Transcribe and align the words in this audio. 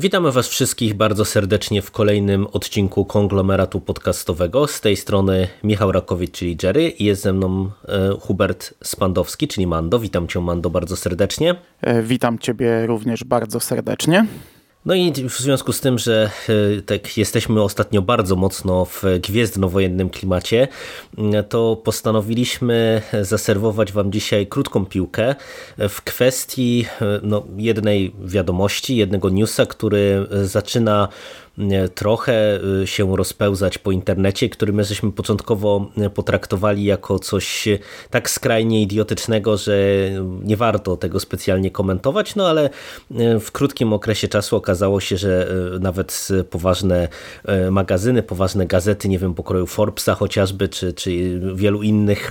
Witamy 0.00 0.32
Was 0.32 0.48
wszystkich 0.48 0.94
bardzo 0.94 1.24
serdecznie 1.24 1.82
w 1.82 1.90
kolejnym 1.90 2.46
odcinku 2.46 3.04
konglomeratu 3.04 3.80
podcastowego. 3.80 4.66
Z 4.66 4.80
tej 4.80 4.96
strony 4.96 5.48
Michał 5.64 5.92
Rakowicz, 5.92 6.30
czyli 6.30 6.56
Jerry, 6.62 6.88
i 6.88 7.04
jest 7.04 7.22
ze 7.22 7.32
mną 7.32 7.70
e, 7.88 8.10
Hubert 8.20 8.74
Spandowski, 8.84 9.48
czyli 9.48 9.66
Mando. 9.66 9.98
Witam 9.98 10.28
Cię, 10.28 10.40
Mando, 10.40 10.70
bardzo 10.70 10.96
serdecznie. 10.96 11.54
E, 11.80 12.02
witam 12.02 12.38
Ciebie 12.38 12.86
również 12.86 13.24
bardzo 13.24 13.60
serdecznie. 13.60 14.26
No 14.84 14.94
i 14.94 15.12
w 15.12 15.38
związku 15.38 15.72
z 15.72 15.80
tym, 15.80 15.98
że 15.98 16.30
e, 16.78 16.82
tak 16.82 17.16
jesteśmy 17.16 17.62
ostatnio 17.62 18.02
bardzo 18.02 18.36
mocno 18.36 18.84
w 18.84 19.02
gwiezdnowojennym 19.22 20.10
klimacie, 20.10 20.68
to 21.48 21.76
postanowiliśmy 21.84 23.02
zaserwować 23.22 23.92
Wam 23.92 24.12
dzisiaj 24.12 24.46
krótką 24.46 24.86
piłkę 24.86 25.34
w 25.78 26.02
kwestii 26.02 26.86
no, 27.22 27.46
jednej 27.56 28.14
wiadomości, 28.24 28.96
jednego 28.96 29.28
newsa, 29.28 29.66
który 29.66 30.26
zaczyna 30.42 31.08
trochę 31.94 32.60
y, 32.82 32.86
się 32.86 33.16
rozpełzać 33.16 33.78
po 33.78 33.92
internecie, 33.92 34.48
który 34.48 34.72
my 34.72 34.84
żeśmy 34.84 35.12
początkowo 35.12 35.90
potraktowali 36.14 36.84
jako 36.84 37.18
coś 37.18 37.68
tak 38.10 38.30
skrajnie 38.30 38.82
idiotycznego, 38.82 39.56
że 39.56 39.74
nie 40.42 40.56
warto 40.56 40.96
tego 40.96 41.20
specjalnie 41.20 41.70
komentować, 41.70 42.36
no 42.36 42.48
ale 42.48 42.70
w 43.40 43.52
krótkim 43.52 43.92
okresie 43.92 44.28
czasu 44.28 44.56
okazało 44.56 45.00
się, 45.00 45.16
że 45.16 45.48
nawet 45.80 46.28
poważne 46.50 47.08
magazyny, 47.70 48.22
poważne 48.22 48.66
gazety, 48.66 49.08
nie 49.08 49.18
wiem, 49.18 49.34
pokroju 49.34 49.66
Forbesa 49.66 50.14
chociażby, 50.14 50.68
czy, 50.68 50.92
czy 50.92 51.40
wielu 51.54 51.82
innych 51.82 52.30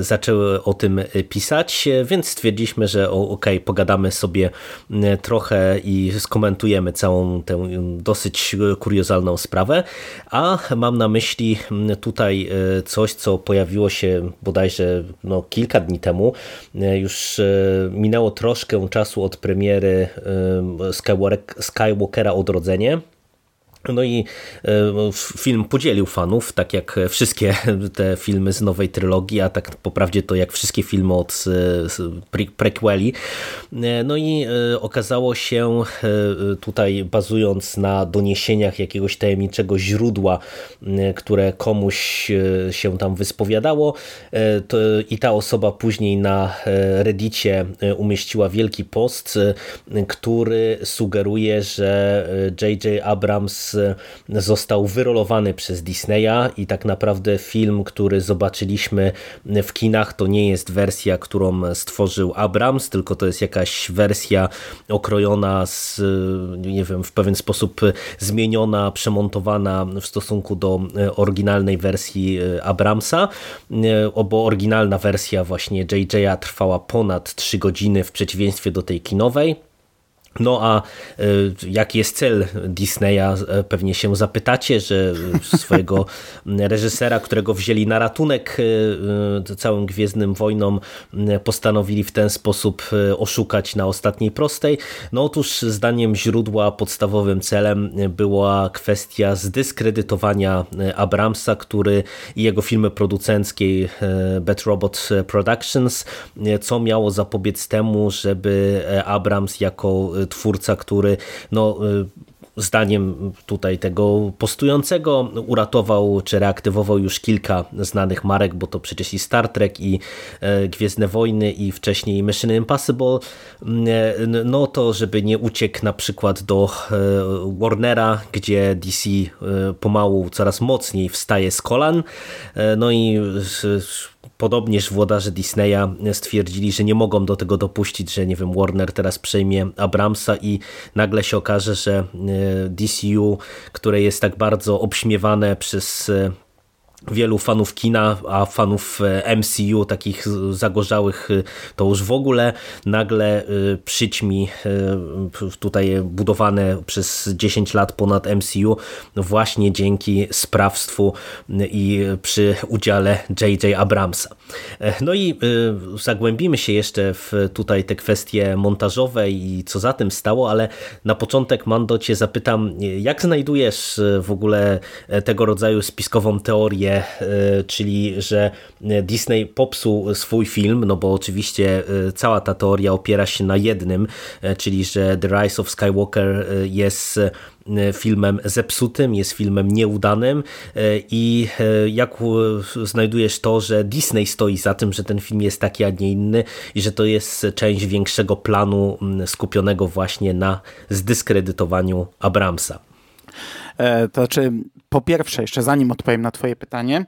zaczęły 0.00 0.62
o 0.62 0.74
tym 0.74 1.00
pisać, 1.28 1.88
więc 2.04 2.28
stwierdziliśmy, 2.28 2.88
że 2.88 3.10
ok, 3.10 3.46
pogadamy 3.64 4.12
sobie 4.12 4.50
trochę 5.22 5.78
i 5.84 6.12
skomentujemy 6.18 6.92
całą 6.92 7.42
tę 7.42 7.68
dosyć 7.98 8.25
dosyć 8.26 8.56
kuriozalną 8.78 9.36
sprawę, 9.36 9.84
a 10.30 10.58
mam 10.76 10.98
na 10.98 11.08
myśli 11.08 11.58
tutaj 12.00 12.48
e, 12.78 12.82
coś, 12.82 13.14
co 13.14 13.38
pojawiło 13.38 13.90
się 13.90 14.30
bodajże 14.42 15.04
no, 15.24 15.42
kilka 15.42 15.80
dni 15.80 15.98
temu. 15.98 16.32
E, 16.74 16.98
już 16.98 17.38
e, 17.38 17.44
minęło 17.92 18.30
troszkę 18.30 18.88
czasu 18.88 19.22
od 19.22 19.36
premiery 19.36 20.08
Skywalkera 21.60 22.32
Odrodzenie. 22.32 23.00
No 23.92 24.02
i 24.02 24.24
e, 24.64 24.70
film 25.38 25.64
podzielił 25.64 26.06
fanów, 26.06 26.52
tak 26.52 26.72
jak 26.72 27.00
wszystkie 27.08 27.54
te 27.96 28.16
filmy 28.16 28.52
z 28.52 28.60
nowej 28.60 28.88
trylogii, 28.88 29.40
a 29.40 29.48
tak 29.48 29.76
poprawdzie 29.76 30.22
to 30.22 30.34
jak 30.34 30.52
wszystkie 30.52 30.82
filmy 30.82 31.14
od 31.14 31.44
prequeli. 32.56 33.12
E, 33.72 34.04
no 34.04 34.16
i 34.16 34.46
e, 34.72 34.80
okazało 34.80 35.34
się 35.34 35.82
tutaj, 36.60 37.04
bazując 37.04 37.76
na 37.76 38.06
doniesieniach 38.06 38.78
jakiegoś 38.78 39.16
tajemniczego 39.16 39.78
źródła, 39.78 40.38
które 41.16 41.52
komuś 41.52 42.30
się 42.70 42.98
tam 42.98 43.14
wyspowiadało, 43.14 43.94
to 44.68 44.76
i 45.10 45.18
ta 45.18 45.32
osoba 45.32 45.72
później 45.72 46.16
na 46.16 46.56
reddicie 46.98 47.66
umieściła 47.96 48.48
wielki 48.48 48.84
post, 48.84 49.38
który 50.08 50.78
sugeruje, 50.84 51.62
że 51.62 52.28
J.J. 52.62 53.02
Abrams 53.04 53.75
został 54.28 54.86
wyrolowany 54.86 55.54
przez 55.54 55.82
Disneya 55.82 56.50
i 56.56 56.66
tak 56.66 56.84
naprawdę 56.84 57.38
film, 57.38 57.84
który 57.84 58.20
zobaczyliśmy 58.20 59.12
w 59.46 59.72
kinach 59.72 60.12
to 60.12 60.26
nie 60.26 60.48
jest 60.48 60.72
wersja, 60.72 61.18
którą 61.18 61.74
stworzył 61.74 62.32
Abrams, 62.36 62.90
tylko 62.90 63.16
to 63.16 63.26
jest 63.26 63.40
jakaś 63.40 63.90
wersja 63.90 64.48
okrojona 64.88 65.66
z, 65.66 66.00
nie 66.66 66.84
wiem, 66.84 67.04
w 67.04 67.12
pewien 67.12 67.34
sposób 67.34 67.80
zmieniona, 68.18 68.90
przemontowana 68.90 69.84
w 69.84 70.06
stosunku 70.06 70.56
do 70.56 70.80
oryginalnej 71.16 71.78
wersji 71.78 72.38
Abramsa, 72.62 73.28
bo 74.24 74.44
oryginalna 74.44 74.98
wersja 74.98 75.44
właśnie 75.44 75.84
JJ'a 75.84 76.36
trwała 76.36 76.78
ponad 76.78 77.34
3 77.34 77.58
godziny 77.58 78.04
w 78.04 78.12
przeciwieństwie 78.12 78.70
do 78.70 78.82
tej 78.82 79.00
kinowej. 79.00 79.56
No 80.40 80.58
a 80.62 80.82
e, 81.18 81.22
jaki 81.68 81.98
jest 81.98 82.16
cel 82.16 82.46
Disneya? 82.68 83.34
E, 83.48 83.62
pewnie 83.64 83.94
się 83.94 84.16
zapytacie, 84.16 84.80
że 84.80 85.12
swojego 85.42 86.06
reżysera, 86.46 87.20
którego 87.20 87.54
wzięli 87.54 87.86
na 87.86 87.98
ratunek 87.98 88.56
e, 89.50 89.54
całym 89.56 89.86
Gwiezdnym 89.86 90.34
Wojnom, 90.34 90.80
postanowili 91.44 92.04
w 92.04 92.12
ten 92.12 92.30
sposób 92.30 92.82
oszukać 93.18 93.76
na 93.76 93.86
ostatniej 93.86 94.30
prostej. 94.30 94.78
No 95.12 95.24
otóż 95.24 95.62
zdaniem 95.62 96.16
źródła 96.16 96.72
podstawowym 96.72 97.40
celem 97.40 97.90
była 98.08 98.70
kwestia 98.70 99.34
zdyskredytowania 99.34 100.64
Abramsa, 100.96 101.56
który 101.56 102.02
i 102.36 102.42
jego 102.42 102.62
firmy 102.62 102.90
producenckiej 102.90 103.88
Bad 104.40 104.62
Robot 104.62 105.08
Productions, 105.26 106.04
co 106.60 106.80
miało 106.80 107.10
zapobiec 107.10 107.68
temu, 107.68 108.10
żeby 108.10 108.82
Abrams 109.04 109.60
jako 109.60 110.10
twórca, 110.26 110.76
który 110.76 111.16
no, 111.52 111.78
zdaniem 112.56 113.32
tutaj 113.46 113.78
tego 113.78 114.32
postującego 114.38 115.30
uratował 115.46 116.20
czy 116.24 116.38
reaktywował 116.38 116.98
już 116.98 117.20
kilka 117.20 117.64
znanych 117.78 118.24
marek, 118.24 118.54
bo 118.54 118.66
to 118.66 118.80
przecież 118.80 119.14
i 119.14 119.18
Star 119.18 119.48
Trek 119.48 119.80
i 119.80 120.00
e, 120.40 120.68
Gwiezdne 120.68 121.08
Wojny 121.08 121.52
i 121.52 121.72
wcześniej 121.72 122.22
Mission 122.22 122.52
Impossible, 122.52 123.18
mm, 123.62 123.86
e, 123.88 124.44
no 124.44 124.66
to 124.66 124.92
żeby 124.92 125.22
nie 125.22 125.38
uciekł 125.38 125.78
na 125.82 125.92
przykład 125.92 126.42
do 126.42 126.70
e, 126.90 126.96
Warnera, 127.58 128.20
gdzie 128.32 128.74
DC 128.74 129.10
pomału 129.80 130.30
coraz 130.30 130.60
mocniej 130.60 131.08
wstaje 131.08 131.50
z 131.50 131.62
kolan, 131.62 132.02
no 132.76 132.90
i 132.90 133.20
Podobnież 134.38 134.90
włodarze 134.90 135.30
Disneya 135.30 136.12
stwierdzili, 136.12 136.72
że 136.72 136.84
nie 136.84 136.94
mogą 136.94 137.26
do 137.26 137.36
tego 137.36 137.56
dopuścić, 137.56 138.14
że 138.14 138.26
nie 138.26 138.36
wiem, 138.36 138.52
Warner 138.52 138.92
teraz 138.92 139.18
przejmie 139.18 139.66
Abramsa 139.76 140.36
i 140.36 140.58
nagle 140.94 141.24
się 141.24 141.36
okaże, 141.36 141.74
że 141.74 141.98
e, 141.98 142.04
DCU, 142.68 143.38
które 143.72 144.02
jest 144.02 144.20
tak 144.20 144.36
bardzo 144.36 144.80
obśmiewane 144.80 145.56
przez 145.56 146.08
e, 146.08 146.30
wielu 147.10 147.38
fanów 147.38 147.74
kina, 147.74 148.16
a 148.28 148.46
fanów 148.46 149.00
e, 149.00 149.36
MCU, 149.36 149.84
takich 149.84 150.24
zagorzałych 150.50 151.28
e, 151.30 151.42
to 151.76 151.84
już 151.84 152.02
w 152.02 152.12
ogóle, 152.12 152.52
nagle 152.86 153.42
e, 153.42 153.46
przyćmi 153.84 154.48
tutaj 155.58 156.00
budowane 156.04 156.82
przez 156.86 157.28
10 157.34 157.74
lat 157.74 157.92
ponad 157.92 158.26
MCU 158.26 158.76
właśnie 159.16 159.72
dzięki 159.72 160.28
sprawstwu 160.32 161.12
i 161.70 162.00
przy 162.22 162.56
udziale 162.68 163.18
J.J. 163.40 163.74
Abramsa. 163.76 164.36
No 165.00 165.14
i 165.14 165.38
zagłębimy 166.02 166.58
się 166.58 166.72
jeszcze 166.72 167.14
w 167.14 167.32
tutaj 167.54 167.84
te 167.84 167.96
kwestie 167.96 168.56
montażowe 168.56 169.30
i 169.30 169.64
co 169.66 169.78
za 169.80 169.92
tym 169.92 170.10
stało, 170.10 170.50
ale 170.50 170.68
na 171.04 171.14
początek 171.14 171.66
Mando 171.66 171.98
cię 171.98 172.16
zapytam, 172.16 172.72
jak 172.98 173.22
znajdujesz 173.22 174.00
w 174.20 174.30
ogóle 174.30 174.78
tego 175.24 175.46
rodzaju 175.46 175.82
spiskową 175.82 176.40
teorię 176.40 176.95
E, 176.96 177.64
czyli 177.64 178.14
że 178.18 178.50
Disney 179.02 179.46
popsuł 179.46 180.14
swój 180.14 180.46
film, 180.46 180.84
no 180.84 180.96
bo 180.96 181.12
oczywiście 181.12 181.82
e, 182.08 182.12
cała 182.12 182.40
ta 182.40 182.54
teoria 182.54 182.92
opiera 182.92 183.26
się 183.26 183.44
na 183.44 183.56
jednym, 183.56 184.06
e, 184.42 184.56
czyli 184.56 184.84
że 184.84 185.16
The 185.16 185.28
Rise 185.28 185.62
of 185.62 185.70
Skywalker 185.70 186.46
jest 186.64 187.20
filmem 187.92 188.40
zepsutym, 188.44 189.14
jest 189.14 189.32
filmem 189.32 189.68
nieudanym 189.68 190.42
i 191.10 191.48
jak 191.86 192.14
znajdujesz 192.82 193.40
to, 193.40 193.60
że 193.60 193.84
Disney 193.84 194.26
stoi 194.26 194.56
za 194.56 194.74
tym, 194.74 194.92
że 194.92 195.04
ten 195.04 195.20
film 195.20 195.42
jest 195.42 195.60
taki, 195.60 195.84
a 195.84 195.90
nie 195.90 196.12
inny 196.12 196.44
i 196.74 196.80
że 196.82 196.92
to 196.92 197.04
jest 197.04 197.46
część 197.54 197.86
większego 197.86 198.36
planu 198.36 198.98
skupionego 199.26 199.88
właśnie 199.88 200.34
na 200.34 200.60
zdyskredytowaniu 200.90 202.06
Abramsa. 202.20 202.78
To 204.12 204.20
znaczy 204.20 204.52
po 204.96 205.00
pierwsze, 205.00 205.42
jeszcze 205.42 205.62
zanim 205.62 205.90
odpowiem 205.90 206.22
na 206.22 206.30
twoje 206.30 206.56
pytanie, 206.56 207.06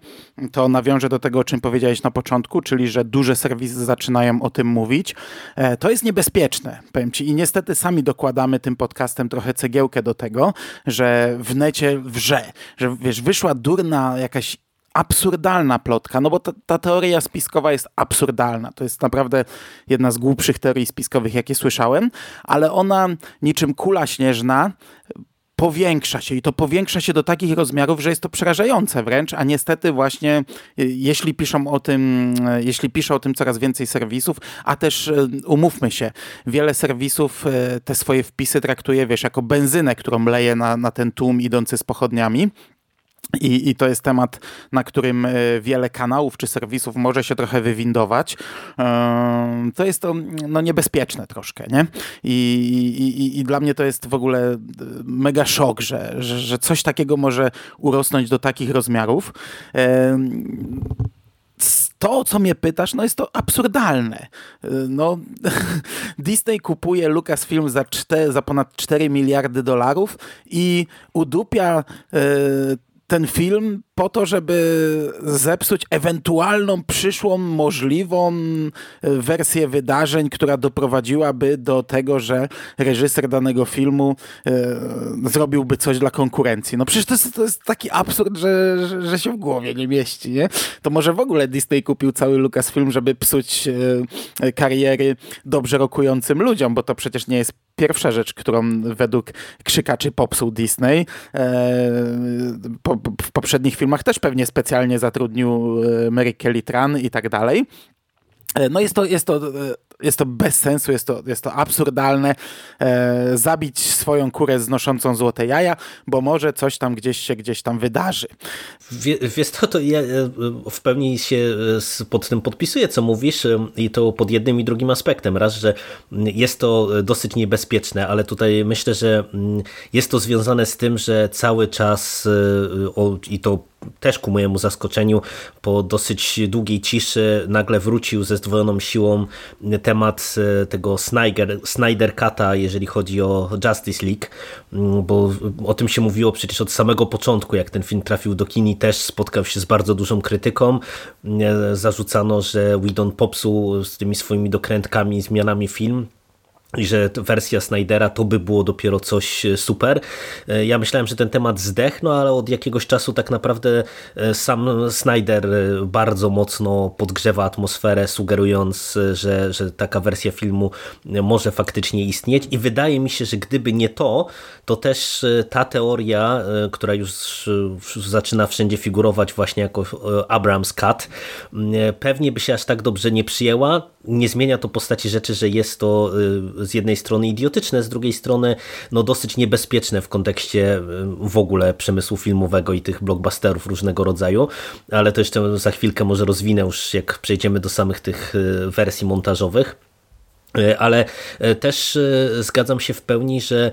to 0.53 0.69
nawiążę 0.69 1.09
do 1.09 1.19
tego, 1.19 1.39
o 1.39 1.45
czym 1.45 1.61
powiedziałeś 1.61 2.03
na 2.03 2.11
początku, 2.11 2.61
czyli 2.61 2.89
że 2.89 3.05
duże 3.05 3.37
serwisy 3.37 3.85
zaczynają 3.85 4.43
o 4.43 4.51
tym 4.51 4.67
mówić. 4.67 5.15
E, 5.57 5.77
to 5.77 5.91
jest 5.91 6.05
niebezpieczne, 6.05 6.81
powiem 6.93 7.13
ci. 7.13 7.29
I 7.29 7.35
niestety 7.35 7.75
sami 7.75 8.03
dokładamy 8.03 8.61
tym 8.61 8.77
podcastem 8.77 9.29
trochę 9.29 9.55
cegiełkę 9.55 10.03
do 10.03 10.15
tego, 10.15 10.55
że 10.87 11.37
w 11.41 11.57
necie 11.57 11.99
wrze, 11.99 12.53
że 12.77 12.97
wiesz, 13.01 13.23
wyszła 13.23 13.55
durna 13.55 14.19
jakaś 14.19 14.57
absurdalna 14.95 15.79
plotka, 15.79 16.21
no 16.21 16.31
bo 16.31 16.41
ta, 16.41 16.53
ta, 16.67 16.79
teoria 16.79 17.21
spiskowa 17.21 17.73
jest 17.73 17.89
absurdalna. 17.97 18.73
To 18.73 18.85
jest 18.85 19.03
naprawdę 19.03 19.45
jedna 19.89 20.11
z 20.11 20.19
głupszych 20.19 20.59
teorii 20.59 20.87
spiskowych, 20.87 21.35
jakie 21.35 21.55
słyszałem, 21.55 22.11
ale 22.45 22.73
ona 22.73 23.09
niczym 23.43 23.75
kula 23.75 24.07
śnieżna 24.07 24.73
powiększa 25.59 26.21
się 26.21 26.35
i 26.35 26.43
to 26.43 26.53
powiększa 26.53 27.01
się 27.01 27.13
do 27.13 27.23
takich 27.23 27.57
rozmiarów, 27.57 28.01
że 28.01 28.11
jest 28.11 28.23
to 28.23 28.29
przerażające 28.29 29.03
wręcz, 29.03 29.35
a 29.35 29.45
niestety 29.45 29.93
właśnie 29.93 30.45
y, 30.79 30.87
jeśli 30.87 31.35
piszą 31.35 31.67
o 31.67 31.81
tym, 31.81 32.35
y, 32.49 32.65
jeśli 32.65 32.91
piszą 32.91 33.15
o 33.15 33.19
tym 33.19 33.35
coraz 33.35 33.59
więcej 33.59 33.87
serwisów, 33.87 34.37
a 34.65 34.77
też 34.77 35.09
y, 35.09 35.29
umówmy 35.47 35.91
się, 35.91 36.11
wiele 36.47 36.75
serwisów 36.75 37.45
te 37.85 37.95
swoje 37.95 38.23
wpisy 38.23 38.61
traktuje, 38.61 39.07
wiesz, 39.07 39.23
jako 39.23 39.43
benzynę, 39.43 39.95
którą 39.95 40.25
leje 40.25 40.57
na, 40.57 40.77
na 40.77 40.91
ten 40.91 41.13
tłum 41.13 41.41
idący 41.41 41.79
z 41.79 41.83
pochodniami, 41.83 42.51
i, 43.41 43.69
I 43.69 43.75
to 43.75 43.89
jest 43.89 44.03
temat, 44.03 44.41
na 44.73 44.85
którym 44.85 45.27
e, 45.27 45.33
wiele 45.61 45.91
kanałów 45.91 46.37
czy 46.37 46.47
serwisów 46.47 46.97
może 46.97 47.25
się 47.25 47.35
trochę 47.35 47.61
wywindować. 47.61 48.37
E, 48.79 49.71
to 49.75 49.85
jest 49.85 50.03
to 50.03 50.15
no, 50.49 50.61
niebezpieczne 50.61 51.27
troszkę, 51.27 51.67
nie? 51.71 51.87
I, 52.25 52.35
i, 52.99 53.39
I 53.39 53.45
dla 53.45 53.61
mnie 53.61 53.75
to 53.75 53.85
jest 53.85 54.07
w 54.07 54.15
ogóle 54.15 54.53
e, 54.53 54.59
mega 55.05 55.47
szok, 55.47 55.81
że, 55.81 56.23
że, 56.23 56.59
coś 56.59 56.83
takiego 56.83 57.17
może 57.17 57.51
urosnąć 57.79 58.29
do 58.29 58.39
takich 58.39 58.71
rozmiarów 58.71 59.33
to, 61.99 62.25
co 62.25 62.39
mnie 62.39 62.55
pytasz, 62.55 62.95
no 62.95 63.03
jest 63.03 63.17
to 63.17 63.37
absurdalne. 63.37 64.27
No, 64.89 65.19
Disney 66.19 66.61
kupuje 66.61 67.09
Lucasfilm 67.09 67.69
za, 67.69 67.85
4, 67.85 68.33
za 68.33 68.43
ponad 68.43 68.77
4 68.77 69.11
miliardy 69.11 69.63
dolarów 69.63 70.19
i 70.47 70.87
udupia 71.13 71.85
ten 73.09 73.27
film 73.27 73.83
po 73.95 74.09
to, 74.09 74.27
żeby 74.27 75.13
zepsuć 75.23 75.83
ewentualną 75.91 76.83
przyszłą 76.83 77.39
możliwą 77.39 78.33
e, 78.33 79.11
wersję 79.11 79.69
wydarzeń, 79.69 80.31
która 80.31 80.57
doprowadziłaby 80.57 81.59
do 81.59 81.83
tego, 81.83 82.21
że 82.21 82.49
reżyser 82.79 83.29
danego 83.29 83.65
filmu 83.65 84.17
e, 84.47 84.51
zrobiłby 85.25 85.77
coś 85.77 85.99
dla 85.99 86.11
konkurencji. 86.11 86.79
No 86.79 86.85
przecież 86.85 87.05
to 87.07 87.15
jest, 87.15 87.35
to 87.35 87.43
jest 87.43 87.63
taki 87.65 87.91
absurd, 87.91 88.37
że, 88.37 88.77
że, 88.89 89.03
że, 89.03 89.19
się 89.19 89.33
w 89.33 89.37
głowie 89.37 89.75
nie 89.75 89.89
mieści, 89.89 90.31
nie? 90.31 90.49
To 90.83 90.91
może 90.91 91.13
w 91.13 91.21
ogóle 91.21 91.49
Disney 91.49 91.83
kupił 91.83 92.13
cały 92.13 92.39
Lucasfilm, 92.39 92.91
żeby 92.91 93.15
psuć 93.15 93.69
e, 94.41 94.53
kariery 94.53 95.17
dobrze 95.45 95.79
rokującym 95.79 96.43
ludziom, 96.43 96.75
bo 96.75 96.83
to 96.83 96.95
przecież 96.95 97.27
nie 97.27 97.37
jest 97.39 97.53
pierwsza 97.79 98.11
rzecz, 98.11 98.35
którą 98.35 98.83
według 98.83 99.31
krzykaczy 99.65 100.13
popsuł 100.13 100.51
Disney. 100.51 101.07
E, 101.35 101.81
po, 102.83 102.97
w 103.23 103.33
poprzednich 103.33 103.77
filmach 103.77 104.03
też 104.03 104.19
pewnie 104.19 104.47
specjalnie 104.47 104.99
zatrudnił 104.99 105.81
e, 106.07 106.11
Mary 106.11 106.35
Kelly 106.35 106.63
Tran 106.63 106.99
i 106.99 107.11
tak 107.11 107.29
dalej. 107.29 107.67
E, 108.55 108.69
no 108.69 108.81
jest 108.81 108.95
to, 108.95 109.05
jest 109.05 109.27
to 109.27 109.41
jest 110.03 110.19
to 110.19 110.27
bez 110.27 110.55
sensu, 110.55 110.93
jest 110.93 111.07
to, 111.07 111.23
jest 111.27 111.45
to 111.45 111.53
absurdalne. 111.53 112.35
E, 112.81 113.39
zabić 113.39 113.79
swoją 113.79 114.31
kurę 114.31 114.61
znoszącą 114.61 115.15
złote 115.15 115.47
jaja, 115.47 115.77
bo 116.07 116.21
może 116.21 116.53
coś 116.53 116.79
tam 116.79 116.95
gdzieś 116.95 117.19
się 117.19 117.37
gdzieś 117.37 117.63
tam 117.63 117.79
wydarzy. 117.79 118.27
Wie, 118.93 119.19
wiesz 119.37 119.51
to, 119.51 119.67
to 119.67 119.81
ja 119.81 120.01
w 120.71 120.81
pełni 120.81 121.19
się 121.19 121.57
pod 122.11 122.29
tym 122.29 122.41
podpisuję, 122.41 122.89
co 122.89 123.03
mówisz 123.03 123.47
i 123.77 123.91
to 123.91 124.13
pod 124.13 124.31
jednym 124.31 124.61
i 124.61 124.65
drugim 124.65 124.91
aspektem. 124.91 125.37
Raz, 125.37 125.55
że 125.55 125.75
jest 126.13 126.61
to 126.61 126.89
dosyć 127.03 127.37
niebezpieczne, 127.37 128.09
ale 128.09 128.25
tutaj 128.25 128.65
myślę, 128.65 128.95
że 128.95 129.25
jest 129.93 130.11
to 130.11 130.19
związane 130.19 130.67
z 130.67 130.77
tym, 130.77 130.99
że 130.99 131.29
cały 131.29 131.69
czas 131.69 132.29
i 133.31 133.41
to 133.41 133.59
też 134.01 134.19
ku 134.19 134.31
mojemu 134.31 134.59
zaskoczeniu 134.59 135.23
po 135.63 135.83
dosyć 135.83 136.41
długiej 136.49 136.81
ciszy 136.81 137.47
nagle 137.49 137.81
wrócił 137.81 138.25
ze 138.25 138.37
zdwojoną 138.37 138.81
siłą 138.81 139.27
temat 139.83 140.35
e, 140.63 140.67
tego 140.67 140.99
Snyder, 140.99 141.61
Snyder 141.65 142.15
Cut'a, 142.15 142.53
jeżeli 142.53 142.87
chodzi 142.87 143.23
o 143.23 143.51
Justice 143.65 144.07
League, 144.07 144.27
mm, 144.73 145.03
bo 145.03 145.33
o 145.65 145.75
tym 145.75 145.89
się 145.89 146.01
mówiło 146.01 146.33
przecież 146.33 146.61
od 146.61 146.73
samego 146.73 147.07
początku, 147.07 147.57
jak 147.57 147.71
ten 147.71 147.83
film 147.83 148.03
trafił 148.03 148.35
do 148.35 148.47
kini, 148.47 148.77
też 148.77 148.97
spotkał 148.97 149.45
się 149.45 149.61
z 149.61 149.65
bardzo 149.65 149.95
dużą 149.95 150.21
krytyką. 150.21 150.81
E, 151.25 151.77
zarzucano, 151.77 152.43
że 152.43 152.79
Whedon 152.79 153.13
popsuł 153.13 153.85
z 153.85 153.99
tymi 153.99 154.15
swoimi 154.15 154.51
dokrętkami, 154.51 155.23
zmianami 155.23 155.69
film, 155.69 156.07
i 156.77 156.87
że 156.87 157.11
wersja 157.15 157.61
Snydera 157.61 158.11
to 158.11 158.25
by 158.25 158.41
było 158.41 158.65
dopiero 158.65 159.01
coś 159.01 159.47
e, 159.47 159.57
super. 159.57 160.01
E, 160.49 160.67
ja 160.67 160.79
myślałem, 160.79 161.07
że 161.07 161.17
ten 161.17 161.31
temat 161.31 161.61
zdech, 161.61 162.03
no 162.03 162.15
ale 162.15 162.33
od 162.33 162.49
jakiegoś 162.49 162.87
czasu 162.87 163.13
tak 163.13 163.31
naprawdę 163.31 163.85
e, 164.17 164.35
sam 164.35 164.91
Snyder 164.91 165.49
bardzo 165.87 166.31
mocno 166.31 166.91
podgrzewa 166.91 167.45
atmosferę, 167.45 168.09
sugerując, 168.09 168.99
że, 169.13 169.53
że 169.53 169.73
taka 169.73 170.01
wersja 170.01 170.33
filmu 170.33 170.71
może 171.05 171.51
faktycznie 171.51 172.05
istnieć 172.05 172.49
i 172.51 172.59
wydaje 172.59 173.01
mi 173.01 173.11
się, 173.11 173.25
że 173.25 173.37
gdyby 173.37 173.73
nie 173.73 173.89
to, 173.89 174.27
to 174.65 174.77
też 174.77 175.27
ta 175.51 175.65
teoria, 175.65 176.43
która 176.73 176.95
już 176.95 177.11
zaczyna 177.97 178.47
wszędzie 178.47 178.77
figurować 178.77 179.33
właśnie 179.33 179.63
jako 179.63 179.85
Abrams 180.29 180.73
Cut, 180.73 181.09
pewnie 182.01 182.33
by 182.33 182.41
się 182.41 182.55
aż 182.55 182.65
tak 182.65 182.83
dobrze 182.83 183.11
nie 183.11 183.25
przyjęła. 183.25 183.83
Nie 184.05 184.29
zmienia 184.29 184.59
to 184.59 184.69
postaci 184.69 185.09
rzeczy, 185.09 185.35
że 185.35 185.49
jest 185.49 185.81
to 185.81 186.13
z 186.61 186.75
jednej 186.75 186.97
strony 186.97 187.29
idiotyczne, 187.29 187.83
z 187.83 187.89
drugiej 187.89 188.13
strony 188.13 188.57
no 188.93 189.03
dosyć 189.03 189.37
niebezpieczne 189.37 190.01
w 190.01 190.09
kontekście 190.09 190.81
w 191.21 191.39
ogóle 191.39 191.75
przemysłu 191.75 192.17
filmowego 192.17 192.73
i 192.73 192.81
tych 192.81 193.05
blockbusterów 193.05 193.67
różnego 193.67 194.05
rodzaju, 194.05 194.49
ale 194.93 195.13
to 195.13 195.21
jeszcze 195.21 195.59
za 195.59 195.71
chwilkę 195.71 196.05
może 196.05 196.25
rozwinę 196.25 196.63
już 196.63 196.95
jak 196.95 197.19
przejdziemy 197.19 197.61
do 197.61 197.69
samych 197.69 198.01
tych 198.01 198.35
y, 198.35 198.71
wersji 198.71 199.07
montażowych. 199.07 199.88
E, 200.57 200.79
ale 200.79 201.05
e, 201.39 201.55
też 201.55 201.97
e, 201.97 202.43
zgadzam 202.43 202.81
się 202.81 202.95
w 202.95 203.03
pełni, 203.03 203.41
że 203.41 203.71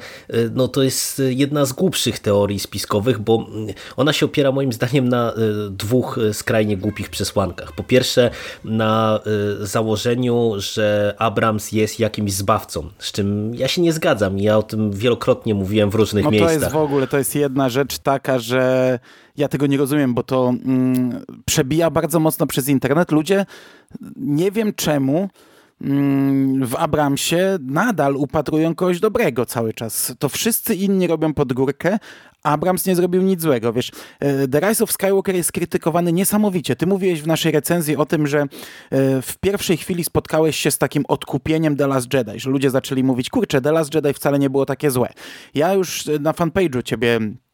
no 0.51 0.67
to 0.67 0.83
jest 0.83 1.21
jedna 1.29 1.65
z 1.65 1.73
głupszych 1.73 2.19
teorii 2.19 2.59
spiskowych, 2.59 3.19
bo 3.19 3.47
mm, 3.47 3.73
ona 3.97 4.13
się 4.13 4.25
opiera 4.25 4.51
moim 4.51 4.73
zdaniem 4.73 5.09
na 5.09 5.33
dwóch 5.69 6.19
skrajnie 6.33 6.77
głupich 6.77 7.09
przesłankach. 7.09 7.75
Po 7.75 7.83
pierwsze 7.83 8.31
na 8.63 9.19
założeniu, 9.59 10.53
że 10.57 11.15
Abrams 11.17 11.71
jest 11.71 11.99
jakimś 11.99 12.33
zbawcą, 12.33 12.89
z 12.99 13.11
czym 13.11 13.55
ja 13.55 13.67
się 13.67 13.81
nie 13.81 13.93
zgadzam. 13.93 14.39
Ja 14.39 14.57
o 14.57 14.63
tym 14.63 14.91
wielokrotnie 14.91 15.55
mówiłem 15.55 15.89
w 15.89 15.95
różnych 15.95 16.23
no 16.23 16.31
miejscach. 16.31 16.53
To 16.53 16.59
jest 16.59 16.73
w 16.73 16.77
ogóle, 16.77 17.07
to 17.07 17.17
jest 17.17 17.35
jedna 17.35 17.69
rzecz 17.69 17.99
taka, 17.99 18.39
że 18.39 18.99
ja 19.37 19.47
tego 19.47 19.67
nie 19.67 19.77
rozumiem, 19.77 20.13
bo 20.13 20.23
to 20.23 20.53
mm, 20.65 21.25
przebija 21.45 21.89
bardzo 21.89 22.19
mocno 22.19 22.47
przez 22.47 22.69
internet. 22.69 23.11
Ludzie, 23.11 23.45
nie 24.15 24.51
wiem 24.51 24.73
czemu, 24.73 25.29
w 26.61 26.75
Abramsie 26.77 27.57
nadal 27.61 28.15
upatrują 28.15 28.75
kogoś 28.75 28.99
dobrego 28.99 29.45
cały 29.45 29.73
czas. 29.73 30.15
To 30.19 30.29
wszyscy 30.29 30.75
inni 30.75 31.07
robią 31.07 31.33
pod 31.33 31.53
górkę, 31.53 31.97
Abrams 32.45 32.85
nie 32.85 32.95
zrobił 32.95 33.21
nic 33.21 33.41
złego. 33.41 33.73
Wiesz, 33.73 33.91
e, 34.19 34.47
The 34.47 34.59
Rise 34.59 34.83
of 34.83 34.91
Skywalker 34.91 35.35
jest 35.35 35.51
krytykowany 35.51 36.13
niesamowicie. 36.13 36.75
Ty 36.75 36.87
mówiłeś 36.87 37.21
w 37.21 37.27
naszej 37.27 37.51
recenzji 37.51 37.95
o 37.95 38.05
tym, 38.05 38.27
że 38.27 38.39
e, 38.41 38.47
w 39.21 39.37
pierwszej 39.39 39.77
chwili 39.77 40.03
spotkałeś 40.03 40.55
się 40.55 40.71
z 40.71 40.77
takim 40.77 41.03
odkupieniem 41.07 41.75
The 41.75 41.87
Last 41.87 42.13
Jedi, 42.13 42.39
że 42.39 42.49
ludzie 42.49 42.69
zaczęli 42.69 43.03
mówić, 43.03 43.29
kurczę, 43.29 43.61
The 43.61 43.71
Last 43.71 43.95
Jedi 43.95 44.13
wcale 44.13 44.39
nie 44.39 44.49
było 44.49 44.65
takie 44.65 44.91
złe. 44.91 45.09
Ja 45.53 45.73
już 45.73 46.05
na 46.19 46.31
fanpage'u 46.31 46.83
ciebie 46.83 47.05
E, 47.15 47.44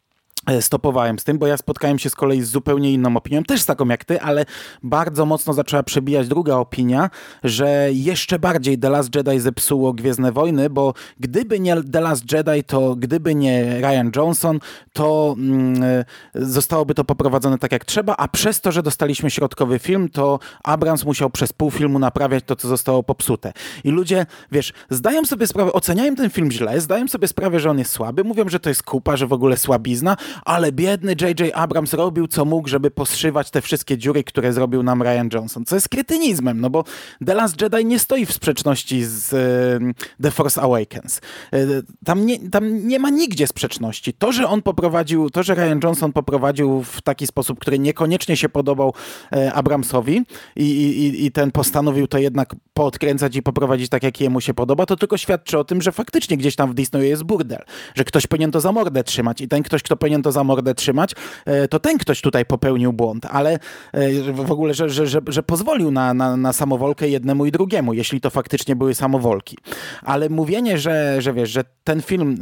stopowałem 0.62 1.20
z 1.20 1.24
tym, 1.24 1.38
bo 1.38 1.48
ja 1.48 1.58
spotkałem 1.58 2.00
się 2.00 2.10
z 2.10 2.16
kolei 2.16 2.42
z 2.42 2.50
zupełnie 2.50 2.92
inną 2.92 3.18
opinią, 3.18 3.44
też 3.44 3.62
z 3.62 3.66
taką 3.66 3.88
jak 3.88 4.06
ty, 4.06 4.22
ale 4.22 4.46
bardzo 4.84 5.26
mocno 5.26 5.54
zaczęła 5.54 5.84
przebijać 5.84 6.28
druga 6.28 6.56
opinia, 6.56 7.10
że 7.44 7.90
jeszcze 7.92 8.40
bardziej 8.40 8.80
The 8.80 8.90
Last 8.90 9.16
Jedi 9.16 9.40
zepsuło 9.40 9.94
Gwiezdne 9.94 10.32
Wojny, 10.32 10.70
bo 10.70 10.94
gdyby 11.20 11.60
nie 11.60 11.84
The 11.84 12.02
Last 12.02 12.32
Jedi, 12.32 12.64
to 12.64 12.96
gdyby 12.96 13.36
nie 13.36 13.82
Ryan 13.82 14.12
Johnson, 14.16 14.60
to 14.94 15.36
mm, 15.38 15.84
e, 15.84 16.06
zostałoby 16.36 16.94
to 16.94 17.04
poprowadzone 17.04 17.58
tak 17.58 17.72
jak 17.72 17.86
trzeba, 17.86 18.16
a 18.18 18.28
przez 18.28 18.62
to, 18.62 18.72
że 18.72 18.84
dostaliśmy 18.84 19.32
środkowy 19.32 19.80
film, 19.80 20.10
to 20.10 20.40
Abrams 20.64 21.06
musiał 21.06 21.30
przez 21.30 21.54
pół 21.54 21.72
filmu 21.72 22.00
naprawiać 22.00 22.44
to, 22.48 22.56
co 22.56 22.68
zostało 22.68 23.04
popsute. 23.04 23.54
I 23.84 23.92
ludzie, 23.92 24.26
wiesz, 24.52 24.74
zdają 24.90 25.26
sobie 25.26 25.48
sprawę, 25.48 25.74
oceniają 25.74 26.16
ten 26.16 26.30
film 26.30 26.52
źle, 26.52 26.82
zdają 26.82 27.08
sobie 27.08 27.28
sprawę, 27.28 27.60
że 27.60 27.70
on 27.70 27.80
jest 27.80 27.92
słaby, 27.92 28.24
mówią, 28.24 28.50
że 28.50 28.60
to 28.60 28.70
jest 28.70 28.84
kupa, 28.84 29.18
że 29.18 29.28
w 29.28 29.34
ogóle 29.34 29.58
słabizna, 29.58 30.18
ale 30.46 30.72
biedny 30.72 31.16
J.J. 31.22 31.52
Abrams 31.54 31.94
robił 31.94 32.28
co 32.28 32.46
mógł, 32.46 32.68
żeby 32.68 32.92
poszywać 32.92 33.52
te 33.52 33.62
wszystkie 33.62 33.98
dziury, 33.98 34.24
które 34.24 34.54
zrobił 34.54 34.84
nam 34.84 35.02
Ryan 35.02 35.30
Johnson, 35.34 35.66
co 35.66 35.76
jest 35.76 35.90
kretynizmem, 35.90 36.62
no 36.62 36.70
bo 36.70 36.84
The 37.26 37.34
Last 37.34 37.62
Jedi 37.62 37.86
nie 37.86 38.00
stoi 38.00 38.26
w 38.26 38.32
sprzeczności 38.32 39.04
z 39.04 39.30
The 40.22 40.32
Force 40.32 40.62
Awakens. 40.62 41.22
E, 41.54 41.58
tam, 42.06 42.26
nie, 42.26 42.50
tam 42.50 42.88
nie 42.88 43.00
ma 43.00 43.10
nigdzie 43.10 43.48
sprzeczności. 43.48 44.14
To, 44.14 44.32
że 44.32 44.48
on 44.48 44.62
poprowadził, 44.62 45.30
to, 45.30 45.44
że 45.44 45.56
Ryan 45.56 45.80
Johnson 45.84 46.14
poprowadził 46.14 46.84
w 46.84 47.02
taki 47.02 47.28
sposób, 47.28 47.60
który 47.60 47.80
niekoniecznie 47.80 48.38
się 48.38 48.50
podobał 48.50 48.94
e, 49.32 49.54
Abramsowi 49.54 50.22
i, 50.56 50.66
i, 50.66 51.26
i 51.26 51.32
ten 51.32 51.52
postanowił 51.52 52.08
to 52.08 52.18
jednak 52.18 52.56
poodkręcać 52.74 53.36
i 53.36 53.42
poprowadzić 53.42 53.90
tak, 53.90 54.04
jak 54.04 54.22
jemu 54.22 54.42
się 54.42 54.54
podoba, 54.54 54.86
to 54.86 54.96
tylko 54.96 55.18
świadczy 55.18 55.60
o 55.60 55.64
tym, 55.64 55.82
że 55.82 55.92
faktycznie 55.92 56.38
gdzieś 56.38 56.56
tam 56.56 56.72
w 56.72 56.74
Disneyu 56.74 57.06
jest 57.06 57.24
burdel, 57.24 57.64
że 57.96 58.04
ktoś 58.04 58.28
powinien 58.28 58.52
to 58.52 58.62
za 58.62 58.72
mordę 58.72 59.04
trzymać 59.04 59.42
i 59.42 59.48
ten 59.48 59.64
ktoś, 59.64 59.84
kto 59.84 59.96
powinien 59.96 60.21
to 60.24 60.32
za 60.32 60.44
mordę 60.44 60.76
trzymać, 60.76 61.12
e, 61.46 61.68
to 61.68 61.80
ten 61.80 61.98
ktoś 61.98 62.22
tutaj 62.22 62.46
popełnił 62.46 62.94
błąd, 62.94 63.26
ale 63.26 63.60
e, 63.94 64.34
w 64.34 64.52
ogóle, 64.52 64.74
że, 64.74 64.90
że, 64.90 65.08
że, 65.08 65.22
że 65.28 65.44
pozwolił 65.44 65.92
na, 65.92 66.14
na, 66.14 66.38
na 66.38 66.54
samowolkę 66.54 67.10
jednemu 67.10 67.46
i 67.46 67.52
drugiemu, 67.52 67.94
jeśli 67.94 68.22
to 68.22 68.30
faktycznie 68.30 68.76
były 68.76 68.96
samowolki. 68.96 69.58
Ale 70.04 70.30
mówienie, 70.30 70.78
że, 70.78 71.22
że 71.22 71.34
wiesz, 71.34 71.50
że 71.50 71.64
ten 71.84 72.02
film 72.02 72.38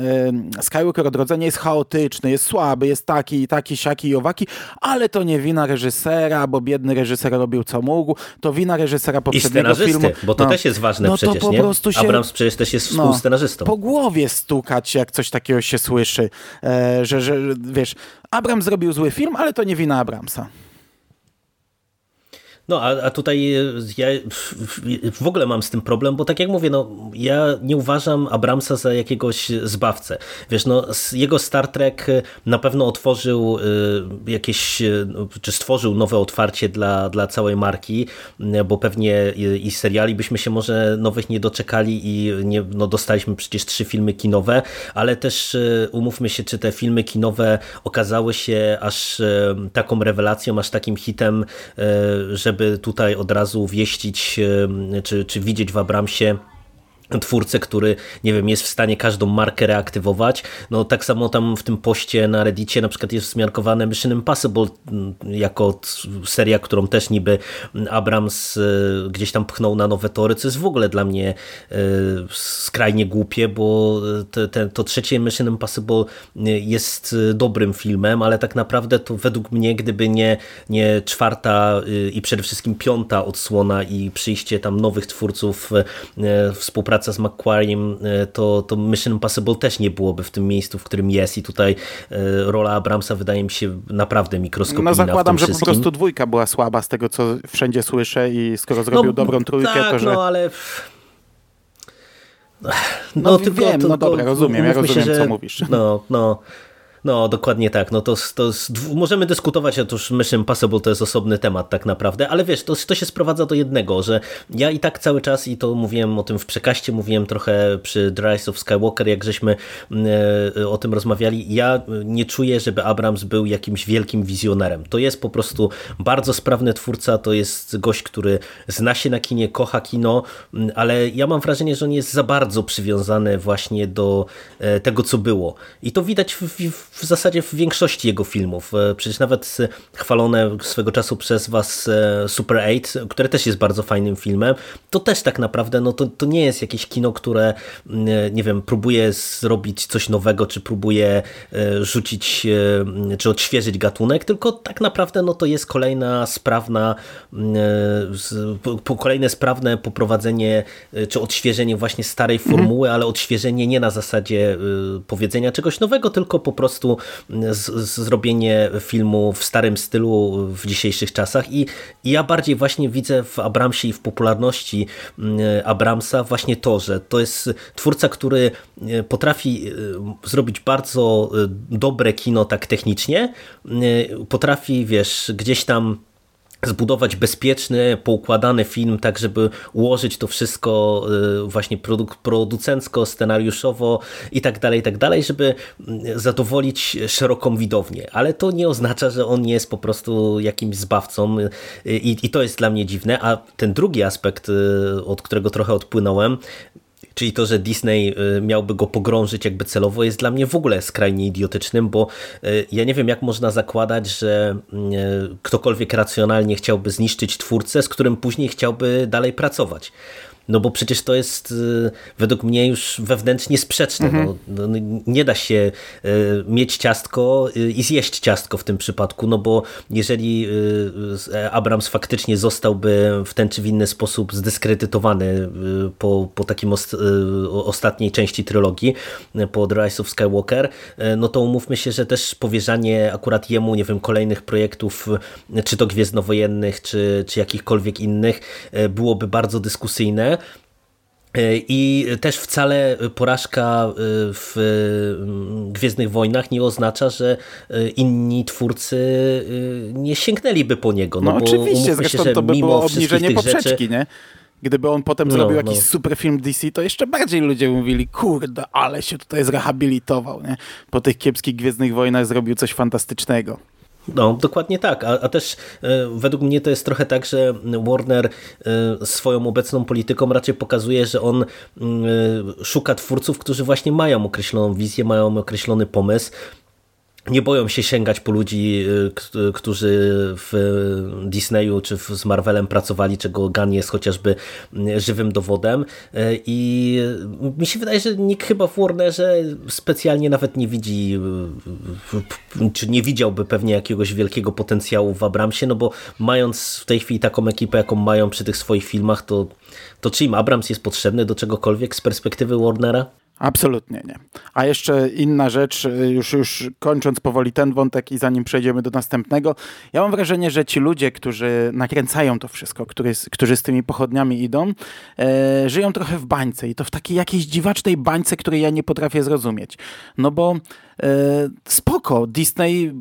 e, 0.58 0.62
Skywalker 0.64 1.08
Odrodzenie 1.08 1.46
jest 1.46 1.58
chaotyczny, 1.58 2.32
jest 2.32 2.46
słaby, 2.46 2.88
jest 2.88 3.06
taki, 3.06 3.48
taki, 3.48 3.78
siaki 3.78 4.08
i 4.08 4.16
owaki, 4.16 4.48
ale 4.82 5.10
to 5.10 5.24
nie 5.24 5.40
wina 5.40 5.66
reżysera, 5.66 6.48
bo 6.48 6.62
biedny 6.62 6.94
reżyser 6.94 7.32
robił 7.32 7.64
co 7.64 7.82
mógł, 7.82 8.16
to 8.42 8.54
wina 8.54 8.78
reżysera 8.78 9.22
poprzedniego 9.22 9.76
filmu. 9.76 10.10
bo 10.24 10.36
to 10.36 10.44
no, 10.44 10.50
też 10.50 10.66
jest 10.66 10.80
ważne 10.80 11.10
no 11.10 11.18
przecież, 11.18 11.36
to 11.36 11.48
po 11.48 11.52
nie? 11.52 11.60
prostu 11.60 11.92
się, 11.92 12.00
Abrams 12.00 12.32
przecież 12.32 12.56
też 12.56 12.74
jest 12.74 12.98
no, 12.98 13.04
współscenarzystą. 13.04 13.66
po 13.66 13.78
głowie 13.78 14.30
stukać, 14.30 14.96
jak 14.96 15.12
coś 15.12 15.30
takiego 15.30 15.62
się 15.62 15.78
słyszy, 15.78 16.30
że, 17.02 17.22
że 17.22 17.36
wiesz, 17.74 17.96
Abrams 18.32 18.66
zrobił 18.66 18.94
zły 18.94 19.12
film, 19.12 19.36
ale 19.36 19.54
to 19.54 19.64
nie 19.64 19.76
wina 19.76 20.00
Abramsa. 20.00 20.48
No, 22.70 22.82
a, 22.82 23.02
a 23.02 23.10
tutaj 23.10 23.54
e, 23.56 23.64
ja 23.98 24.08
w 25.14 25.28
ogóle 25.28 25.46
mam 25.46 25.64
z 25.64 25.70
tym 25.70 25.82
problem, 25.82 26.16
bo 26.16 26.26
tak 26.26 26.40
jak 26.40 26.50
mówię, 26.50 26.70
no, 26.70 26.90
ja 27.14 27.46
nie 27.62 27.78
uważam 27.78 28.28
Abramsa 28.32 28.76
za 28.76 28.94
jakiegoś 28.94 29.50
zbawcę. 29.64 30.18
Wiesz, 30.50 30.66
no, 30.66 30.86
jego 31.14 31.40
Star 31.40 31.68
Trek 31.68 32.10
e, 32.10 32.22
na 32.46 32.60
pewno 32.60 32.88
otworzył 32.88 33.60
e, 34.28 34.32
jakieś, 34.32 34.82
czy 35.42 35.52
stworzył 35.52 35.96
nowe 35.96 36.18
otwarcie 36.18 36.70
dla, 36.70 37.10
dla 37.10 37.28
całej 37.28 37.56
marki, 37.56 38.08
bo 38.66 38.78
pewnie 38.78 39.34
i 39.62 39.72
seriali 39.72 40.16
byśmy 40.16 40.38
się 40.38 40.50
może 40.50 40.98
nowych 41.00 41.30
nie 41.30 41.40
doczekali 41.40 42.02
i 42.04 42.46
nie, 42.46 42.64
no, 42.74 42.88
dostaliśmy 42.88 43.36
przecież 43.36 43.66
trzy 43.66 43.86
filmy 43.86 44.14
kinowe, 44.14 44.62
ale 44.94 45.16
też 45.16 45.58
umówmy 45.92 46.30
się, 46.30 46.44
czy 46.44 46.60
te 46.60 46.72
filmy 46.72 47.04
kinowe 47.04 47.60
okazały 47.84 48.34
się 48.34 48.78
aż 48.82 49.22
taką 49.74 50.04
rewelacją, 50.04 50.60
aż 50.60 50.70
takim 50.70 50.96
hitem, 50.96 51.46
żeby 52.34 52.59
żeby 52.60 52.78
tutaj 52.78 53.16
od 53.16 53.32
razu 53.32 53.68
wieścić 53.68 54.40
czy, 55.04 55.26
czy 55.26 55.40
widzieć 55.40 55.72
w 55.72 55.78
Abramsie 55.78 56.38
twórcę, 57.22 57.60
który, 57.60 57.96
nie 58.24 58.34
wiem, 58.34 58.50
jest 58.50 58.64
w 58.64 58.68
stanie 58.68 58.98
każdą 58.98 59.26
markę 59.26 59.68
reaktywować. 59.68 60.44
No 60.72 60.86
tak 60.86 61.06
samo 61.06 61.30
tam 61.30 61.58
w 61.58 61.64
tym 61.64 61.78
poście 61.78 62.28
na 62.28 62.44
Reddicie 62.44 62.82
na 62.82 62.90
przykład 62.90 63.14
jest 63.14 63.28
wzmiankowane 63.28 63.88
Mission 63.88 64.12
Impossible 64.12 64.66
mm, 64.88 65.16
jako 65.24 65.80
seria, 66.26 66.60
którą 66.60 66.88
też 66.88 67.10
niby 67.10 67.38
Abrams 67.90 68.58
e, 68.58 68.62
gdzieś 69.10 69.32
tam 69.32 69.46
pchnął 69.46 69.76
na 69.76 69.88
nowe 69.88 70.10
tory, 70.10 70.36
co 70.36 70.48
jest 70.48 70.58
w 70.58 70.66
ogóle 70.66 70.90
dla 70.90 71.06
mnie 71.06 71.34
e, 71.72 71.76
skrajnie 72.32 73.06
głupie, 73.06 73.48
bo 73.48 74.02
te, 74.32 74.48
te, 74.48 74.70
to 74.70 74.84
trzecie 74.84 75.20
Mission 75.20 75.48
Impossible 75.48 76.04
jest 76.62 77.16
dobrym 77.34 77.74
filmem, 77.74 78.22
ale 78.22 78.40
tak 78.40 78.56
naprawdę 78.56 79.00
to 79.00 79.18
według 79.18 79.52
mnie, 79.52 79.76
gdyby 79.76 80.10
nie, 80.10 80.38
nie 80.70 81.02
czwarta 81.06 81.82
i 82.14 82.22
przede 82.22 82.44
wszystkim 82.44 82.76
piąta 82.76 83.26
odsłona 83.26 83.84
i 83.84 84.12
przyjście 84.12 84.60
tam 84.60 84.80
nowych 84.80 85.06
twórców, 85.06 85.72
współpracy 86.56 86.99
współpraca 87.00 87.14
z 87.14 87.20
Macquariem, 87.20 87.98
e, 88.04 88.28
to, 88.28 88.62
to 88.62 88.76
Mission 88.76 89.14
Impossible 89.14 89.56
też 89.56 89.80
nie 89.80 89.92
byłoby 89.92 90.24
w 90.24 90.32
tym 90.32 90.48
miejscu, 90.48 90.78
w 90.78 90.84
którym 90.84 91.12
jest 91.12 91.38
i 91.38 91.44
tutaj 91.44 91.76
e, 92.12 92.18
rola 92.52 92.72
Abramsa 92.72 93.16
wydaje 93.16 93.44
mi 93.44 93.52
się 93.52 93.80
naprawdę 93.90 94.40
mikroskopijna 94.40 94.92
No 94.92 94.96
zakładam, 94.96 95.38
że 95.38 95.46
wszystkim. 95.46 95.66
po 95.66 95.72
prostu 95.72 95.92
dwójka 95.92 96.28
była 96.28 96.46
słaba 96.46 96.82
z 96.82 96.88
tego, 96.88 97.10
co 97.10 97.36
wszędzie 97.48 97.84
słyszę 97.84 98.30
i 98.30 98.58
skoro 98.58 98.84
zrobił 98.84 99.12
no, 99.12 99.14
dobrą 99.14 99.44
trójkę, 99.44 99.74
tak, 99.74 99.92
to 99.92 100.00
że... 100.00 100.14
no 100.14 100.24
ale... 100.24 100.50
No, 102.62 102.72
no 103.16 103.38
tylko, 103.38 103.62
wiem, 103.62 103.82
to, 103.82 103.88
no 103.88 103.98
dobra, 103.98 104.24
rozumiem, 104.24 104.66
ja 104.66 104.74
rozumiem, 104.74 105.06
się, 105.06 105.14
że, 105.14 105.18
co 105.18 105.28
mówisz. 105.28 105.64
No, 105.70 106.04
no, 106.10 106.40
no, 107.04 107.28
dokładnie 107.28 107.70
tak. 107.70 107.92
No 107.92 108.02
to, 108.02 108.16
to 108.36 108.52
możemy 108.96 109.26
dyskutować, 109.26 109.80
otóż 109.80 110.12
Mission 110.12 110.40
Impossible 110.40 110.80
to 110.80 110.90
jest 110.90 111.02
osobny 111.02 111.38
temat 111.38 111.70
tak 111.70 111.86
naprawdę, 111.86 112.30
ale 112.30 112.46
wiesz, 112.46 112.64
to, 112.64 112.74
to 112.88 112.96
się 112.96 113.06
sprowadza 113.06 113.46
do 113.46 113.56
jednego, 113.56 114.04
że 114.04 114.20
ja 114.50 114.72
i 114.72 114.80
tak 114.80 115.00
cały 115.00 115.22
czas, 115.22 115.48
i 115.48 115.58
to 115.58 115.76
mówiłem 115.76 116.20
o 116.20 116.24
tym 116.24 116.40
w 116.40 116.46
przekaście, 116.46 116.92
mówiłem 116.92 117.26
trochę 117.26 117.80
przy 117.84 118.12
The 118.12 118.50
of 118.50 118.60
Skywalker, 118.60 119.08
jak 119.08 119.24
żeśmy 119.24 119.56
e, 120.56 120.68
o 120.68 120.78
tym 120.78 120.94
rozmawiali, 120.94 121.54
ja 121.54 121.82
nie 122.06 122.26
czuję, 122.26 122.60
żeby 122.60 122.84
Abrams 122.84 123.24
był 123.24 123.46
jakimś 123.46 123.86
wielkim 123.86 124.24
wizjonerem. 124.24 124.84
To 124.90 124.98
jest 124.98 125.22
po 125.22 125.30
prostu 125.30 125.70
bardzo 126.00 126.34
sprawny 126.34 126.74
twórca, 126.74 127.18
to 127.18 127.34
jest 127.34 127.78
gość, 127.78 128.04
który 128.04 128.40
zna 128.68 128.96
się 128.96 129.10
na 129.10 129.20
kinie, 129.20 129.50
kocha 129.50 129.82
kino, 129.82 130.24
ale 130.76 131.10
ja 131.10 131.28
mam 131.28 131.42
wrażenie, 131.42 131.76
że 131.76 131.86
on 131.86 131.92
jest 131.92 132.14
za 132.14 132.24
bardzo 132.24 132.64
przywiązany 132.64 133.38
właśnie 133.38 133.88
do 133.88 134.26
e, 134.60 134.80
tego, 134.80 135.04
co 135.04 135.18
było. 135.18 135.56
I 135.84 135.92
to 135.92 136.04
widać 136.04 136.34
w, 136.34 136.42
w 136.72 136.89
w 136.92 137.06
zasadzie 137.06 137.42
w 137.42 137.56
większości 137.56 138.08
jego 138.08 138.24
filmów. 138.24 138.74
E, 138.74 138.96
przecież 138.96 139.20
nawet 139.20 139.58
chwalone 139.94 140.58
swego 140.62 140.92
czasu 140.92 141.18
przez 141.18 141.50
was 141.50 141.88
e, 141.88 142.30
Super 142.30 142.58
8, 142.58 143.08
które 143.08 143.30
też 143.30 143.46
jest 143.46 143.58
bardzo 143.58 143.84
fajnym 143.84 144.16
filmem, 144.16 144.56
to 144.90 145.00
też 145.00 145.22
tak 145.22 145.40
naprawdę 145.40 145.82
no 145.82 145.94
to, 145.94 146.08
to 146.08 146.26
nie 146.26 146.46
jest 146.46 146.62
jakieś 146.62 146.86
kino, 146.86 147.14
które 147.14 147.54
nie 148.32 148.44
wiem, 148.44 148.62
próbuje 148.62 149.14
zrobić 149.14 149.86
coś 149.86 150.10
nowego, 150.10 150.46
czy 150.46 150.62
próbuje 150.62 151.24
e, 151.54 151.86
rzucić, 151.86 152.48
czy 153.18 153.30
odświeżyć 153.30 153.78
gatunek, 153.78 154.26
tylko 154.26 154.52
tak 154.52 154.82
naprawdę 154.82 155.22
no 155.22 155.34
to 155.34 155.46
jest 155.46 155.66
kolejna 155.66 156.26
sprawna 156.26 156.96
kolejne 159.00 159.30
sprawne 159.30 159.78
poprowadzenie, 159.78 160.64
czy 161.10 161.22
odświeżenie 161.22 161.78
właśnie 161.78 162.04
starej 162.04 162.38
mhm. 162.38 162.56
formuły, 162.56 162.92
ale 162.92 163.06
odświeżenie 163.06 163.68
nie 163.68 163.80
na 163.80 163.90
zasadzie 163.90 164.58
powiedzenia 165.08 165.52
czegoś 165.52 165.80
nowego, 165.80 166.10
tylko 166.10 166.40
po 166.40 166.52
prostu 166.52 166.79
prostu 166.80 166.98
z, 167.52 167.66
z 167.66 168.00
zrobienie 168.00 168.70
filmu 168.80 169.34
w 169.34 169.44
starym 169.44 169.78
stylu 169.78 170.48
w 170.48 170.66
dzisiejszych 170.66 171.14
czasach. 171.14 171.52
I, 171.52 171.66
i 172.04 172.12
ja 172.12 172.24
bardziej 172.24 172.56
właśnie 172.56 172.90
widzę 172.90 173.24
w 173.24 173.40
Abramsie 173.40 173.88
i 173.88 173.94
w 173.94 174.00
popularności 174.00 174.88
mm, 175.20 175.40
Abramsa 175.66 176.24
właśnie 176.24 176.56
to, 176.56 176.80
że 176.80 177.00
to 177.00 177.20
jest 177.20 177.50
twórca, 177.76 178.10
który 178.10 178.52
e, 178.88 179.04
potrafi 179.04 179.68
e, 179.68 179.72
zrobić 180.30 180.60
bardzo 180.60 181.32
e, 181.34 181.48
dobre 181.78 182.14
kino 182.14 182.46
tak 182.46 182.68
technicznie, 182.68 183.34
potrafi, 184.30 184.86
wiesz, 184.86 185.32
gdzieś 185.36 185.66
tam 185.66 185.98
zbudować 186.66 187.16
bezpieczny, 187.16 187.98
poukładany 188.04 188.64
film, 188.64 189.00
tak 189.00 189.20
żeby 189.20 189.50
ułożyć 189.74 190.18
to 190.18 190.28
wszystko 190.28 191.06
y, 191.46 191.48
właśnie 191.48 191.78
produ 191.78 192.08
producencko, 192.24 193.06
scenariuszowo 193.06 194.00
i 194.32 194.42
tak 194.42 194.60
dalej, 194.60 194.80
i 194.80 194.84
tak 194.84 194.98
dalej, 194.98 195.24
żeby 195.24 195.56
mm, 195.88 196.20
zadowolić 196.20 196.98
szeroką 197.08 197.58
widownię. 197.58 198.08
Ale 198.12 198.34
to 198.34 198.52
nie 198.52 198.70
oznacza, 198.70 199.10
że 199.10 199.26
on 199.26 199.48
jest 199.48 199.70
po 199.70 199.78
prostu 199.78 200.40
jakimś 200.40 200.76
zbawcą 200.76 201.40
y, 201.40 201.50
i, 201.86 202.26
i 202.26 202.30
to 202.30 202.42
jest 202.42 202.58
dla 202.58 202.70
mnie 202.70 202.86
dziwne. 202.86 203.20
A 203.22 203.38
ten 203.38 203.74
drugi 203.74 204.04
aspekt, 204.04 204.50
y, 204.50 205.06
od 205.06 205.22
którego 205.22 205.50
trochę 205.50 205.74
odpłynąłem, 205.74 206.38
czyli 207.14 207.34
to, 207.34 207.46
że 207.46 207.60
Disney 207.60 208.16
y, 208.38 208.42
miałby 208.42 208.76
go 208.76 208.88
pogrążyć 208.88 209.46
jakby 209.46 209.66
celowo 209.66 210.04
jest 210.04 210.20
dla 210.20 210.32
mnie 210.32 210.48
w 210.48 210.56
ogóle 210.56 210.82
skrajnie 210.82 211.28
idiotycznym, 211.28 211.90
bo 211.90 212.08
y, 212.44 212.66
ja 212.72 212.84
nie 212.84 212.94
wiem 212.94 213.08
jak 213.08 213.22
można 213.22 213.52
zakładać, 213.52 214.08
że 214.08 214.58
y, 214.74 214.78
ktokolwiek 215.42 215.94
racjonalnie 215.94 216.56
chciałby 216.56 216.92
zniszczyć 216.92 217.38
twórcę, 217.38 217.82
z 217.82 217.90
którym 217.90 218.18
później 218.18 218.48
chciałby 218.48 219.08
dalej 219.08 219.34
pracować. 219.34 219.92
No 220.50 220.60
bo 220.60 220.72
przecież 220.72 221.02
to 221.02 221.16
jest 221.16 221.52
y, 221.52 221.92
według 222.18 222.44
mnie 222.44 222.68
już 222.68 223.02
wewnętrznie 223.04 223.58
sprzeczne. 223.58 224.06
Mhm. 224.06 224.26
No, 224.26 224.36
no, 224.48 224.68
no, 224.68 225.02
nie 225.08 225.26
da 225.26 225.36
się 225.36 225.72
y, 226.06 226.44
mieć 226.48 226.78
ciastko 226.78 227.50
y, 227.58 227.72
i 227.72 227.84
zjeść 227.84 228.20
ciastko 228.20 228.58
w 228.58 228.64
tym 228.64 228.78
przypadku, 228.78 229.28
no 229.28 229.38
bo 229.38 229.64
jeżeli 229.90 230.48
Abrams 231.52 231.88
faktycznie 231.88 232.38
zostałby 232.38 233.24
w 233.26 233.34
ten 233.34 233.50
czy 233.50 233.62
w 233.62 233.66
inny 233.66 233.88
sposób 233.88 234.34
zdyskredytowany 234.34 235.50
po, 236.00 236.30
po 236.36 236.44
takim 236.44 236.74
ostatniej 237.52 238.12
części 238.12 238.44
trylogii, 238.44 238.94
po 239.52 239.68
The 239.68 239.76
Rise 239.76 240.02
of 240.02 240.10
Skywalker, 240.10 240.70
no 241.18 241.28
to 241.28 241.40
umówmy 241.40 241.78
się, 241.78 241.92
że 241.92 242.06
też 242.06 242.36
powierzanie 242.36 243.14
akurat 243.14 243.50
jemu, 243.50 243.76
nie 243.76 243.84
wiem, 243.84 244.00
kolejnych 244.00 244.42
projektów, 244.42 245.10
czy 245.66 245.78
to 245.78 245.88
Gwiezdnowojennych, 245.88 246.82
czy, 246.82 247.26
czy 247.28 247.40
jakichkolwiek 247.40 248.00
innych, 248.00 248.70
byłoby 248.90 249.28
bardzo 249.28 249.60
dyskusyjne 249.60 250.39
I 251.68 252.08
też 252.22 252.38
wcale 252.38 252.98
porażka 253.16 253.86
e, 253.90 253.94
w 254.34 254.56
mm, 255.22 255.72
Gwiezdnych 255.74 256.12
Wojnach 256.12 256.52
nie 256.52 256.64
oznacza, 256.64 257.10
że 257.10 257.38
e, 257.70 257.90
inni 257.90 258.46
twórcy 258.46 259.00
nie 259.94 260.16
sięgnęliby 260.16 260.78
po 260.78 260.92
niego. 260.92 261.22
No, 261.22 261.32
no 261.32 261.38
oczywiście, 261.38 261.96
zresztą 261.96 262.24
się, 262.24 262.34
to 262.34 262.42
by 262.42 262.54
było 262.54 262.86
obniżenie 262.86 263.32
poprzeczki, 263.32 263.70
rzeczy... 263.70 263.90
nie? 263.90 264.06
Gdyby 264.62 264.90
on 264.90 265.04
potem 265.04 265.28
no, 265.28 265.34
zrobił 265.34 265.58
jakiś 265.58 265.76
no. 265.76 265.82
super 265.82 266.16
film 266.16 266.42
DC, 266.42 266.72
to 266.72 266.82
jeszcze 266.82 267.08
bardziej 267.08 267.42
ludzie 267.42 267.70
mówili, 267.70 268.08
kurde, 268.08 268.64
ale 268.72 269.02
się 269.02 269.18
tutaj 269.18 269.44
zrehabilitował, 269.44 270.42
nie? 270.42 270.58
Po 270.90 271.02
tych 271.02 271.18
kiepskich 271.18 271.56
Gwiezdnych 271.56 271.94
Wojnach 271.94 272.26
zrobił 272.26 272.56
coś 272.56 272.74
fantastycznego. 272.74 273.60
No, 274.16 274.38
dokładnie 274.42 274.80
tak. 274.80 275.04
A, 275.04 275.20
a 275.22 275.30
też 275.30 275.56
e, 275.82 276.08
według 276.16 276.44
mnie 276.44 276.62
to 276.62 276.70
jest 276.70 276.86
trochę 276.86 277.06
tak, 277.06 277.26
że 277.26 277.54
Warner 277.88 278.30
e, 279.02 279.06
swoją 279.06 279.48
obecną 279.48 279.86
polityką 279.86 280.34
raczej 280.34 280.54
pokazuje, 280.54 281.06
że 281.06 281.22
on 281.22 281.44
e, 281.44 281.46
szuka 282.64 282.96
twórców, 282.96 283.40
którzy 283.40 283.64
właśnie 283.64 283.92
mają 283.92 284.26
określoną 284.26 284.74
wizję, 284.74 285.04
mają 285.04 285.38
określony 285.38 285.86
pomysł 285.86 286.32
nie 287.30 287.42
boją 287.42 287.68
się 287.68 287.84
sięgać 287.84 288.20
po 288.20 288.32
ludzi, 288.32 288.86
y, 289.50 289.54
którzy 289.54 289.90
w 290.38 290.54
Disneyu 291.26 291.82
czy 291.82 291.98
z 291.98 292.26
Marvelem 292.26 292.68
pracowali, 292.68 293.18
czego 293.18 293.50
Gunn 293.50 293.74
jest 293.74 293.90
chociażby 293.90 294.36
y, 294.74 295.00
żywym 295.00 295.32
dowodem. 295.32 295.82
Y, 295.82 296.42
I 296.46 297.00
mi 297.58 297.66
się 297.66 297.80
wydaje, 297.80 298.00
że 298.00 298.16
nikt 298.16 298.48
chyba 298.48 298.68
w 298.68 298.80
Warnerze 298.80 299.44
specjalnie 299.68 300.30
nawet 300.30 300.58
nie 300.58 300.68
widzi, 300.68 301.20
czy 302.74 302.90
nie 302.90 303.02
widziałby 303.02 303.46
pewnie 303.46 303.74
jakiegoś 303.74 304.14
wielkiego 304.14 304.52
potencjału 304.52 305.14
w 305.14 305.24
Abramsie, 305.24 305.68
no 305.68 305.76
bo 305.76 305.92
mając 306.20 306.78
w 306.78 306.86
tej 306.86 307.00
chwili 307.00 307.20
taką 307.20 307.48
ekipę, 307.48 307.78
jaką 307.78 307.96
mają 307.96 308.30
przy 308.30 308.44
tych 308.44 308.58
swoich 308.58 308.84
filmach, 308.84 309.22
to, 309.22 309.48
to 310.02 310.10
czy 310.10 310.26
im 310.26 310.34
Abrams 310.34 310.70
jest 310.70 310.84
potrzebny 310.84 311.26
do 311.26 311.36
czegokolwiek 311.36 311.96
z 311.96 312.02
perspektywy 312.02 312.58
Warnera? 312.58 313.06
Absolutnie 313.40 314.02
nie. 314.06 314.16
A 314.54 314.66
jeszcze 314.66 315.10
inna 315.10 315.50
rzecz, 315.50 315.86
y, 315.86 316.10
już, 316.10 316.34
już 316.34 316.70
kończąc 316.80 317.20
powoli 317.20 317.52
ten 317.52 317.74
wątek 317.74 318.12
i 318.12 318.18
zanim 318.18 318.44
przejdziemy 318.44 318.82
do 318.82 318.90
następnego, 318.90 319.56
ja 319.94 320.02
mam 320.02 320.12
wrażenie, 320.12 320.52
że 320.52 320.66
ci 320.66 320.80
ludzie, 320.80 321.12
którzy 321.12 321.72
nakręcają 321.74 322.40
to 322.40 322.48
wszystko, 322.48 322.86
którzy, 322.86 323.14
którzy 323.32 323.56
z 323.56 323.64
tymi 323.64 323.84
pochodniami 323.84 324.44
idą, 324.44 324.74
e, 325.20 325.70
żyją 325.70 325.94
trochę 325.94 326.18
w 326.18 326.26
bańce 326.26 326.68
i 326.68 326.76
to 326.76 326.84
w 326.84 326.92
takiej 326.92 327.18
jakiejś 327.18 327.46
dziwacznej 327.46 327.98
bańce, 327.98 328.38
której 328.38 328.62
ja 328.62 328.70
nie 328.70 328.84
potrafię 328.84 329.24
zrozumieć. 329.24 329.78
No 330.18 330.32
bo 330.32 330.56
e, 331.04 331.10
spoko, 331.68 332.28
Disney 332.28 332.94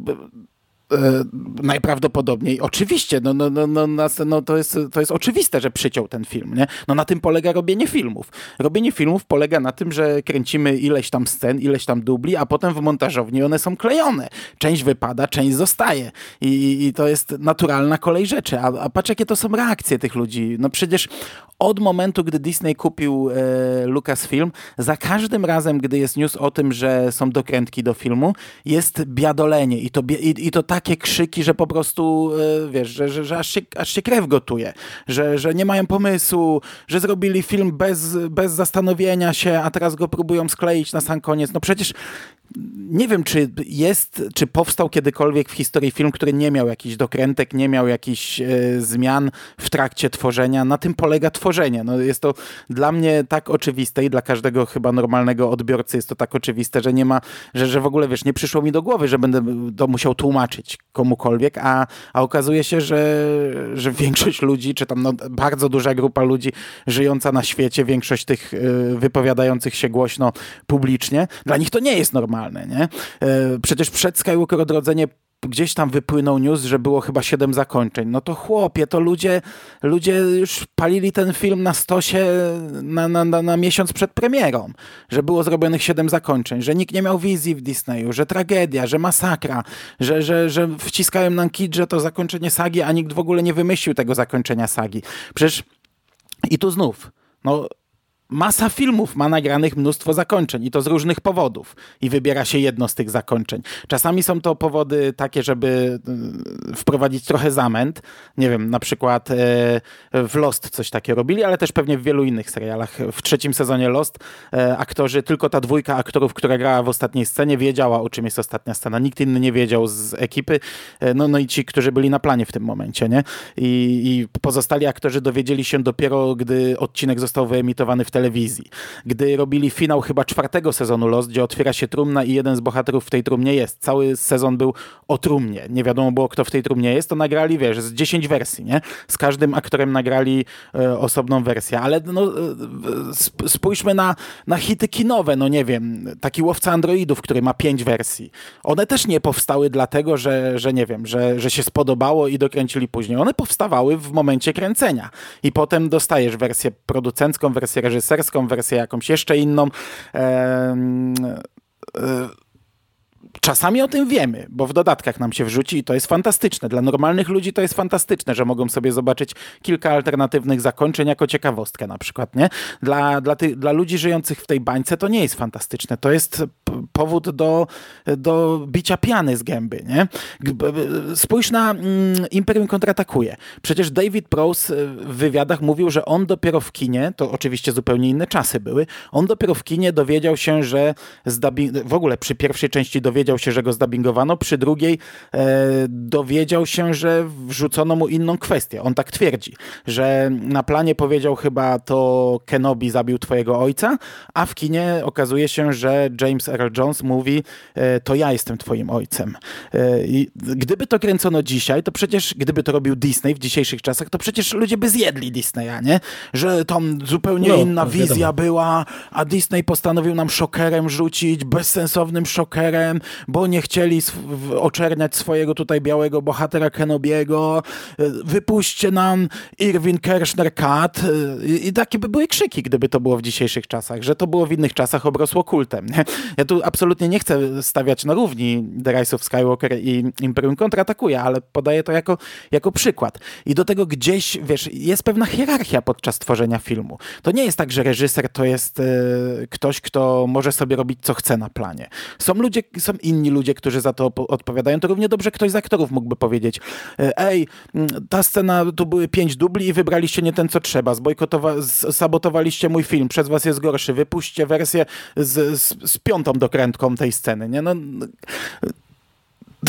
najprawdopodobniej, 1.62 2.60
oczywiście, 2.60 3.20
no, 3.20 3.34
no, 3.34 3.50
no, 3.50 3.66
no, 3.66 3.86
no, 4.26 4.42
to, 4.42 4.56
jest, 4.56 4.78
to 4.92 5.00
jest 5.00 5.12
oczywiste, 5.12 5.60
że 5.60 5.70
przyciął 5.70 6.08
ten 6.08 6.24
film, 6.24 6.54
nie? 6.54 6.66
No 6.88 6.94
na 6.94 7.04
tym 7.04 7.20
polega 7.20 7.52
robienie 7.52 7.86
filmów. 7.86 8.30
Robienie 8.58 8.92
filmów 8.92 9.24
polega 9.24 9.60
na 9.60 9.72
tym, 9.72 9.92
że 9.92 10.22
kręcimy 10.22 10.76
ileś 10.76 11.10
tam 11.10 11.26
scen, 11.26 11.58
ileś 11.60 11.84
tam 11.84 12.02
dubli, 12.02 12.36
a 12.36 12.46
potem 12.46 12.74
w 12.74 12.80
montażowni 12.80 13.42
one 13.42 13.58
są 13.58 13.76
klejone. 13.76 14.28
Część 14.58 14.84
wypada, 14.84 15.28
część 15.28 15.56
zostaje. 15.56 16.10
I, 16.40 16.86
i 16.86 16.92
to 16.92 17.08
jest 17.08 17.34
naturalna 17.38 17.98
kolej 17.98 18.26
rzeczy. 18.26 18.60
A, 18.60 18.80
a 18.80 18.90
patrz, 18.90 19.08
jakie 19.08 19.26
to 19.26 19.36
są 19.36 19.48
reakcje 19.48 19.98
tych 19.98 20.14
ludzi. 20.14 20.56
No 20.58 20.70
przecież 20.70 21.08
od 21.58 21.80
momentu, 21.80 22.24
gdy 22.24 22.38
Disney 22.38 22.74
kupił 22.74 23.30
e, 23.30 23.86
Lucasfilm, 23.86 24.52
za 24.78 24.96
każdym 24.96 25.44
razem, 25.44 25.78
gdy 25.78 25.98
jest 25.98 26.16
news 26.16 26.36
o 26.36 26.50
tym, 26.50 26.72
że 26.72 27.12
są 27.12 27.30
dokrętki 27.30 27.82
do 27.82 27.94
filmu, 27.94 28.32
jest 28.64 29.04
biadolenie 29.04 29.78
i 29.78 29.90
to, 29.90 30.02
i, 30.20 30.46
i 30.46 30.50
to 30.50 30.62
takie 30.78 30.96
krzyki, 30.96 31.44
że 31.44 31.54
po 31.54 31.66
prostu, 31.66 32.30
e, 32.66 32.70
wiesz, 32.70 32.88
że, 32.88 33.08
że, 33.08 33.24
że 33.24 33.38
aż, 33.38 33.48
się, 33.48 33.60
aż 33.76 33.90
się 33.90 34.02
krew 34.02 34.26
gotuje, 34.26 34.72
że, 35.08 35.38
że 35.38 35.54
nie 35.54 35.64
mają 35.64 35.86
pomysłu, 35.86 36.60
że 36.86 37.00
zrobili 37.00 37.42
film 37.42 37.76
bez, 37.76 38.16
bez 38.30 38.52
zastanowienia 38.52 39.32
się, 39.32 39.60
a 39.64 39.70
teraz 39.70 39.94
go 39.94 40.08
próbują 40.08 40.48
skleić 40.48 40.92
na 40.92 41.00
sam 41.00 41.20
koniec. 41.20 41.52
No 41.52 41.60
przecież 41.60 41.94
nie 42.76 43.08
wiem, 43.08 43.24
czy 43.24 43.50
jest, 43.66 44.22
czy 44.34 44.46
powstał 44.46 44.88
kiedykolwiek 44.88 45.48
w 45.48 45.52
historii 45.52 45.90
film, 45.90 46.10
który 46.10 46.32
nie 46.32 46.50
miał 46.50 46.68
jakichś 46.68 46.96
dokrętek, 46.96 47.54
nie 47.54 47.68
miał 47.68 47.88
jakichś 47.88 48.40
e, 48.40 48.46
zmian 48.78 49.30
w 49.60 49.70
trakcie 49.70 50.10
tworzenia. 50.10 50.64
Na 50.64 50.78
tym 50.78 50.94
polega 50.94 51.30
tworzenie. 51.30 51.84
No, 51.84 52.00
jest 52.00 52.22
to 52.22 52.34
dla 52.70 52.92
mnie 52.92 53.24
tak 53.28 53.50
oczywiste 53.50 54.04
i 54.04 54.10
dla 54.10 54.22
każdego 54.22 54.66
chyba 54.66 54.92
normalnego 54.92 55.50
odbiorcy 55.50 55.96
jest 55.96 56.08
to 56.08 56.16
tak 56.16 56.34
oczywiste, 56.34 56.80
że 56.80 56.92
nie 56.92 57.04
ma, 57.04 57.20
że, 57.54 57.66
że 57.66 57.80
w 57.80 57.86
ogóle 57.86 58.08
wiesz, 58.08 58.24
nie 58.24 58.32
przyszło 58.32 58.62
mi 58.62 58.72
do 58.72 58.82
głowy, 58.82 59.08
że 59.08 59.18
będę 59.18 59.42
to 59.76 59.86
musiał 59.86 60.14
tłumaczyć 60.14 60.67
komukolwiek, 60.92 61.58
a, 61.58 61.86
a 62.12 62.22
okazuje 62.22 62.64
się, 62.64 62.80
że, 62.80 63.26
że 63.74 63.92
większość 63.92 64.42
ludzi, 64.42 64.74
czy 64.74 64.86
tam 64.86 65.02
no, 65.02 65.12
bardzo 65.30 65.68
duża 65.68 65.94
grupa 65.94 66.22
ludzi 66.22 66.52
żyjąca 66.86 67.32
na 67.32 67.42
świecie, 67.42 67.84
większość 67.84 68.24
tych 68.24 68.54
e, 68.54 68.58
wypowiadających 68.98 69.74
się 69.74 69.88
głośno 69.88 70.32
publicznie, 70.66 71.28
dla 71.46 71.56
nich 71.56 71.70
to 71.70 71.78
nie 71.78 71.98
jest 71.98 72.12
normalne 72.12 72.66
nie? 72.66 72.88
E, 73.28 73.58
przecież 73.62 73.90
przed 73.90 74.18
Skywalker 74.18 74.60
Odrodzenie 74.60 75.08
gdzieś 75.46 75.74
tam 75.74 75.90
wypłynął 75.90 76.38
news, 76.38 76.62
że 76.62 76.78
było 76.78 77.00
chyba 77.00 77.22
siedem 77.22 77.54
zakończeń. 77.54 78.08
No 78.08 78.20
to 78.20 78.34
chłopie, 78.34 78.86
to 78.86 79.00
ludzie, 79.00 79.42
ludzie 79.82 80.12
już 80.16 80.66
palili 80.74 81.12
ten 81.12 81.32
film 81.32 81.62
na 81.62 81.74
stosie 81.74 82.26
na, 82.82 83.08
na, 83.08 83.24
na, 83.24 83.42
na 83.42 83.56
miesiąc 83.56 83.92
przed 83.92 84.12
premierą, 84.12 84.72
że 85.08 85.22
było 85.22 85.42
zrobionych 85.42 85.82
siedem 85.82 86.08
zakończeń, 86.08 86.62
że 86.62 86.74
nikt 86.74 86.94
nie 86.94 87.02
miał 87.02 87.18
wizji 87.18 87.54
w 87.54 87.60
Disneyu, 87.60 88.12
że 88.12 88.26
tragedia, 88.26 88.86
że 88.86 88.98
masakra, 88.98 89.64
że, 90.00 90.22
że, 90.22 90.50
że 90.50 90.68
wciskają 90.78 91.30
nam 91.30 91.50
kit, 91.50 91.74
że 91.74 91.86
to 91.86 92.00
zakończenie 92.00 92.50
sagi, 92.50 92.82
a 92.82 92.92
nikt 92.92 93.12
w 93.12 93.18
ogóle 93.18 93.42
nie 93.42 93.54
wymyślił 93.54 93.94
tego 93.94 94.14
zakończenia 94.14 94.66
sagi. 94.66 95.02
Przecież 95.34 95.62
i 96.50 96.58
tu 96.58 96.70
znów, 96.70 97.10
no 97.44 97.68
masa 98.30 98.68
filmów 98.68 99.16
ma 99.16 99.28
nagranych 99.28 99.76
mnóstwo 99.76 100.12
zakończeń 100.12 100.64
i 100.64 100.70
to 100.70 100.82
z 100.82 100.86
różnych 100.86 101.20
powodów 101.20 101.76
i 102.00 102.10
wybiera 102.10 102.44
się 102.44 102.58
jedno 102.58 102.88
z 102.88 102.94
tych 102.94 103.10
zakończeń. 103.10 103.62
Czasami 103.88 104.22
są 104.22 104.40
to 104.40 104.56
powody 104.56 105.12
takie, 105.12 105.42
żeby 105.42 105.98
e, 106.72 106.76
wprowadzić 106.76 107.24
trochę 107.24 107.50
zamęt. 107.50 108.02
Nie 108.38 108.50
wiem, 108.50 108.70
na 108.70 108.78
przykład 108.80 109.30
e, 109.30 109.34
w 110.12 110.34
Lost 110.34 110.70
coś 110.70 110.90
takie 110.90 111.14
robili, 111.14 111.44
ale 111.44 111.58
też 111.58 111.72
pewnie 111.72 111.98
w 111.98 112.02
wielu 112.02 112.24
innych 112.24 112.50
serialach. 112.50 112.98
W 113.12 113.22
trzecim 113.22 113.54
sezonie 113.54 113.88
Lost 113.88 114.18
e, 114.52 114.78
aktorzy, 114.78 115.22
tylko 115.22 115.50
ta 115.50 115.60
dwójka 115.60 115.96
aktorów, 115.96 116.34
która 116.34 116.58
grała 116.58 116.82
w 116.82 116.88
ostatniej 116.88 117.26
scenie 117.26 117.58
wiedziała, 117.58 118.00
o 118.00 118.10
czym 118.10 118.24
jest 118.24 118.38
ostatnia 118.38 118.74
scena. 118.74 118.98
Nikt 118.98 119.20
inny 119.20 119.40
nie 119.40 119.52
wiedział 119.52 119.86
z 119.86 120.14
ekipy. 120.14 120.60
No, 121.14 121.28
no 121.28 121.38
i 121.38 121.46
ci, 121.46 121.64
którzy 121.64 121.92
byli 121.92 122.10
na 122.10 122.18
planie 122.18 122.46
w 122.46 122.52
tym 122.52 122.62
momencie, 122.62 123.08
nie? 123.08 123.24
I, 123.56 124.02
i 124.04 124.38
pozostali 124.40 124.86
aktorzy 124.86 125.20
dowiedzieli 125.20 125.64
się 125.64 125.82
dopiero, 125.82 126.34
gdy 126.34 126.78
odcinek 126.78 127.20
został 127.20 127.46
wyemitowany 127.46 128.04
w 128.04 128.10
telewizji. 128.18 128.64
Gdy 129.06 129.36
robili 129.36 129.70
finał 129.70 130.00
chyba 130.00 130.24
czwartego 130.24 130.72
sezonu 130.72 131.08
Lost, 131.08 131.28
gdzie 131.28 131.44
otwiera 131.44 131.72
się 131.72 131.88
trumna 131.88 132.24
i 132.24 132.32
jeden 132.32 132.56
z 132.56 132.60
bohaterów 132.60 133.04
w 133.04 133.10
tej 133.10 133.22
trumnie 133.22 133.54
jest. 133.54 133.78
Cały 133.80 134.16
sezon 134.16 134.56
był 134.56 134.74
o 135.08 135.18
trumnie. 135.18 135.66
Nie 135.70 135.84
wiadomo 135.84 136.12
było, 136.12 136.28
kto 136.28 136.44
w 136.44 136.50
tej 136.50 136.62
trumnie 136.62 136.94
jest. 136.94 137.08
To 137.08 137.16
nagrali, 137.16 137.58
wiesz, 137.58 137.80
z 137.80 137.92
10 137.92 138.28
wersji, 138.28 138.64
nie? 138.64 138.80
Z 139.08 139.18
każdym 139.18 139.54
aktorem 139.54 139.92
nagrali 139.92 140.44
e, 140.74 140.98
osobną 140.98 141.42
wersję. 141.42 141.80
Ale 141.80 142.00
no, 142.06 142.22
e, 143.44 143.48
spójrzmy 143.48 143.94
na, 143.94 144.14
na 144.46 144.56
hity 144.56 144.88
kinowe. 144.88 145.36
No 145.36 145.48
nie 145.48 145.64
wiem, 145.64 146.14
taki 146.20 146.42
Łowca 146.42 146.72
Androidów, 146.72 147.22
który 147.22 147.42
ma 147.42 147.54
5 147.54 147.84
wersji. 147.84 148.30
One 148.64 148.86
też 148.86 149.06
nie 149.06 149.20
powstały 149.20 149.70
dlatego, 149.70 150.16
że, 150.16 150.58
że 150.58 150.72
nie 150.72 150.86
wiem, 150.86 151.06
że, 151.06 151.40
że 151.40 151.50
się 151.50 151.62
spodobało 151.62 152.28
i 152.28 152.38
dokręcili 152.38 152.88
później. 152.88 153.18
One 153.18 153.34
powstawały 153.34 153.96
w 153.96 154.12
momencie 154.12 154.52
kręcenia. 154.52 155.10
I 155.42 155.52
potem 155.52 155.88
dostajesz 155.88 156.36
wersję 156.36 156.70
producencką, 156.86 157.52
wersję 157.52 157.82
reżyserską, 157.82 158.07
reżyserską, 158.10 158.46
wersję 158.46 158.78
jakąś 158.78 159.08
jeszcze 159.08 159.36
inną. 159.36 159.68
E, 160.14 160.76
Czasami 163.40 163.82
o 163.82 163.88
tym 163.88 164.08
wiemy, 164.08 164.46
bo 164.48 164.66
w 164.66 164.72
dodatkach 164.72 165.20
nam 165.20 165.32
się 165.32 165.44
wrzuci 165.44 165.78
i 165.78 165.84
to 165.84 165.94
jest 165.94 166.06
fantastyczne. 166.06 166.68
Dla 166.68 166.82
normalnych 166.82 167.28
ludzi 167.28 167.52
to 167.52 167.62
jest 167.62 167.74
fantastyczne, 167.74 168.34
że 168.34 168.44
mogą 168.44 168.68
sobie 168.68 168.92
zobaczyć 168.92 169.30
kilka 169.62 169.90
alternatywnych 169.90 170.60
zakończeń 170.60 171.08
jako 171.08 171.26
ciekawostkę 171.26 171.86
na 171.86 171.98
przykład, 171.98 172.36
nie? 172.36 172.48
Dla, 172.82 173.20
dla, 173.20 173.36
ty, 173.36 173.56
dla 173.56 173.72
ludzi 173.72 173.98
żyjących 173.98 174.40
w 174.40 174.46
tej 174.46 174.60
bańce 174.60 174.96
to 174.96 175.08
nie 175.08 175.22
jest 175.22 175.34
fantastyczne. 175.34 175.96
To 175.96 176.12
jest 176.12 176.44
powód 176.92 177.30
do, 177.30 177.66
do 178.16 178.66
bicia 178.66 178.96
piany 178.96 179.36
z 179.36 179.42
gęby, 179.42 179.84
nie? 179.88 180.08
Spójrz 181.14 181.50
na 181.50 181.70
mm, 181.70 181.84
Imperium 182.30 182.66
kontratakuje. 182.66 183.36
Przecież 183.62 183.90
David 183.90 184.28
Prowse 184.28 184.86
w 184.86 185.16
wywiadach 185.16 185.60
mówił, 185.60 185.90
że 185.90 186.04
on 186.04 186.26
dopiero 186.26 186.60
w 186.60 186.72
kinie, 186.72 187.12
to 187.16 187.30
oczywiście 187.30 187.72
zupełnie 187.72 188.08
inne 188.08 188.26
czasy 188.26 188.60
były, 188.60 188.86
on 189.12 189.26
dopiero 189.26 189.54
w 189.54 189.64
kinie 189.64 189.92
dowiedział 189.92 190.36
się, 190.36 190.62
że 190.62 190.94
w 191.84 191.94
ogóle 191.94 192.16
przy 192.16 192.34
pierwszej 192.34 192.70
części 192.70 193.00
dowiedział 193.00 193.38
się, 193.38 193.52
że 193.52 193.62
go 193.62 193.72
zdubbingowano, 193.72 194.36
przy 194.36 194.58
drugiej 194.58 194.98
e, 195.34 195.38
dowiedział 195.88 196.66
się, 196.66 196.94
że 196.94 197.28
wrzucono 197.46 197.96
mu 197.96 198.08
inną 198.08 198.38
kwestię. 198.38 198.82
On 198.82 198.94
tak 198.94 199.10
twierdzi, 199.10 199.54
że 199.86 200.30
na 200.32 200.62
planie 200.62 200.94
powiedział 200.94 201.36
chyba 201.36 201.78
to 201.78 202.40
Kenobi 202.46 202.90
zabił 202.90 203.18
twojego 203.18 203.58
ojca, 203.60 203.98
a 204.34 204.46
w 204.46 204.54
kinie 204.54 205.00
okazuje 205.04 205.48
się, 205.48 205.72
że 205.72 206.08
James 206.20 206.48
Earl 206.48 206.67
Jones 206.78 207.02
mówi, 207.02 207.42
e, 207.74 208.00
to 208.00 208.14
ja 208.14 208.32
jestem 208.32 208.58
twoim 208.58 208.90
ojcem. 208.90 209.36
E, 209.74 210.06
I 210.06 210.30
gdyby 210.36 210.86
to 210.86 210.98
kręcono 210.98 211.42
dzisiaj, 211.42 211.82
to 211.82 211.92
przecież, 211.92 212.34
gdyby 212.36 212.62
to 212.62 212.72
robił 212.72 212.96
Disney 212.96 213.34
w 213.34 213.38
dzisiejszych 213.38 213.82
czasach, 213.82 214.10
to 214.10 214.18
przecież 214.18 214.54
ludzie 214.54 214.76
by 214.76 214.90
zjedli 214.90 215.32
Disneya, 215.32 215.82
nie? 215.82 216.00
Że 216.34 216.64
tam 216.64 216.98
zupełnie 217.04 217.48
No, 217.48 217.54
inna 217.56 217.84
no, 217.84 217.90
wizja 217.90 218.16
wiadomo. 218.16 218.32
była, 218.32 218.86
a 219.10 219.24
Disney 219.24 219.64
postanowił 219.64 220.14
nam 220.14 220.30
szokerem 220.30 220.88
rzucić, 220.90 221.44
bezsensownym 221.44 222.26
szokerem, 222.26 223.00
bo 223.28 223.46
nie 223.46 223.62
chcieli 223.62 224.00
oczerniać 224.60 225.16
swojego 225.16 225.54
tutaj 225.54 225.80
białego 225.80 226.22
bohatera 226.22 226.70
Kenobiego. 226.70 227.62
E, 227.98 228.04
Wypuśćcie 228.24 228.90
nam 228.90 229.28
Irwin 229.58 229.98
Kershner. 229.98 230.52
E, 230.62 231.46
I, 231.46 231.68
I 231.68 231.72
takie 231.72 231.98
by 231.98 232.08
były 232.08 232.26
krzyki, 232.28 232.62
gdyby 232.62 232.88
to 232.88 233.00
było 233.00 233.16
w 233.16 233.22
dzisiejszych 233.22 233.66
czasach, 233.66 234.02
że 234.02 234.16
to 234.16 234.26
było 234.26 234.46
w 234.46 234.52
innych 234.52 234.74
czasach 234.74 235.06
obrosło 235.06 235.44
kultem. 235.44 235.86
Nie? 235.86 236.04
Ja 236.36 236.44
tu 236.44 236.57
absolutnie 236.64 237.08
nie 237.08 237.18
chcę 237.18 237.62
stawiać 237.62 238.04
na 238.04 238.14
równi 238.14 238.68
The 238.84 238.92
Rise 238.92 239.16
of 239.16 239.24
Skywalker 239.24 239.78
i 239.80 240.04
Imperium 240.22 240.56
kontratakuje, 240.56 241.20
ale 241.20 241.40
podaję 241.40 241.82
to 241.82 241.92
jako, 241.92 242.18
jako 242.50 242.72
przykład. 242.72 243.18
I 243.46 243.54
do 243.54 243.64
tego 243.64 243.86
gdzieś, 243.86 244.38
wiesz, 244.42 244.70
jest 244.72 245.02
pewna 245.02 245.26
hierarchia 245.26 245.82
podczas 245.82 246.18
tworzenia 246.18 246.58
filmu. 246.58 246.98
To 247.22 247.30
nie 247.30 247.44
jest 247.44 247.58
tak, 247.58 247.72
że 247.72 247.82
reżyser 247.82 248.28
to 248.28 248.44
jest 248.44 248.80
e, 248.80 248.84
ktoś, 249.50 249.80
kto 249.80 250.26
może 250.28 250.52
sobie 250.52 250.76
robić 250.76 250.98
co 251.02 251.14
chce 251.14 251.36
na 251.36 251.48
planie. 251.50 251.88
Są 252.18 252.34
ludzie, 252.34 252.62
są 252.78 252.92
inni 253.02 253.30
ludzie, 253.30 253.54
którzy 253.54 253.80
za 253.80 253.92
to 253.92 254.12
odpowiadają. 254.28 254.80
To 254.80 254.88
równie 254.88 255.08
dobrze 255.08 255.30
ktoś 255.30 255.50
z 255.50 255.56
aktorów 255.56 255.90
mógłby 255.90 256.16
powiedzieć, 256.16 256.60
e, 256.98 257.18
ej, 257.18 257.48
ta 258.08 258.22
scena, 258.22 258.64
tu 258.76 258.86
były 258.86 259.08
pięć 259.08 259.36
dubli 259.36 259.66
i 259.66 259.72
wybraliście 259.72 260.22
nie 260.22 260.32
ten, 260.32 260.48
co 260.48 260.60
trzeba. 260.60 260.92
Zbojkotowa- 260.92 261.92
sabotowaliście 261.92 262.68
mój 262.68 262.82
film, 262.82 263.08
przez 263.08 263.28
was 263.28 263.44
jest 263.44 263.60
gorszy. 263.60 263.92
Wypuśćcie 263.94 264.46
wersję 264.46 264.86
z, 265.16 265.60
z, 265.60 265.90
z 265.90 265.98
piątą 265.98 266.32
dokrętką 266.48 266.94
tej 266.94 267.12
sceny. 267.12 267.48
Nie? 267.48 267.62
No, 267.62 267.74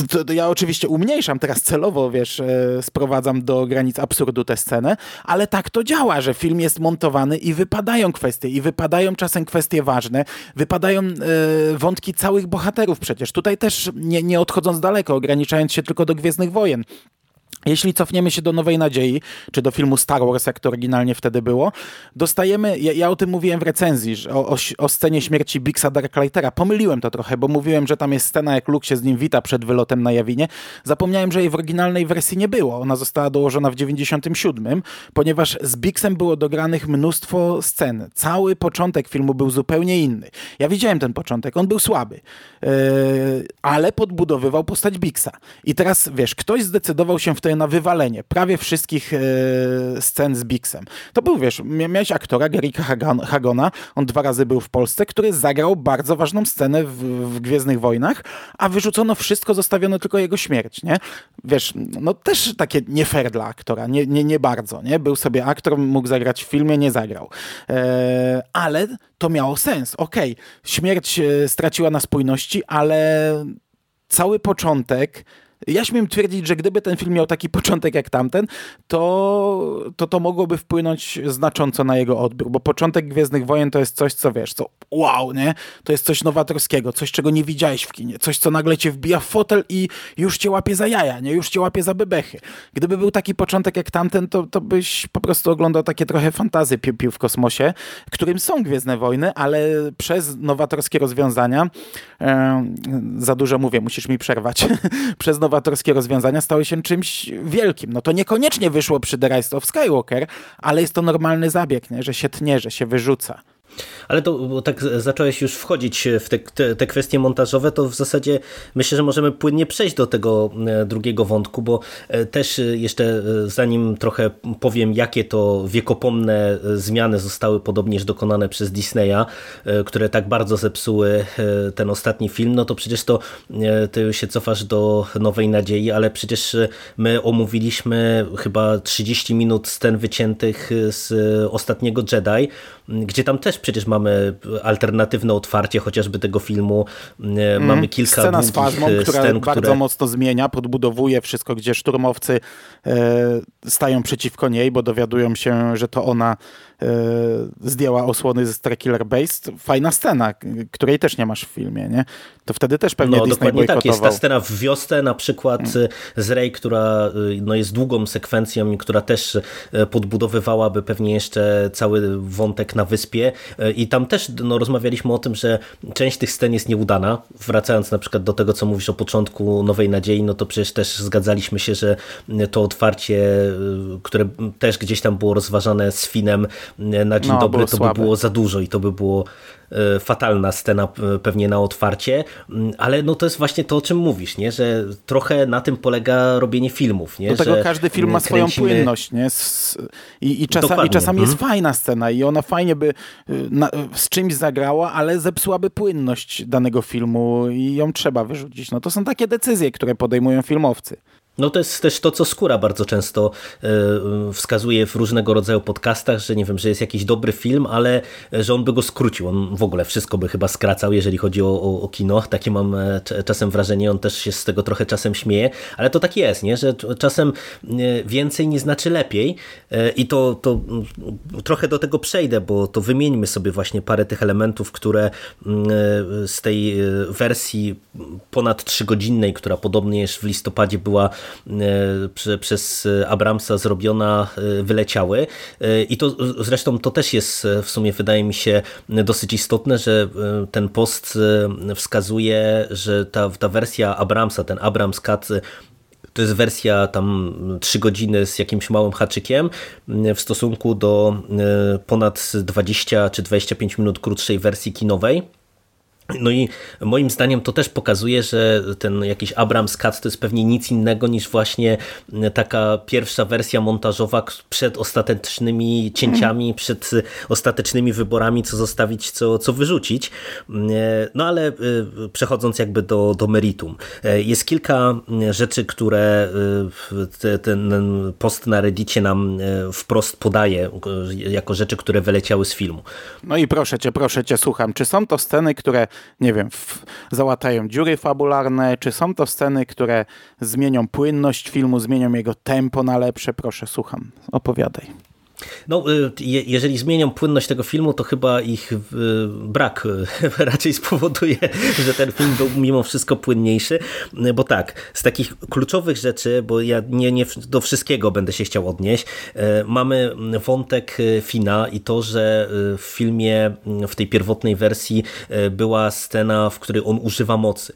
to, 0.10 0.26
to 0.26 0.34
ja 0.34 0.50
oczywiście 0.50 0.88
umniejszam 0.88 1.40
teraz 1.40 1.62
celowo, 1.62 2.12
wiesz, 2.12 2.40
e, 2.40 2.82
sprowadzam 2.82 3.44
do 3.44 3.68
granic 3.68 4.00
absurdu 4.00 4.44
tę 4.44 4.58
scenę, 4.58 4.98
ale 5.24 5.48
tak 5.48 5.70
to 5.70 5.84
działa, 5.84 6.22
że 6.22 6.34
film 6.34 6.60
jest 6.60 6.80
montowany 6.80 7.38
i 7.38 7.54
wypadają 7.54 8.12
kwestie, 8.12 8.50
i 8.50 8.62
wypadają 8.62 9.16
czasem 9.16 9.46
kwestie 9.46 9.84
ważne, 9.84 10.26
wypadają 10.56 11.02
e, 11.02 11.14
wątki 11.78 12.14
całych 12.14 12.48
bohaterów 12.48 13.00
przecież. 13.00 13.32
Tutaj 13.32 13.58
też 13.58 13.92
nie, 13.96 14.24
nie 14.24 14.40
odchodząc 14.40 14.80
daleko, 14.80 15.16
ograniczając 15.16 15.74
się 15.74 15.84
tylko 15.84 16.06
do 16.06 16.16
Gwiezdnych 16.16 16.52
Wojen. 16.52 16.84
Jeśli 17.66 17.94
cofniemy 17.94 18.32
się 18.32 18.42
do 18.42 18.54
Nowej 18.54 18.78
Nadziei, 18.78 19.22
czy 19.52 19.62
do 19.62 19.72
filmu 19.72 19.98
Star 19.98 20.22
Wars, 20.22 20.46
jak 20.46 20.60
to 20.60 20.70
oryginalnie 20.70 21.16
wtedy 21.16 21.42
było, 21.42 21.72
dostajemy, 22.16 22.80
ja, 22.80 22.94
ja 22.94 23.10
o 23.10 23.16
tym 23.16 23.30
mówiłem 23.30 23.60
w 23.60 23.64
recenzji, 23.64 24.16
o, 24.30 24.48
o, 24.48 24.56
o 24.78 24.90
scenie 24.90 25.22
śmierci 25.22 25.60
Bixa 25.60 25.92
Darklightera. 25.92 26.52
Pomyliłem 26.52 27.02
to 27.02 27.12
trochę, 27.12 27.38
bo 27.38 27.48
mówiłem, 27.48 27.88
że 27.88 27.98
tam 27.98 28.14
jest 28.14 28.26
scena, 28.26 28.56
jak 28.56 28.68
Luke 28.68 28.88
się 28.88 28.98
z 28.98 29.04
nim 29.04 29.18
wita 29.18 29.42
przed 29.42 29.66
wylotem 29.66 30.04
na 30.04 30.12
Jawinie. 30.12 30.48
Zapomniałem, 30.84 31.32
że 31.32 31.40
jej 31.40 31.50
w 31.50 31.56
oryginalnej 31.56 32.06
wersji 32.06 32.38
nie 32.38 32.48
było. 32.48 32.80
Ona 32.80 32.96
została 32.96 33.30
dołożona 33.30 33.72
w 33.72 33.76
97, 33.76 34.84
ponieważ 35.14 35.58
z 35.62 35.76
Bixem 35.76 36.16
było 36.16 36.36
dogranych 36.36 36.88
mnóstwo 36.88 37.62
scen. 37.62 38.10
Cały 38.14 38.56
początek 38.56 39.08
filmu 39.08 39.34
był 39.34 39.50
zupełnie 39.50 40.00
inny. 40.00 40.30
Ja 40.60 40.70
widziałem 40.70 41.00
ten 41.00 41.14
początek, 41.14 41.58
on 41.58 41.68
był 41.68 41.80
słaby, 41.80 42.20
yy, 42.62 42.70
ale 43.62 43.92
podbudowywał 43.92 44.64
postać 44.64 44.98
Bixa. 44.98 45.32
I 45.64 45.76
teraz, 45.76 46.10
wiesz, 46.14 46.36
ktoś 46.36 46.64
zdecydował 46.64 47.20
się 47.20 47.36
wtedy 47.40 47.56
na 47.56 47.68
wywalenie 47.68 48.24
prawie 48.24 48.58
wszystkich 48.58 49.14
e, 49.14 49.20
scen 50.02 50.36
z 50.36 50.44
Bixem. 50.44 50.86
To 51.14 51.22
był, 51.22 51.38
wiesz, 51.38 51.60
mia- 51.60 51.90
miałeś 51.90 52.12
aktora 52.12 52.50
Gerika 52.50 52.84
Hagona, 53.26 53.72
on 53.96 54.06
dwa 54.06 54.22
razy 54.22 54.46
był 54.46 54.60
w 54.60 54.70
Polsce, 54.70 55.06
który 55.06 55.34
zagrał 55.34 55.76
bardzo 55.76 56.16
ważną 56.16 56.46
scenę 56.46 56.84
w, 56.84 56.98
w 57.34 57.40
Gwiezdnych 57.40 57.80
Wojnach, 57.80 58.24
a 58.58 58.70
wyrzucono 58.70 59.16
wszystko, 59.16 59.54
zostawiono 59.54 60.00
tylko 60.00 60.18
jego 60.18 60.38
śmierć, 60.38 60.84
nie? 60.84 60.98
Wiesz, 61.44 61.74
no 62.02 62.14
też 62.14 62.56
takie 62.58 62.82
nie 62.88 63.06
fair 63.06 63.32
dla 63.32 63.46
aktora, 63.46 63.88
nie, 63.88 64.08
nie, 64.08 64.24
nie 64.24 64.40
bardzo, 64.40 64.82
nie? 64.82 65.00
Był 65.00 65.16
sobie 65.16 65.46
aktor, 65.46 65.78
mógł 65.78 66.08
zagrać 66.08 66.44
w 66.44 66.48
filmie, 66.48 66.78
nie 66.78 66.92
zagrał. 66.92 67.30
E, 67.70 68.42
ale 68.54 68.88
to 69.18 69.30
miało 69.30 69.58
sens, 69.58 69.96
okej, 69.96 70.36
śmierć 70.64 71.20
e, 71.20 71.48
straciła 71.48 71.90
na 71.90 72.00
spójności, 72.00 72.64
ale 72.68 73.00
cały 74.08 74.40
początek. 74.40 75.26
Ja 75.68 75.86
śmiem 75.86 76.08
twierdzić, 76.08 76.48
że 76.48 76.56
gdyby 76.56 76.82
ten 76.82 76.98
film 76.98 77.14
miał 77.14 77.26
taki 77.26 77.50
początek 77.50 77.96
jak 77.96 78.10
tamten, 78.10 78.48
to 78.88 79.90
to, 79.96 80.08
to 80.08 80.20
mogłoby 80.20 80.58
wpłynąć 80.58 81.20
znacząco 81.26 81.84
na 81.84 81.98
jego 81.98 82.20
odbiór, 82.20 82.52
bo 82.52 82.60
początek 82.60 83.08
Gwiezdnych 83.08 83.46
Wojen 83.46 83.72
to 83.72 83.80
jest 83.80 83.96
coś, 83.96 84.14
co 84.14 84.32
wiesz, 84.32 84.54
co 84.54 84.70
wow, 84.92 85.32
nie? 85.32 85.54
To 85.84 85.92
jest 85.92 86.06
coś 86.06 86.24
nowatorskiego, 86.24 86.94
coś, 86.94 87.12
czego 87.12 87.30
nie 87.30 87.44
widziałeś 87.44 87.84
w 87.84 87.92
kinie, 87.92 88.20
coś, 88.20 88.38
co 88.38 88.52
nagle 88.52 88.78
cię 88.78 88.92
wbija 88.92 89.20
w 89.20 89.26
fotel 89.26 89.64
i 89.70 89.88
już 90.18 90.38
cię 90.38 90.52
łapie 90.52 90.76
za 90.76 90.88
jaja, 90.88 91.20
nie? 91.20 91.32
Już 91.32 91.50
cię 91.50 91.60
łapie 91.60 91.84
za 91.84 91.94
bebechy. 91.94 92.40
Gdyby 92.74 92.98
był 92.98 93.12
taki 93.12 93.36
początek 93.36 93.78
jak 93.78 93.92
tamten, 93.92 94.28
to, 94.28 94.44
to 94.44 94.62
byś 94.62 95.08
po 95.08 95.22
prostu 95.22 95.52
oglądał 95.52 95.84
takie 95.84 96.06
trochę 96.06 96.32
fantazy 96.32 96.78
pił-pił 96.78 97.12
w 97.12 97.18
kosmosie, 97.18 97.74
którym 98.12 98.40
są 98.40 98.64
Gwiezdne 98.64 98.98
Wojny, 98.98 99.34
ale 99.34 99.70
przez 99.98 100.38
nowatorskie 100.38 101.00
rozwiązania, 101.00 101.70
e, 102.22 102.66
za 103.18 103.36
dużo 103.36 103.58
mówię, 103.58 103.82
musisz 103.82 104.08
mi 104.08 104.18
przerwać, 104.18 104.68
przez 105.18 105.40
nowatorskie 105.40 105.49
rozwiązania 105.94 106.42
stały 106.42 106.66
się 106.66 106.82
czymś 106.82 107.30
wielkim. 107.44 107.94
No 107.94 108.02
to 108.02 108.12
niekoniecznie 108.12 108.70
wyszło 108.70 109.00
przy 109.00 109.18
The 109.18 109.28
Rise 109.28 109.58
of 109.58 109.66
Skywalker, 109.66 110.28
ale 110.58 110.82
jest 110.82 110.94
to 110.94 111.02
normalny 111.02 111.50
zabieg, 111.50 111.92
nie? 111.92 112.04
że 112.04 112.14
się 112.14 112.30
tnie, 112.30 112.60
że 112.60 112.72
się 112.72 112.86
wyrzuca. 112.86 113.42
Ale 114.08 114.22
to 114.22 114.40
bo 114.50 114.62
tak 114.62 114.82
zacząłeś 114.98 115.42
już 115.42 115.54
wchodzić 115.54 116.08
w 116.20 116.30
te, 116.30 116.40
te, 116.40 116.76
te 116.76 116.88
kwestie 116.88 117.20
montażowe, 117.20 117.72
to 117.72 117.90
w 117.90 117.96
zasadzie 117.96 118.40
myślę, 118.76 118.96
że 118.96 119.04
możemy 119.04 119.32
płynnie 119.32 119.66
przejść 119.66 119.96
do 119.96 120.08
tego 120.08 120.52
e, 120.68 120.86
drugiego 120.86 121.26
wątku, 121.26 121.62
bo 121.62 121.80
e, 122.08 122.26
też 122.26 122.60
e, 122.60 122.64
jeszcze 122.64 123.24
zanim 123.46 123.98
trochę 123.98 124.30
powiem, 124.60 124.94
jakie 124.94 125.24
to 125.24 125.66
wiekopomne 125.68 126.60
zmiany 126.76 127.20
zostały 127.20 127.60
podobnież 127.60 128.06
dokonane 128.06 128.50
przez 128.50 128.72
Disneya, 128.72 129.26
które 129.86 130.10
tak 130.10 130.28
bardzo 130.28 130.58
zepsuły 130.58 131.26
ten 131.76 131.90
ostatni 131.90 132.30
film, 132.30 132.56
no 132.56 132.66
to 132.66 132.76
przecież 132.76 133.04
to 133.04 133.20
ty 133.92 134.14
się 134.14 134.28
cofasz 134.28 134.64
do 134.64 135.06
Nowej 135.20 135.50
Nadziei, 135.50 135.92
ale 135.92 136.12
przecież 136.12 136.56
my 136.98 137.22
omówiliśmy 137.22 138.26
chyba 138.38 138.80
30 138.80 139.36
minut 139.36 139.68
scen 139.68 139.98
wyciętych 139.98 140.70
z 140.90 141.14
ostatniego 141.52 142.04
Jedi, 142.12 142.50
gdzie 142.90 143.24
tam 143.24 143.38
też 143.40 143.60
przecież 143.60 143.88
mamy 143.88 144.34
alternatywne 144.64 145.34
otwarcie 145.34 145.80
chociażby 145.80 146.20
tego 146.20 146.40
filmu. 146.40 146.86
E, 147.56 147.60
Mamy 147.60 147.88
kilka 147.88 148.22
Scena 148.22 148.42
z 148.42 148.52
Fazmą, 148.52 148.88
e, 148.88 148.96
która 149.04 149.22
scen, 149.22 149.40
bardzo 149.40 149.62
które... 149.62 149.76
mocno 149.76 150.08
zmienia, 150.08 150.50
podbudowuje 150.50 151.22
wszystko, 151.22 151.56
gdzie 151.56 151.76
szturmowcy 151.76 152.40
e, 152.86 152.98
stają 153.68 154.04
przeciwko 154.04 154.50
niej, 154.50 154.72
bo 154.72 154.84
dowiadują 154.84 155.36
się, 155.36 155.78
że 155.78 155.88
to 155.88 156.06
ona 156.06 156.38
e, 156.82 156.88
zdjęła 157.62 158.06
osłony 158.06 158.46
ze 158.46 158.54
Starkiller 158.54 159.06
Base. 159.06 159.58
Fajna 159.58 159.92
scena, 159.92 160.34
której 160.72 161.00
też 161.00 161.18
nie 161.18 161.26
masz 161.26 161.46
w 161.46 161.50
filmie, 161.50 161.90
nie? 161.90 162.06
To 162.46 162.54
wtedy 162.54 162.78
też 162.78 162.96
pewnie 162.96 163.18
No 163.18 163.24
Disney 163.26 163.40
dokładnie 163.40 163.66
tak, 163.66 163.86
jest 163.86 164.02
ta 164.02 164.12
scena 164.12 164.40
w 164.40 164.52
wiosce 164.52 165.02
na 165.02 165.14
przykład 165.14 165.62
Mm. 165.76 165.88
z 166.16 166.32
Rey, 166.32 166.52
która 166.52 167.12
no, 167.42 167.56
jest 167.56 167.74
długą 167.74 168.06
sekwencją 168.06 168.72
i 168.72 168.78
która 168.78 169.02
też 169.02 169.38
podbudowywałaby 169.92 170.84
pewnie 170.84 171.14
jeszcze 171.14 171.70
cały 171.74 172.18
wątek 172.22 172.76
na 172.80 172.86
wyspie 172.86 173.32
Y, 173.60 173.72
i 173.72 173.88
tam 173.88 174.06
też 174.06 174.32
no, 174.44 174.58
rozmawialiśmy 174.58 175.14
o 175.14 175.18
tym, 175.18 175.36
że 175.36 175.60
część 175.94 176.18
tych 176.18 176.32
scen 176.32 176.54
jest 176.54 176.70
nieudana, 176.70 177.22
wracając 177.48 177.92
na 177.92 178.00
przykład 178.00 178.24
do 178.24 178.34
tego, 178.34 178.54
co 178.54 178.66
mówisz 178.66 178.90
o 178.90 178.94
początku 178.94 179.64
Nowej 179.64 179.90
Nadziei, 179.90 180.24
no 180.24 180.34
to 180.34 180.46
przecież 180.46 180.74
też 180.74 180.98
zgadzaliśmy 180.98 181.60
się, 181.60 181.76
że 181.76 181.96
y, 182.30 182.48
to 182.48 182.64
otwarcie, 182.64 183.16
y, 183.16 184.00
które 184.04 184.26
też 184.60 184.78
gdzieś 184.78 185.02
tam 185.02 185.18
było 185.18 185.34
rozważane 185.34 185.92
z 185.92 186.08
Finem 186.08 186.48
na 187.06 187.20
dzień 187.20 187.32
No, 187.34 187.40
dobry, 187.40 187.66
to 187.66 187.72
by 187.72 187.78
słabe. 187.78 188.02
było 188.02 188.16
za 188.16 188.30
dużo 188.30 188.60
i 188.60 188.68
to 188.68 188.80
by 188.80 188.92
było 188.92 189.26
e, 189.26 189.59
fatalna 190.00 190.52
scena 190.52 190.84
e, 190.84 191.20
pewnie 191.20 191.48
na 191.48 191.60
otwarcie, 191.60 192.24
Mm, 192.50 192.72
ale 192.78 193.04
no 193.04 193.16
to 193.16 193.26
jest 193.26 193.38
właśnie 193.38 193.64
to, 193.64 193.78
o 193.78 193.82
czym 193.82 193.98
mówisz, 193.98 194.38
nie? 194.38 194.52
że 194.52 194.86
trochę 195.06 195.46
na 195.46 195.62
tym 195.62 195.78
polega 195.78 196.40
robienie 196.40 196.70
filmów. 196.70 197.20
Nie? 197.20 197.30
Do 197.30 197.38
tego 197.38 197.56
że 197.56 197.64
każdy 197.64 197.90
film 197.90 198.08
ma 198.08 198.12
mm, 198.12 198.22
swoją 198.22 198.46
kręcimy- 198.46 198.68
płynność, 198.68 199.12
nie? 199.12 199.28
I, 200.22 200.44
i, 200.44 200.48
czasami, 200.48 200.70
Dokładnie, 200.70 200.90
czasami 200.90 201.22
jest 201.22 201.34
mhm. 201.34 201.50
fajna 201.50 201.74
scena 201.74 202.12
i 202.12 202.24
ona 202.24 202.42
fajnie 202.42 202.76
by 202.76 202.88
y, 202.90 202.94
na, 203.52 203.70
z 203.94 204.10
czymś 204.10 204.34
zagrała, 204.34 204.92
ale 204.92 205.20
zepsułaby 205.20 205.70
płynność 205.70 206.46
danego 206.46 206.82
filmu 206.82 207.50
i 207.50 207.76
ją 207.76 207.94
trzeba 207.94 208.24
wyrzucić. 208.24 208.72
No 208.72 208.80
to 208.80 208.92
są 208.92 209.04
takie 209.04 209.28
decyzje, 209.28 209.72
które 209.72 209.96
podejmują 209.96 210.42
filmowcy. 210.42 210.98
No 211.40 211.50
to 211.50 211.60
jest 211.60 211.82
też 211.82 212.00
to, 212.00 212.12
co 212.12 212.26
Skóra 212.26 212.58
bardzo 212.58 212.86
często 212.86 213.32
y, 214.30 214.34
wskazuje 214.34 214.86
w 214.86 214.96
różnego 214.96 215.34
rodzaju 215.34 215.62
podcastach, 215.62 216.20
że 216.20 216.36
nie 216.36 216.46
wiem, 216.46 216.58
że 216.58 216.70
jest 216.70 216.82
jakiś 216.82 217.06
dobry 217.06 217.32
film, 217.32 217.66
ale 217.66 218.02
że 218.32 218.54
on 218.54 218.64
by 218.64 218.74
go 218.74 218.82
skrócił. 218.82 219.28
On 219.28 219.56
w 219.56 219.64
ogóle 219.64 219.86
wszystko 219.86 220.18
by 220.18 220.28
chyba 220.28 220.48
skracał, 220.48 220.94
jeżeli 220.94 221.18
chodzi 221.18 221.42
o, 221.42 221.62
o, 221.62 221.82
o 221.82 221.88
kino. 221.88 222.22
Takie 222.22 222.52
mam 222.52 222.76
e, 222.76 223.02
czasem 223.26 223.50
wrażenie, 223.50 223.92
on 223.92 224.00
też 224.00 224.18
się 224.18 224.32
z 224.32 224.44
tego 224.44 224.64
trochę 224.64 224.86
czasem 224.86 225.16
śmieje, 225.16 225.50
ale 225.78 225.90
to 225.90 226.00
tak 226.00 226.18
jest, 226.18 226.44
nie? 226.44 226.58
że 226.58 226.74
czasem 227.00 227.34
więcej 228.06 228.48
nie 228.48 228.60
znaczy 228.60 228.90
lepiej 228.90 229.36
i 229.96 230.08
to, 230.08 230.36
to 230.42 230.60
trochę 231.44 231.68
do 231.68 231.80
tego 231.80 232.00
przejdę, 232.00 232.42
bo 232.42 232.68
to 232.68 232.82
wymieńmy 232.82 233.28
sobie 233.28 233.52
właśnie 233.52 233.82
parę 233.82 234.06
tych 234.06 234.24
elementów, 234.24 234.72
które 234.72 235.12
z 236.26 236.42
tej 236.42 236.76
wersji 237.10 237.76
ponad 238.32 238.64
trzygodzinnej, 238.64 239.34
która 239.34 239.58
podobnie 239.58 240.08
w 240.08 240.24
listopadzie 240.24 240.78
była 240.78 241.10
e, 241.10 241.12
przez 242.40 242.88
Abramsa 243.08 243.58
zrobiona, 243.58 244.28
e, 244.38 244.64
wyleciały. 244.64 245.28
E, 245.62 245.84
I 245.84 245.98
to 245.98 246.16
zresztą 246.44 246.80
to 246.80 246.92
też 246.92 247.14
jest 247.14 247.48
w 247.64 247.70
sumie 247.70 247.94
wydaje 247.94 248.24
mi 248.24 248.34
się 248.34 248.62
dosyć 248.88 249.34
istotne, 249.34 249.78
że 249.78 250.10
ten 250.52 250.70
post 250.70 251.20
wskazuje, 251.76 252.68
że 252.72 253.06
ta, 253.06 253.30
ta 253.30 253.50
wersja 253.50 253.98
Abramsa, 253.98 254.44
ten 254.44 254.58
Abrams 254.62 255.02
Cut 255.02 255.28
to 256.14 256.22
jest 256.22 256.34
wersja 256.34 256.88
tam 256.88 257.34
3 257.62 257.80
godziny 257.80 258.26
z 258.26 258.40
jakimś 258.40 258.70
małym 258.70 258.92
haczykiem 258.92 259.50
w 260.16 260.20
stosunku 260.22 260.76
do 260.76 261.16
ponad 261.88 262.32
20 262.44 263.10
czy 263.10 263.22
25 263.22 263.78
minut 263.78 264.00
krótszej 264.00 264.40
wersji 264.40 264.74
kinowej. 264.74 265.39
No 266.20 266.32
i 266.32 266.50
moim 266.82 267.10
zdaniem 267.10 267.42
to 267.42 267.52
też 267.52 267.70
pokazuje, 267.70 268.24
że 268.24 268.64
ten 268.80 269.04
jakiś 269.04 269.34
Abrams 269.34 269.78
Cut 269.78 270.02
to 270.02 270.08
jest 270.08 270.22
pewnie 270.22 270.44
nic 270.44 270.72
innego 270.72 271.08
niż 271.08 271.30
właśnie 271.30 271.78
taka 272.34 272.78
pierwsza 272.86 273.26
wersja 273.26 273.62
montażowa 273.62 274.24
przed 274.50 274.78
ostatecznymi 274.78 275.92
cięciami, 275.96 276.54
przed 276.54 276.92
ostatecznymi 277.30 277.94
wyborami, 277.94 278.44
co 278.44 278.58
zostawić, 278.58 279.12
co, 279.12 279.40
co 279.40 279.54
wyrzucić. 279.54 280.12
No 281.14 281.26
ale 281.26 281.48
y, 281.48 281.54
przechodząc 282.14 282.60
jakby 282.60 282.82
do, 282.82 283.16
do 283.18 283.28
meritum. 283.28 283.76
Jest 284.18 284.46
kilka 284.46 284.96
rzeczy, 285.32 285.66
które 285.66 286.30
y, 287.24 287.40
ten 287.40 287.74
post 288.20 288.48
na 288.48 288.62
Reddicie 288.62 289.02
nam 289.02 289.38
e, 289.42 289.72
wprost 289.74 290.18
podaje, 290.18 290.70
jako 291.16 291.54
rzeczy, 291.54 291.78
które 291.78 292.02
wyleciały 292.02 292.46
z 292.46 292.54
filmu. 292.54 292.84
No 293.24 293.38
i 293.38 293.48
proszę 293.48 293.80
cię, 293.80 293.92
proszę 293.92 294.24
cię, 294.24 294.38
słucham. 294.38 294.74
Czy 294.74 294.86
są 294.86 295.08
to 295.08 295.18
sceny, 295.18 295.56
które 295.56 295.88
nie 296.20 296.34
wiem, 296.34 296.50
załatają 297.12 297.68
dziury 297.68 297.98
fabularne, 297.98 298.78
czy 298.78 298.92
są 298.92 299.16
to 299.16 299.26
sceny, 299.26 299.66
które 299.66 300.06
zmienią 300.42 300.88
płynność 300.88 301.50
filmu, 301.50 301.80
zmienią 301.80 302.14
jego 302.14 302.34
tempo 302.36 302.84
na 302.84 302.98
lepsze? 302.98 303.34
Proszę, 303.34 303.68
słucham, 303.68 304.12
opowiadaj. 304.32 305.09
No, 305.68 305.84
y, 305.92 306.12
jeżeli 306.48 306.78
zmienią 306.78 307.12
płynność 307.12 307.48
tego 307.48 307.64
filmu, 307.64 307.94
to 307.94 308.04
chyba 308.04 308.42
ich 308.42 308.72
y, 308.74 308.78
brak 309.28 309.86
y, 309.86 310.06
raczej 310.52 310.74
spowoduje, 310.74 311.38
że 311.86 311.94
ten 311.94 312.12
film 312.12 312.36
był 312.38 312.50
mimo 312.58 312.84
wszystko 312.84 313.16
płynniejszy, 313.16 313.80
bo 314.34 314.44
tak, 314.44 314.92
z 314.94 315.04
takich 315.04 315.40
kluczowych 315.50 315.98
rzeczy, 315.98 316.44
bo 316.48 316.62
ja 316.62 316.82
nie, 316.90 317.12
nie 317.12 317.26
do 317.48 317.62
wszystkiego 317.62 318.12
będę 318.12 318.34
się 318.34 318.44
chciał 318.44 318.70
odnieść, 318.70 319.06
mamy 319.66 320.16
wątek 320.46 320.98
Fina 321.22 321.68
i 321.68 321.80
to, 321.80 322.02
że 322.02 322.50
w 322.78 322.82
filmie, 322.82 323.52
w 323.88 323.96
tej 323.96 324.08
pierwotnej 324.08 324.56
wersji 324.56 325.04
była 325.52 325.92
scena, 325.92 326.50
w 326.50 326.60
której 326.60 326.82
on 326.86 327.00
używa 327.02 327.38
mocy. 327.38 327.74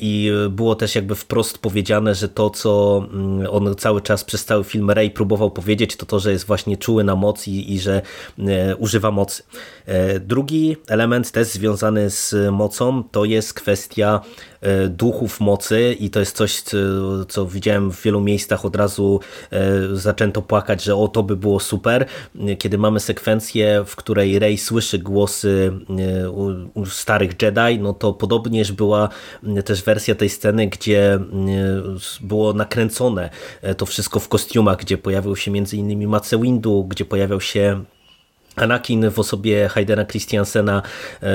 I 0.00 0.32
było 0.50 0.74
też 0.74 0.94
jakby 0.94 1.14
wprost 1.14 1.58
powiedziane, 1.58 2.14
że 2.14 2.28
to, 2.28 2.50
co 2.50 3.02
mm, 3.12 3.46
on 3.50 3.74
cały 3.74 4.00
czas 4.00 4.24
przez 4.24 4.44
cały 4.44 4.64
film 4.64 4.90
Ray 4.90 5.10
próbował 5.10 5.50
powiedzieć, 5.50 5.96
to 5.96 6.06
to, 6.06 6.18
że 6.18 6.32
jest 6.32 6.46
właśnie 6.46 6.76
czuły 6.76 6.97
na 7.04 7.16
moc 7.16 7.48
i, 7.48 7.74
i 7.74 7.80
że 7.80 8.02
e, 8.38 8.76
używa 8.76 9.10
mocy. 9.10 9.42
E, 9.86 10.20
drugi 10.20 10.76
element 10.88 11.30
też 11.30 11.48
związany 11.48 12.10
z 12.10 12.34
mocą 12.52 13.04
to 13.04 13.24
jest 13.24 13.54
kwestia 13.54 14.20
duchów 14.88 15.40
mocy 15.40 15.96
i 16.00 16.10
to 16.10 16.20
jest 16.20 16.36
coś, 16.36 16.62
co 17.28 17.46
widziałem 17.46 17.92
w 17.92 18.02
wielu 18.02 18.20
miejscach 18.20 18.64
od 18.64 18.76
razu 18.76 19.20
zaczęto 19.92 20.42
płakać, 20.42 20.82
że 20.82 20.96
o 20.96 21.08
to 21.08 21.22
by 21.22 21.36
było 21.36 21.60
super, 21.60 22.06
kiedy 22.58 22.78
mamy 22.78 23.00
sekwencję, 23.00 23.84
w 23.86 23.96
której 23.96 24.38
Rey 24.38 24.58
słyszy 24.58 24.98
głosy 24.98 25.72
starych 26.86 27.42
Jedi, 27.42 27.78
no 27.80 27.92
to 27.92 28.12
podobnież 28.12 28.72
była 28.72 29.08
też 29.64 29.82
wersja 29.82 30.14
tej 30.14 30.28
sceny, 30.28 30.66
gdzie 30.66 31.18
było 32.20 32.52
nakręcone 32.52 33.30
to 33.76 33.86
wszystko 33.86 34.20
w 34.20 34.28
kostiumach, 34.28 34.78
gdzie 34.78 34.98
pojawił 34.98 35.36
się 35.36 35.50
między 35.50 35.76
innymi 35.76 36.06
Mace 36.06 36.38
Windu, 36.38 36.84
gdzie 36.84 37.04
pojawiał 37.04 37.40
się 37.40 37.84
Anakin 38.62 39.10
w 39.10 39.18
osobie 39.18 39.68
Haydena 39.68 40.04
Christiansena 40.04 40.82
e, 41.22 41.28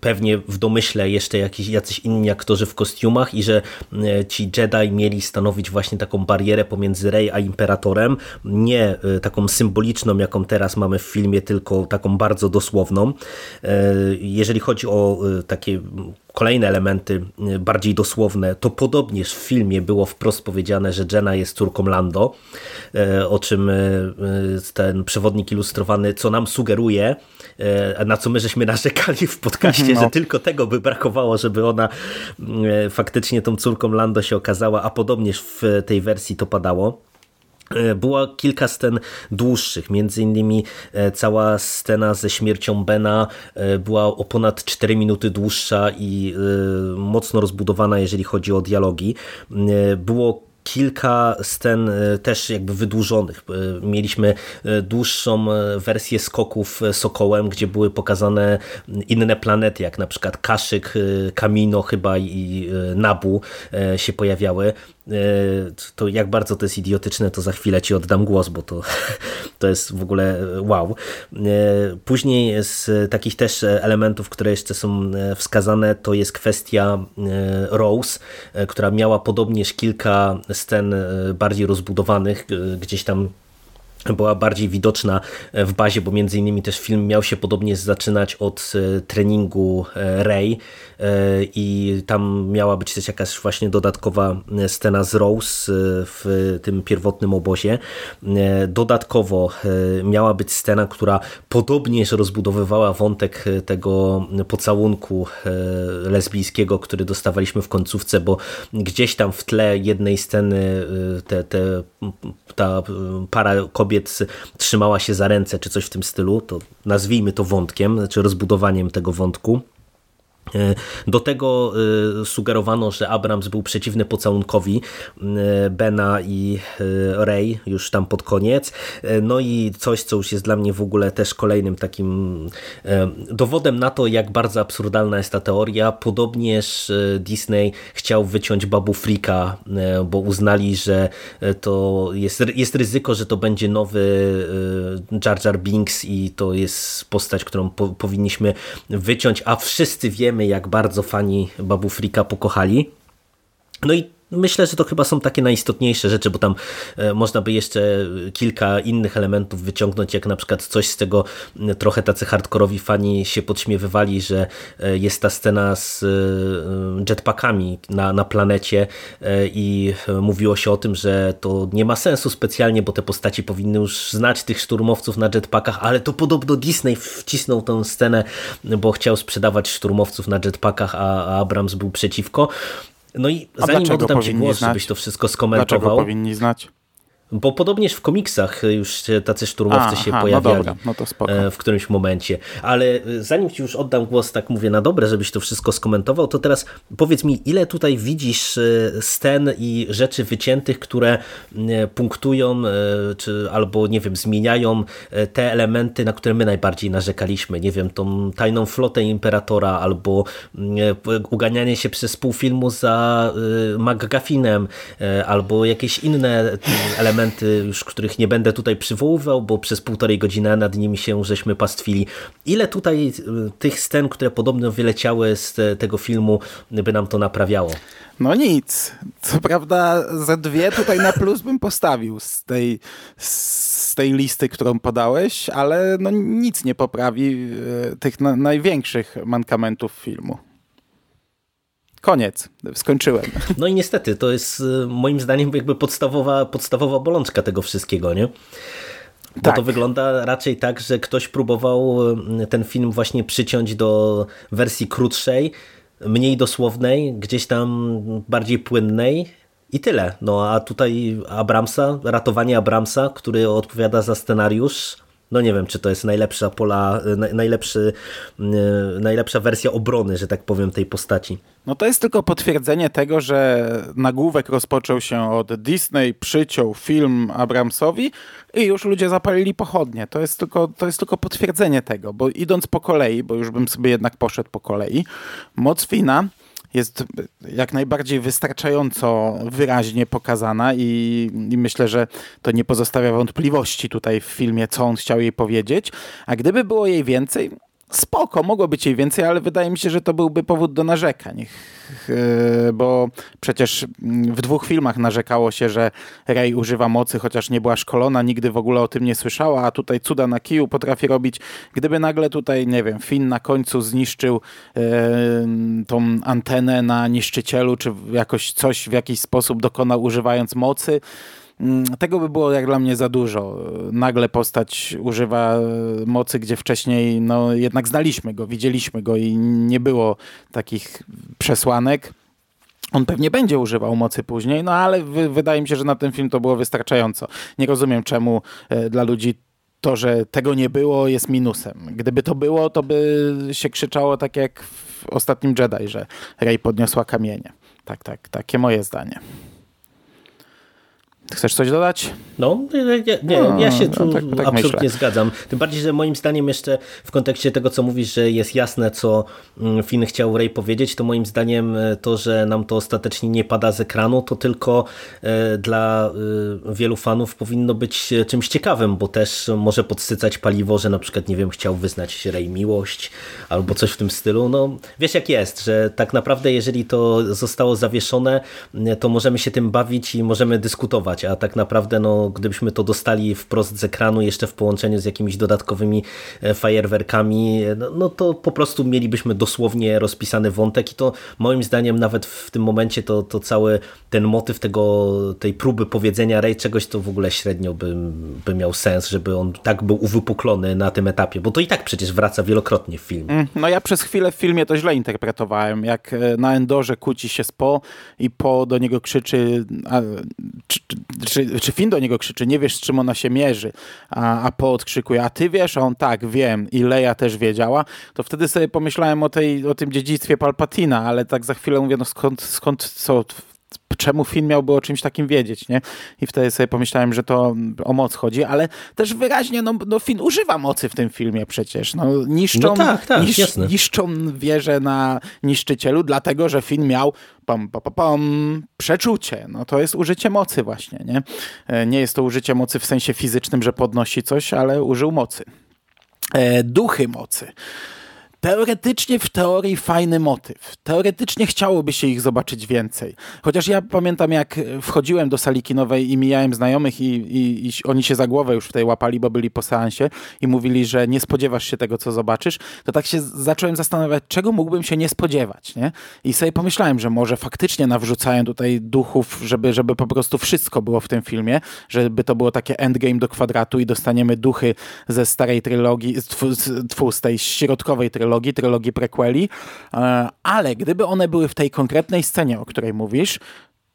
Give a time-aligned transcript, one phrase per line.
[0.00, 4.92] pewnie w domyśle jeszcze jakiś, jacyś inni aktorzy w kostiumach i że e, ci Jedi
[4.92, 10.76] mieli stanowić właśnie taką barierę pomiędzy Rey a Imperatorem, nie e, taką symboliczną, jaką teraz
[10.76, 13.12] mamy w filmie, tylko taką bardzo dosłowną.
[14.20, 15.80] Jeżeli chodzi o takie
[16.32, 21.56] kolejne elementy y, bardziej dosłowne, to podobnież w filmie było wprost powiedziane, że Jenna jest
[21.56, 22.34] córką Lando,
[22.94, 24.12] y, o czym y,
[24.74, 27.16] ten przewodnik ilustrowany, co nam sugeruje,
[28.06, 30.00] na co my żeśmy narzekali w podcaście, no.
[30.00, 31.88] że tylko tego by brakowało, żeby ona
[32.90, 37.09] faktycznie tą córką Lando się okazała, a podobnież w tej wersji to padało.
[37.74, 44.04] E, było kilka scen dłuższych, między innymi e, cała scena ze śmiercią Bena e, była
[44.04, 46.34] o ponad 4 minuty dłuższa i
[46.96, 49.14] mocno rozbudowana, jeżeli chodzi o dialogi.
[49.96, 51.90] Było kilka scen
[52.22, 53.44] też jakby wydłużonych.
[53.82, 54.34] Mieliśmy
[54.82, 55.46] dłuższą
[55.78, 58.58] wersję skoków Sokołem, gdzie były pokazane
[59.08, 60.94] inne planety, jak na przykład Kaszyk,
[61.34, 63.40] Kamino chyba i Nabu
[63.96, 64.72] się pojawiały.
[65.96, 68.82] To jak bardzo to jest idiotyczne, to za chwilę ci oddam głos, bo to,
[69.58, 70.96] to jest w ogóle wow.
[72.04, 76.98] Później z takich też elementów, które jeszcze są wskazane, to jest kwestia
[77.70, 78.18] Rose,
[78.68, 83.28] która miała podobnież kilka scen e, bardziej rozbudowanych, e, gdzieś tam
[84.16, 85.20] była bardziej widoczna
[85.54, 90.58] w bazie, bo między innymi też film miał się podobnie zaczynać od e, treningu Rey
[91.54, 94.36] i tam miała być też jakaś właśnie dodatkowa
[94.66, 95.72] scena z Rose
[96.06, 97.78] w tym pierwotnym obozie.
[98.68, 99.50] Dodatkowo
[100.04, 105.26] miała być scena, która podobnież rozbudowywała wątek tego pocałunku
[106.02, 108.36] lesbijskiego, który dostawaliśmy w końcówce, bo
[108.72, 110.86] gdzieś tam w tle jednej sceny
[111.26, 111.82] te, te,
[112.54, 112.82] ta
[113.30, 114.18] para kobiet
[114.58, 118.90] trzymała się za ręce, czy coś w tym stylu, to nazwijmy to wątkiem, czy rozbudowaniem
[118.90, 119.60] tego wątku.
[120.54, 120.74] E,
[121.06, 121.72] do tego
[122.20, 124.82] e, sugerowano, że Abrams był przeciwny pocałunkowi
[125.22, 126.58] e, Bena i
[127.14, 128.72] Ray już tam pod koniec.
[129.22, 132.46] No i coś, co już jest dla mnie w ogóle też kolejnym takim
[133.30, 135.92] dowodem na to, jak bardzo absurdalna jest ta teoria.
[135.92, 139.56] Podobnież Disney chciał wyciąć Babu Frika,
[140.04, 141.08] bo uznali, że
[141.60, 144.00] to jest, jest ryzyko, że to będzie nowy
[145.24, 148.54] Jar Jar Binks i to jest postać, którą po, powinniśmy
[148.90, 152.90] wyciąć, a wszyscy wiemy, jak bardzo fani Babu Frika pokochali.
[153.82, 156.54] No i Myślę, że to chyba są takie najistotniejsze rzeczy, bo tam
[156.96, 157.80] e, można by jeszcze
[158.32, 161.24] kilka innych elementów wyciągnąć, jak na przykład coś z tego
[161.78, 164.46] trochę tacy hardkorowi fani się podśmiewywali, że
[164.80, 166.06] e, jest ta scena z e,
[167.08, 168.86] jetpackami na, na planecie
[169.44, 173.78] i mówiło się o tym, że to nie ma sensu specjalnie, bo te postaci powinny
[173.78, 178.24] już znać tych szturmowców na jetpackach, ale to podobno Disney wcisnął tę scenę,
[178.64, 182.48] bo chciał sprzedawać szturmowców na jetpackach, a Abrams był przeciwko.
[183.14, 185.66] No i zanim oddam Ci głos, żebyś to wszystko skomentował.
[185.80, 186.68] Dlaczego powinni znać?
[187.32, 191.56] Bo podobnież w komiksach już tacy szturmowcy A, się aha, no pojawiali no no w
[191.56, 192.38] którymś momencie.
[192.62, 196.26] Ale e, zanim Ci już oddam głos, tak mówię na dobre, żebyś to wszystko skomentował,
[196.26, 196.66] to teraz
[196.96, 198.62] powiedz mi, ile tutaj widzisz e,
[199.02, 201.18] scen i rzeczy wyciętych, które
[201.94, 202.62] punktują,
[203.16, 204.84] czy albo nie wiem, zmieniają
[205.32, 207.60] te elementy, na które my najbardziej narzekaliśmy.
[207.60, 210.24] Nie wiem, tą tajną flotę Imperatora, albo
[211.30, 213.32] uganianie się przez pół filmu za
[213.78, 214.68] McGuffinem,
[215.26, 216.58] albo jakieś inne
[216.98, 221.24] elementy elementy, już których nie będę tutaj przywoływał, bo przez półtorej godziny nad nimi się
[221.24, 222.06] żeśmy pastwili.
[222.46, 223.12] Ile tutaj
[223.46, 227.70] y, tych scen, które podobno wyleciały z tego filmu, by nam to naprawiało?
[228.20, 228.92] No nic.
[229.22, 232.80] Co prawda ze dwie tutaj na plus bym postawił z tej,
[233.16, 237.50] z tej listy, którą podałeś, ale no nic nie poprawi
[237.92, 240.49] y, tych na, największych mankamentów filmu.
[242.00, 243.24] Koniec, skończyłem.
[243.58, 248.28] No i niestety, to jest y, moim zdaniem jakby podstawowa, podstawowa bolączka tego wszystkiego, nie?
[249.36, 249.56] Bo tak.
[249.56, 252.10] to wygląda raczej tak, że ktoś próbował
[252.42, 255.52] y, ten film właśnie przyciąć do wersji krótszej,
[256.00, 257.92] mniej dosłownej, gdzieś tam
[258.28, 259.28] bardziej płynnej
[259.72, 260.14] i tyle.
[260.20, 264.96] No a tutaj Abramsa, ratowanie Abramsa, który odpowiada za scenariusz,
[265.30, 267.00] no nie wiem, czy to jest najlepsza pola,
[267.32, 267.92] najlepszy,
[269.00, 271.38] najlepsza wersja obrony, że tak powiem, tej postaci.
[271.66, 278.12] No to jest tylko potwierdzenie tego, że nagłówek rozpoczął się od Disney, przyciął film Abramsowi
[278.54, 280.06] i już ludzie zapalili pochodnie.
[280.06, 283.68] To jest tylko, to jest tylko potwierdzenie tego, bo idąc po kolei, bo już bym
[283.68, 285.04] sobie jednak poszedł po kolei,
[285.56, 286.24] moc Fina
[286.74, 287.04] jest
[287.48, 292.06] jak najbardziej wystarczająco wyraźnie pokazana i, i, myślę, że
[292.42, 295.92] to nie pozostawia wątpliwości tutaj w filmie, co on chciał jej powiedzieć.
[296.26, 297.50] A gdyby było jej więcej,
[297.90, 301.46] spoko, mogło być jej więcej, ale wydaje mi się, że to byłby powód do narzekań.
[302.08, 303.08] E, bo
[303.40, 303.86] przecież
[304.32, 305.90] w dwóch filmach narzekało się, że
[306.28, 309.70] Rey używa mocy, chociaż nie była szkolona, nigdy w ogóle o tym nie słyszała, a
[309.70, 311.40] tutaj cuda na kiju potrafi robić.
[311.72, 314.40] Gdyby nagle tutaj, nie wiem, Finn na końcu zniszczył
[314.76, 314.80] e,
[315.86, 321.00] tą antenę na niszczycielu, czy jakoś coś w jakiś sposób dokonał używając mocy, Mm,
[321.98, 323.58] tego by było jak dla mnie za dużo.
[323.92, 325.58] Nagle postać używa
[326.06, 330.16] mocy, gdzie wcześniej no, jednak znaliśmy go, widzieliśmy go i nie było
[330.52, 331.02] takich
[331.38, 332.14] przesłanek.
[332.92, 336.30] On pewnie będzie używał mocy później, no ale wydaje mi się, że na ten film
[336.30, 337.28] to było wystarczająco.
[337.58, 339.34] Nie rozumiem, czemu e, dla ludzi
[339.80, 341.78] to, że tego nie było, jest minusem.
[341.96, 346.06] Gdyby to było, to by się krzyczało tak jak w ostatnim Jedi, że
[346.40, 347.52] Rey podniosła kamienie.
[347.84, 349.20] Tak, tak, takie moje zdanie.
[351.34, 352.10] Chcesz coś dodać?
[352.38, 354.88] No, nie, nie no, ja się tu no, tak, tak absolutnie myślę.
[354.88, 355.30] zgadzam.
[355.48, 359.24] Tym bardziej, że moim zdaniem jeszcze w kontekście tego, co mówisz, że jest jasne, co
[359.60, 363.44] mm, Finn chciał Ray powiedzieć, to moim zdaniem e, to, że nam to ostatecznie nie
[363.44, 364.84] pada z ekranu, to tylko
[365.22, 366.10] e, dla
[366.70, 371.28] e, wielu fanów powinno być czymś ciekawym, bo też może podsycać paliwo, że na przykład,
[371.28, 373.10] nie wiem, chciał wyznać Ray miłość
[373.48, 374.48] albo coś w tym stylu.
[374.48, 378.40] No, wiesz jak jest, że tak naprawdę jeżeli to zostało zawieszone,
[379.00, 383.34] to możemy się tym bawić i możemy dyskutować a tak naprawdę no, gdybyśmy to dostali
[383.34, 386.04] wprost z ekranu jeszcze w połączeniu z jakimiś dodatkowymi
[386.42, 391.98] e, fajerwerkami, no, no to po prostu mielibyśmy dosłownie rozpisany wątek i to moim zdaniem
[391.98, 393.78] nawet w tym momencie to, to cały
[394.10, 397.96] ten motyw tego, tej próby powiedzenia Ray czegoś to w ogóle średnio by,
[398.44, 401.84] by miał sens, żeby on tak był uwypuklony na tym etapie, bo to i tak
[401.84, 403.30] przecież wraca wielokrotnie w filmie.
[403.30, 407.28] Mm, no ja przez chwilę w filmie to źle interpretowałem, jak e, na Endorze kłóci
[407.28, 407.80] się z Po
[408.18, 410.00] i Po do niego krzyczy a,
[410.66, 410.80] czy,
[411.26, 413.72] czy, czy Finn do niego krzyczy, nie wiesz z czym ona się mierzy,
[414.10, 415.76] a, a Po odkrzykuje, a ty wiesz?
[415.76, 419.74] A on tak, wiem i Leia też wiedziała, to wtedy sobie pomyślałem o, tej, o
[419.74, 423.24] tym dziedzictwie Palpatina, ale tak za chwilę mówię, no skąd, skąd co,
[424.00, 425.80] czemu film miałby o czymś takim wiedzieć, nie?
[426.20, 430.20] I wtedy sobie pomyślałem, że to o moc chodzi, ale też wyraźnie, no, no Finn
[430.20, 435.20] używa mocy w tym filmie przecież, no niszczą, no tak, tak, nisz, niszczą wieżę na
[435.42, 437.12] niszczycielu, dlatego, że Finn miał
[437.46, 441.22] pam, pam, pam, pam, przeczucie, no to jest użycie mocy właśnie, nie?
[441.66, 445.44] E, nie jest to użycie mocy w sensie fizycznym, że podnosi coś, ale użył mocy.
[446.34, 447.52] E, duchy mocy.
[448.40, 450.76] Teoretycznie w teorii fajny motyw.
[450.82, 453.14] Teoretycznie chciałoby się ich zobaczyć więcej.
[453.42, 458.02] Chociaż ja pamiętam, jak wchodziłem do sali kinowej i mijałem znajomych i, i, i oni
[458.02, 460.10] się za głowę już w tej łapali, bo byli po seansie
[460.40, 464.52] i mówili, że nie spodziewasz się tego, co zobaczysz, to tak się zacząłem zastanawiać, czego
[464.52, 465.74] mógłbym się nie spodziewać.
[465.76, 465.92] Nie?
[466.24, 471.00] I sobie pomyślałem, że może faktycznie nawrzucają tutaj duchów, żeby, żeby po prostu wszystko było
[471.00, 474.74] w tym filmie, żeby to było takie endgame do kwadratu i dostaniemy duchy
[475.08, 476.16] ze starej trylogii,
[476.88, 479.48] tfu, z tej środkowej trylogii, trylogii, trylogii prequeli,
[479.94, 483.38] e, ale gdyby one były w tej konkretnej scenie, o której mówisz,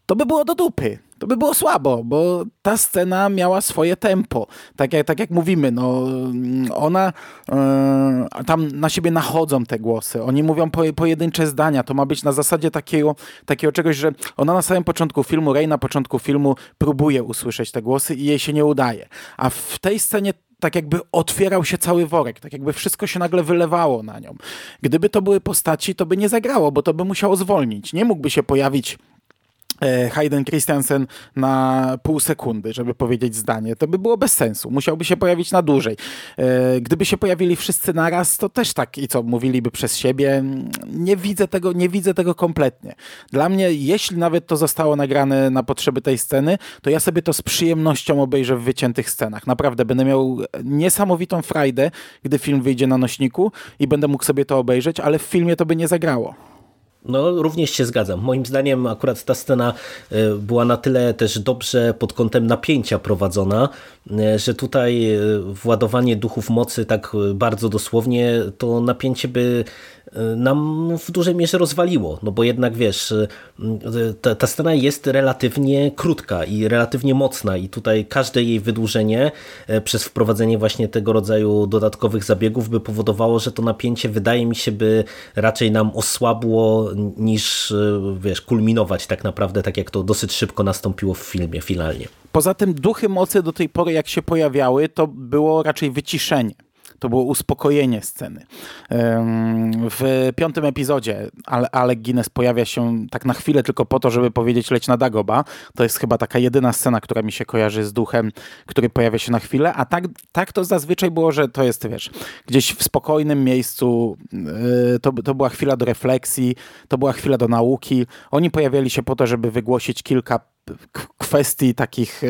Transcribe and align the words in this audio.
to 0.06 0.16
by 0.16 0.26
było 0.26 0.46
do 0.46 0.56
dupy. 0.56 1.00
To 1.20 1.28
by 1.28 1.38
było 1.38 1.54
słabo, 1.54 2.04
bo 2.04 2.44
ta 2.62 2.78
scena 2.78 3.30
miała 3.30 3.62
swoje 3.62 3.98
tempo. 3.98 4.48
Tak 4.76 4.94
jak, 4.94 5.08
tak 5.08 5.20
jak 5.20 5.30
mówimy, 5.30 5.72
no, 5.72 6.08
ona 6.76 7.14
e, 7.50 8.28
tam 8.46 8.68
na 8.68 8.90
siebie 8.90 9.12
nachodzą 9.12 9.64
te 9.64 9.80
głosy. 9.80 10.24
Oni 10.24 10.44
mówią 10.44 10.72
po, 10.72 10.84
pojedyncze 10.96 11.48
zdania. 11.48 11.84
To 11.84 11.94
ma 11.94 12.06
być 12.06 12.24
na 12.24 12.32
zasadzie 12.32 12.72
takiego, 12.72 13.16
takiego 13.46 13.72
czegoś, 13.72 13.96
że 13.98 14.12
ona 14.38 14.54
na 14.54 14.62
samym 14.62 14.84
początku 14.84 15.24
filmu, 15.24 15.54
Rey 15.54 15.68
na 15.68 15.78
początku 15.78 16.20
filmu 16.20 16.56
próbuje 16.78 17.24
usłyszeć 17.24 17.72
te 17.72 17.82
głosy 17.82 18.16
i 18.16 18.26
jej 18.26 18.40
się 18.40 18.54
nie 18.54 18.66
udaje. 18.66 19.08
A 19.38 19.50
w 19.50 19.80
tej 19.80 20.00
scenie 20.00 20.34
tak 20.60 20.76
jakby 20.76 21.00
otwierał 21.12 21.66
się 21.66 21.78
cały 21.78 22.08
worek, 22.08 22.40
tak 22.40 22.54
jakby 22.54 22.74
wszystko 22.74 23.08
się 23.08 23.20
nagle 23.20 23.44
wylewało 23.44 24.04
na 24.04 24.20
nią. 24.20 24.36
Gdyby 24.82 25.10
to 25.10 25.22
były 25.22 25.42
postaci, 25.42 25.96
to 25.96 26.06
by 26.06 26.18
nie 26.18 26.30
zagrało, 26.30 26.72
bo 26.72 26.82
to 26.82 26.94
by 26.94 27.06
musiało 27.06 27.36
zwolnić. 27.36 27.94
Nie 27.94 28.06
mógłby 28.06 28.30
się 28.30 28.44
pojawić 28.44 28.98
Hayden 30.12 30.46
Christensen 30.46 31.08
na 31.36 31.98
pół 32.04 32.20
sekundy, 32.20 32.74
żeby 32.74 32.96
powiedzieć 32.96 33.36
zdanie. 33.36 33.76
To 33.76 33.88
by 33.88 34.00
było 34.00 34.18
bez 34.18 34.34
sensu. 34.34 34.72
Musiałby 34.72 35.06
się 35.06 35.18
pojawić 35.18 35.52
na 35.52 35.62
dłużej. 35.62 35.98
E, 36.38 36.82
gdyby 36.82 37.06
się 37.06 37.18
pojawili 37.18 37.56
wszyscy 37.56 37.94
naraz, 37.94 38.38
to 38.38 38.50
też 38.50 38.74
tak 38.74 38.98
i 38.98 39.08
co, 39.08 39.24
mówiliby 39.24 39.72
przez 39.72 39.98
siebie. 39.98 40.44
Nie 40.88 41.18
widzę 41.18 41.48
tego, 41.48 41.74
nie 41.74 41.90
widzę 41.90 42.14
tego 42.14 42.36
kompletnie. 42.36 42.96
Dla 43.32 43.50
mnie, 43.50 43.72
jeśli 43.72 44.18
nawet 44.18 44.48
to 44.48 44.58
zostało 44.58 44.96
nagrane 44.96 45.50
na 45.50 45.64
potrzeby 45.64 46.02
tej 46.02 46.18
sceny, 46.18 46.58
to 46.82 46.90
ja 46.90 47.00
sobie 47.00 47.22
to 47.22 47.34
z 47.34 47.42
przyjemnością 47.42 48.22
obejrzę 48.22 48.58
w 48.58 48.62
wyciętych 48.62 49.10
scenach. 49.10 49.48
Naprawdę, 49.48 49.86
będę 49.86 50.06
miał 50.06 50.38
niesamowitą 50.64 51.42
frajdę, 51.42 51.92
gdy 52.24 52.40
film 52.40 52.62
wyjdzie 52.62 52.88
na 52.88 52.98
nośniku 52.98 53.52
i 53.80 53.88
będę 53.88 54.08
mógł 54.08 54.24
sobie 54.24 54.46
to 54.46 54.60
obejrzeć, 54.60 55.00
ale 55.00 55.20
w 55.20 55.22
filmie 55.22 55.56
to 55.56 55.66
by 55.66 55.76
nie 55.76 55.88
zagrało. 55.88 56.55
No, 57.08 57.32
również 57.44 57.72
się 57.72 57.86
zgadzam. 57.86 58.20
Moim 58.20 58.46
zdaniem 58.46 58.88
akurat 58.88 59.24
ta 59.24 59.36
scena 59.36 59.74
e, 60.12 60.36
była 60.36 60.66
na 60.66 60.78
tyle 60.78 61.14
też 61.14 61.40
dobrze 61.40 61.94
pod 62.00 62.14
kątem 62.14 62.48
napięcia 62.48 63.00
prowadzona, 63.00 63.70
e, 64.12 64.40
że 64.40 64.54
tutaj 64.54 65.14
e, 65.14 65.20
władowanie 65.40 66.16
duchów 66.16 66.50
mocy 66.50 66.86
tak 66.86 67.12
bardzo 67.36 67.70
dosłownie 67.70 68.34
to 68.58 68.82
napięcie 68.82 69.28
by 69.28 69.66
nam 70.36 70.90
w 70.98 71.12
dużej 71.12 71.36
mierze 71.36 71.58
rozwaliło, 71.58 72.20
no 72.24 72.32
bo 72.32 72.44
jednak 72.44 72.74
wiesz, 72.74 73.14
ta, 74.22 74.36
ta 74.36 74.48
scena 74.48 74.74
jest 74.74 75.08
relatywnie 75.08 75.92
krótka 75.92 76.44
i 76.44 76.68
relatywnie 76.68 77.14
mocna 77.14 77.58
i 77.58 77.70
tutaj 77.70 78.06
każde 78.06 78.44
jej 78.44 78.60
wydłużenie 78.60 79.32
przez 79.84 80.04
wprowadzenie 80.04 80.58
właśnie 80.58 80.88
tego 80.88 81.14
rodzaju 81.14 81.68
dodatkowych 81.68 82.24
zabiegów 82.24 82.70
by 82.70 82.80
powodowało, 82.80 83.40
że 83.40 83.52
to 83.52 83.62
napięcie 83.62 84.10
wydaje 84.10 84.46
mi 84.46 84.56
się 84.56 84.72
by 84.72 85.04
raczej 85.36 85.72
nam 85.72 85.92
osłabło 85.96 86.90
niż 87.18 87.74
wiesz, 88.20 88.42
kulminować 88.42 89.08
tak 89.08 89.24
naprawdę 89.24 89.64
tak 89.64 89.78
jak 89.78 89.92
to 89.92 90.04
dosyć 90.04 90.32
szybko 90.34 90.64
nastąpiło 90.64 91.14
w 91.14 91.20
filmie 91.20 91.62
finalnie. 91.62 92.08
Poza 92.32 92.54
tym 92.54 92.74
duchy 92.74 93.10
mocy 93.10 93.44
do 93.44 93.54
tej 93.54 93.70
pory 93.70 93.92
jak 93.92 94.08
się 94.08 94.22
pojawiały 94.22 94.90
to 94.90 95.08
było 95.08 95.64
raczej 95.64 95.92
wyciszenie 95.92 96.65
to 97.06 97.10
było 97.10 97.24
uspokojenie 97.24 98.02
sceny. 98.02 98.46
W 99.90 100.32
piątym 100.36 100.66
epizodzie 100.66 101.30
Alec 101.72 102.00
Guinness 102.00 102.30
pojawia 102.30 102.66
się 102.66 103.06
tak 103.12 103.26
na 103.26 103.34
chwilę 103.34 103.64
tylko 103.64 103.86
po 103.86 104.00
to, 104.00 104.10
żeby 104.10 104.32
powiedzieć 104.32 104.72
leć 104.72 104.88
na 104.88 104.98
Dagoba. 104.98 105.44
To 105.76 105.84
jest 105.84 106.00
chyba 106.00 106.18
taka 106.18 106.40
jedyna 106.40 106.74
scena, 106.74 107.02
która 107.02 107.22
mi 107.22 107.32
się 107.32 107.46
kojarzy 107.46 107.84
z 107.84 107.94
duchem, 107.94 108.32
który 108.66 108.90
pojawia 108.90 109.20
się 109.20 109.32
na 109.32 109.40
chwilę, 109.40 109.74
a 109.74 109.86
tak, 109.86 110.04
tak 110.32 110.54
to 110.54 110.64
zazwyczaj 110.64 111.12
było, 111.12 111.32
że 111.32 111.50
to 111.50 111.64
jest, 111.64 111.88
wiesz, 111.88 112.10
gdzieś 112.46 112.74
w 112.74 112.84
spokojnym 112.84 113.44
miejscu, 113.44 114.18
y, 114.96 115.00
to, 115.00 115.12
to 115.12 115.36
była 115.36 115.50
chwila 115.50 115.78
do 115.78 115.86
refleksji, 115.86 116.56
to 116.88 116.98
była 116.98 117.14
chwila 117.14 117.38
do 117.38 117.48
nauki. 117.48 118.06
Oni 118.32 118.52
pojawiali 118.52 118.90
się 118.90 119.04
po 119.04 119.16
to, 119.16 119.28
żeby 119.28 119.52
wygłosić 119.52 120.04
kilka 120.04 120.55
kwestii 121.18 121.76
takich, 121.76 122.22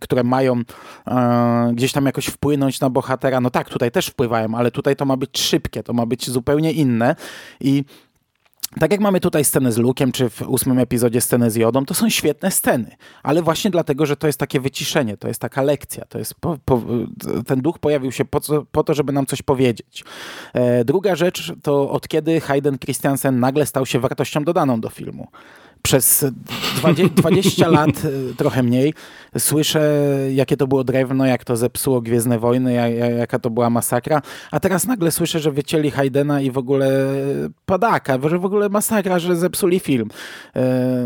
które 0.00 0.24
mają 0.24 0.60
e, 1.06 1.72
gdzieś 1.74 1.92
tam 1.92 2.06
jakoś 2.06 2.26
wpłynąć 2.26 2.80
na 2.80 2.90
bohatera. 2.90 3.40
No 3.40 3.50
tak, 3.50 3.68
tutaj 3.68 3.90
też 3.90 4.06
wpływają, 4.06 4.54
ale 4.54 4.70
tutaj 4.70 4.96
to 4.96 5.04
ma 5.04 5.16
być 5.16 5.38
szybkie, 5.40 5.82
to 5.82 5.92
ma 5.92 6.06
być 6.06 6.30
zupełnie 6.30 6.72
inne 6.72 7.16
i 7.60 7.84
tak 8.80 8.92
jak 8.92 9.00
mamy 9.00 9.20
tutaj 9.20 9.44
scenę 9.44 9.72
z 9.72 9.78
Lukiem, 9.78 10.12
czy 10.12 10.30
w 10.30 10.42
ósmym 10.42 10.78
epizodzie 10.78 11.20
scenę 11.20 11.50
z 11.50 11.56
Jodą, 11.56 11.84
to 11.84 11.94
są 11.94 12.08
świetne 12.08 12.50
sceny, 12.50 12.96
ale 13.22 13.42
właśnie 13.42 13.70
dlatego, 13.70 14.06
że 14.06 14.16
to 14.16 14.26
jest 14.26 14.38
takie 14.38 14.60
wyciszenie, 14.60 15.16
to 15.16 15.28
jest 15.28 15.40
taka 15.40 15.62
lekcja, 15.62 16.04
to 16.04 16.18
jest 16.18 16.34
po, 16.34 16.58
po, 16.64 16.82
ten 17.46 17.60
duch 17.60 17.78
pojawił 17.78 18.12
się 18.12 18.24
po, 18.24 18.40
po, 18.72 18.84
to, 18.84 18.94
żeby 18.94 19.12
nam 19.12 19.26
coś 19.26 19.42
powiedzieć. 19.42 20.04
E, 20.52 20.84
druga 20.84 21.16
rzecz 21.16 21.52
to 21.62 21.90
od 21.90 22.08
kiedy 22.08 22.40
Hayden 22.40 22.78
Christiansen 22.78 23.40
nagle 23.40 23.66
stał 23.66 23.86
się 23.86 23.98
wartością 23.98 24.44
dodaną 24.44 24.80
do 24.80 24.88
filmu 24.88 25.28
przez 25.82 26.24
20, 26.76 27.14
20 27.14 27.68
lat, 27.78 28.04
y, 28.04 28.34
trochę 28.36 28.62
mniej, 28.62 28.94
słyszę, 29.38 30.08
jakie 30.34 30.56
to 30.56 30.66
było 30.66 30.84
drewno, 30.84 31.26
jak 31.26 31.44
to 31.44 31.56
zepsuło 31.56 32.00
Gwiezdne 32.00 32.38
Wojny, 32.38 32.72
jaka 33.18 33.38
to 33.38 33.50
była 33.50 33.70
masakra, 33.70 34.22
a 34.50 34.60
teraz 34.60 34.86
nagle 34.86 35.10
słyszę, 35.10 35.40
że 35.40 35.50
wycięli 35.50 35.90
Haydena 35.90 36.40
i 36.40 36.50
w 36.50 36.58
ogóle 36.58 36.90
padaka, 37.66 38.18
że 38.28 38.38
w 38.38 38.44
ogóle 38.44 38.68
masakra, 38.68 39.18
że 39.18 39.36
zepsuli 39.36 39.80
film. 39.80 40.08
Y, 40.56 40.60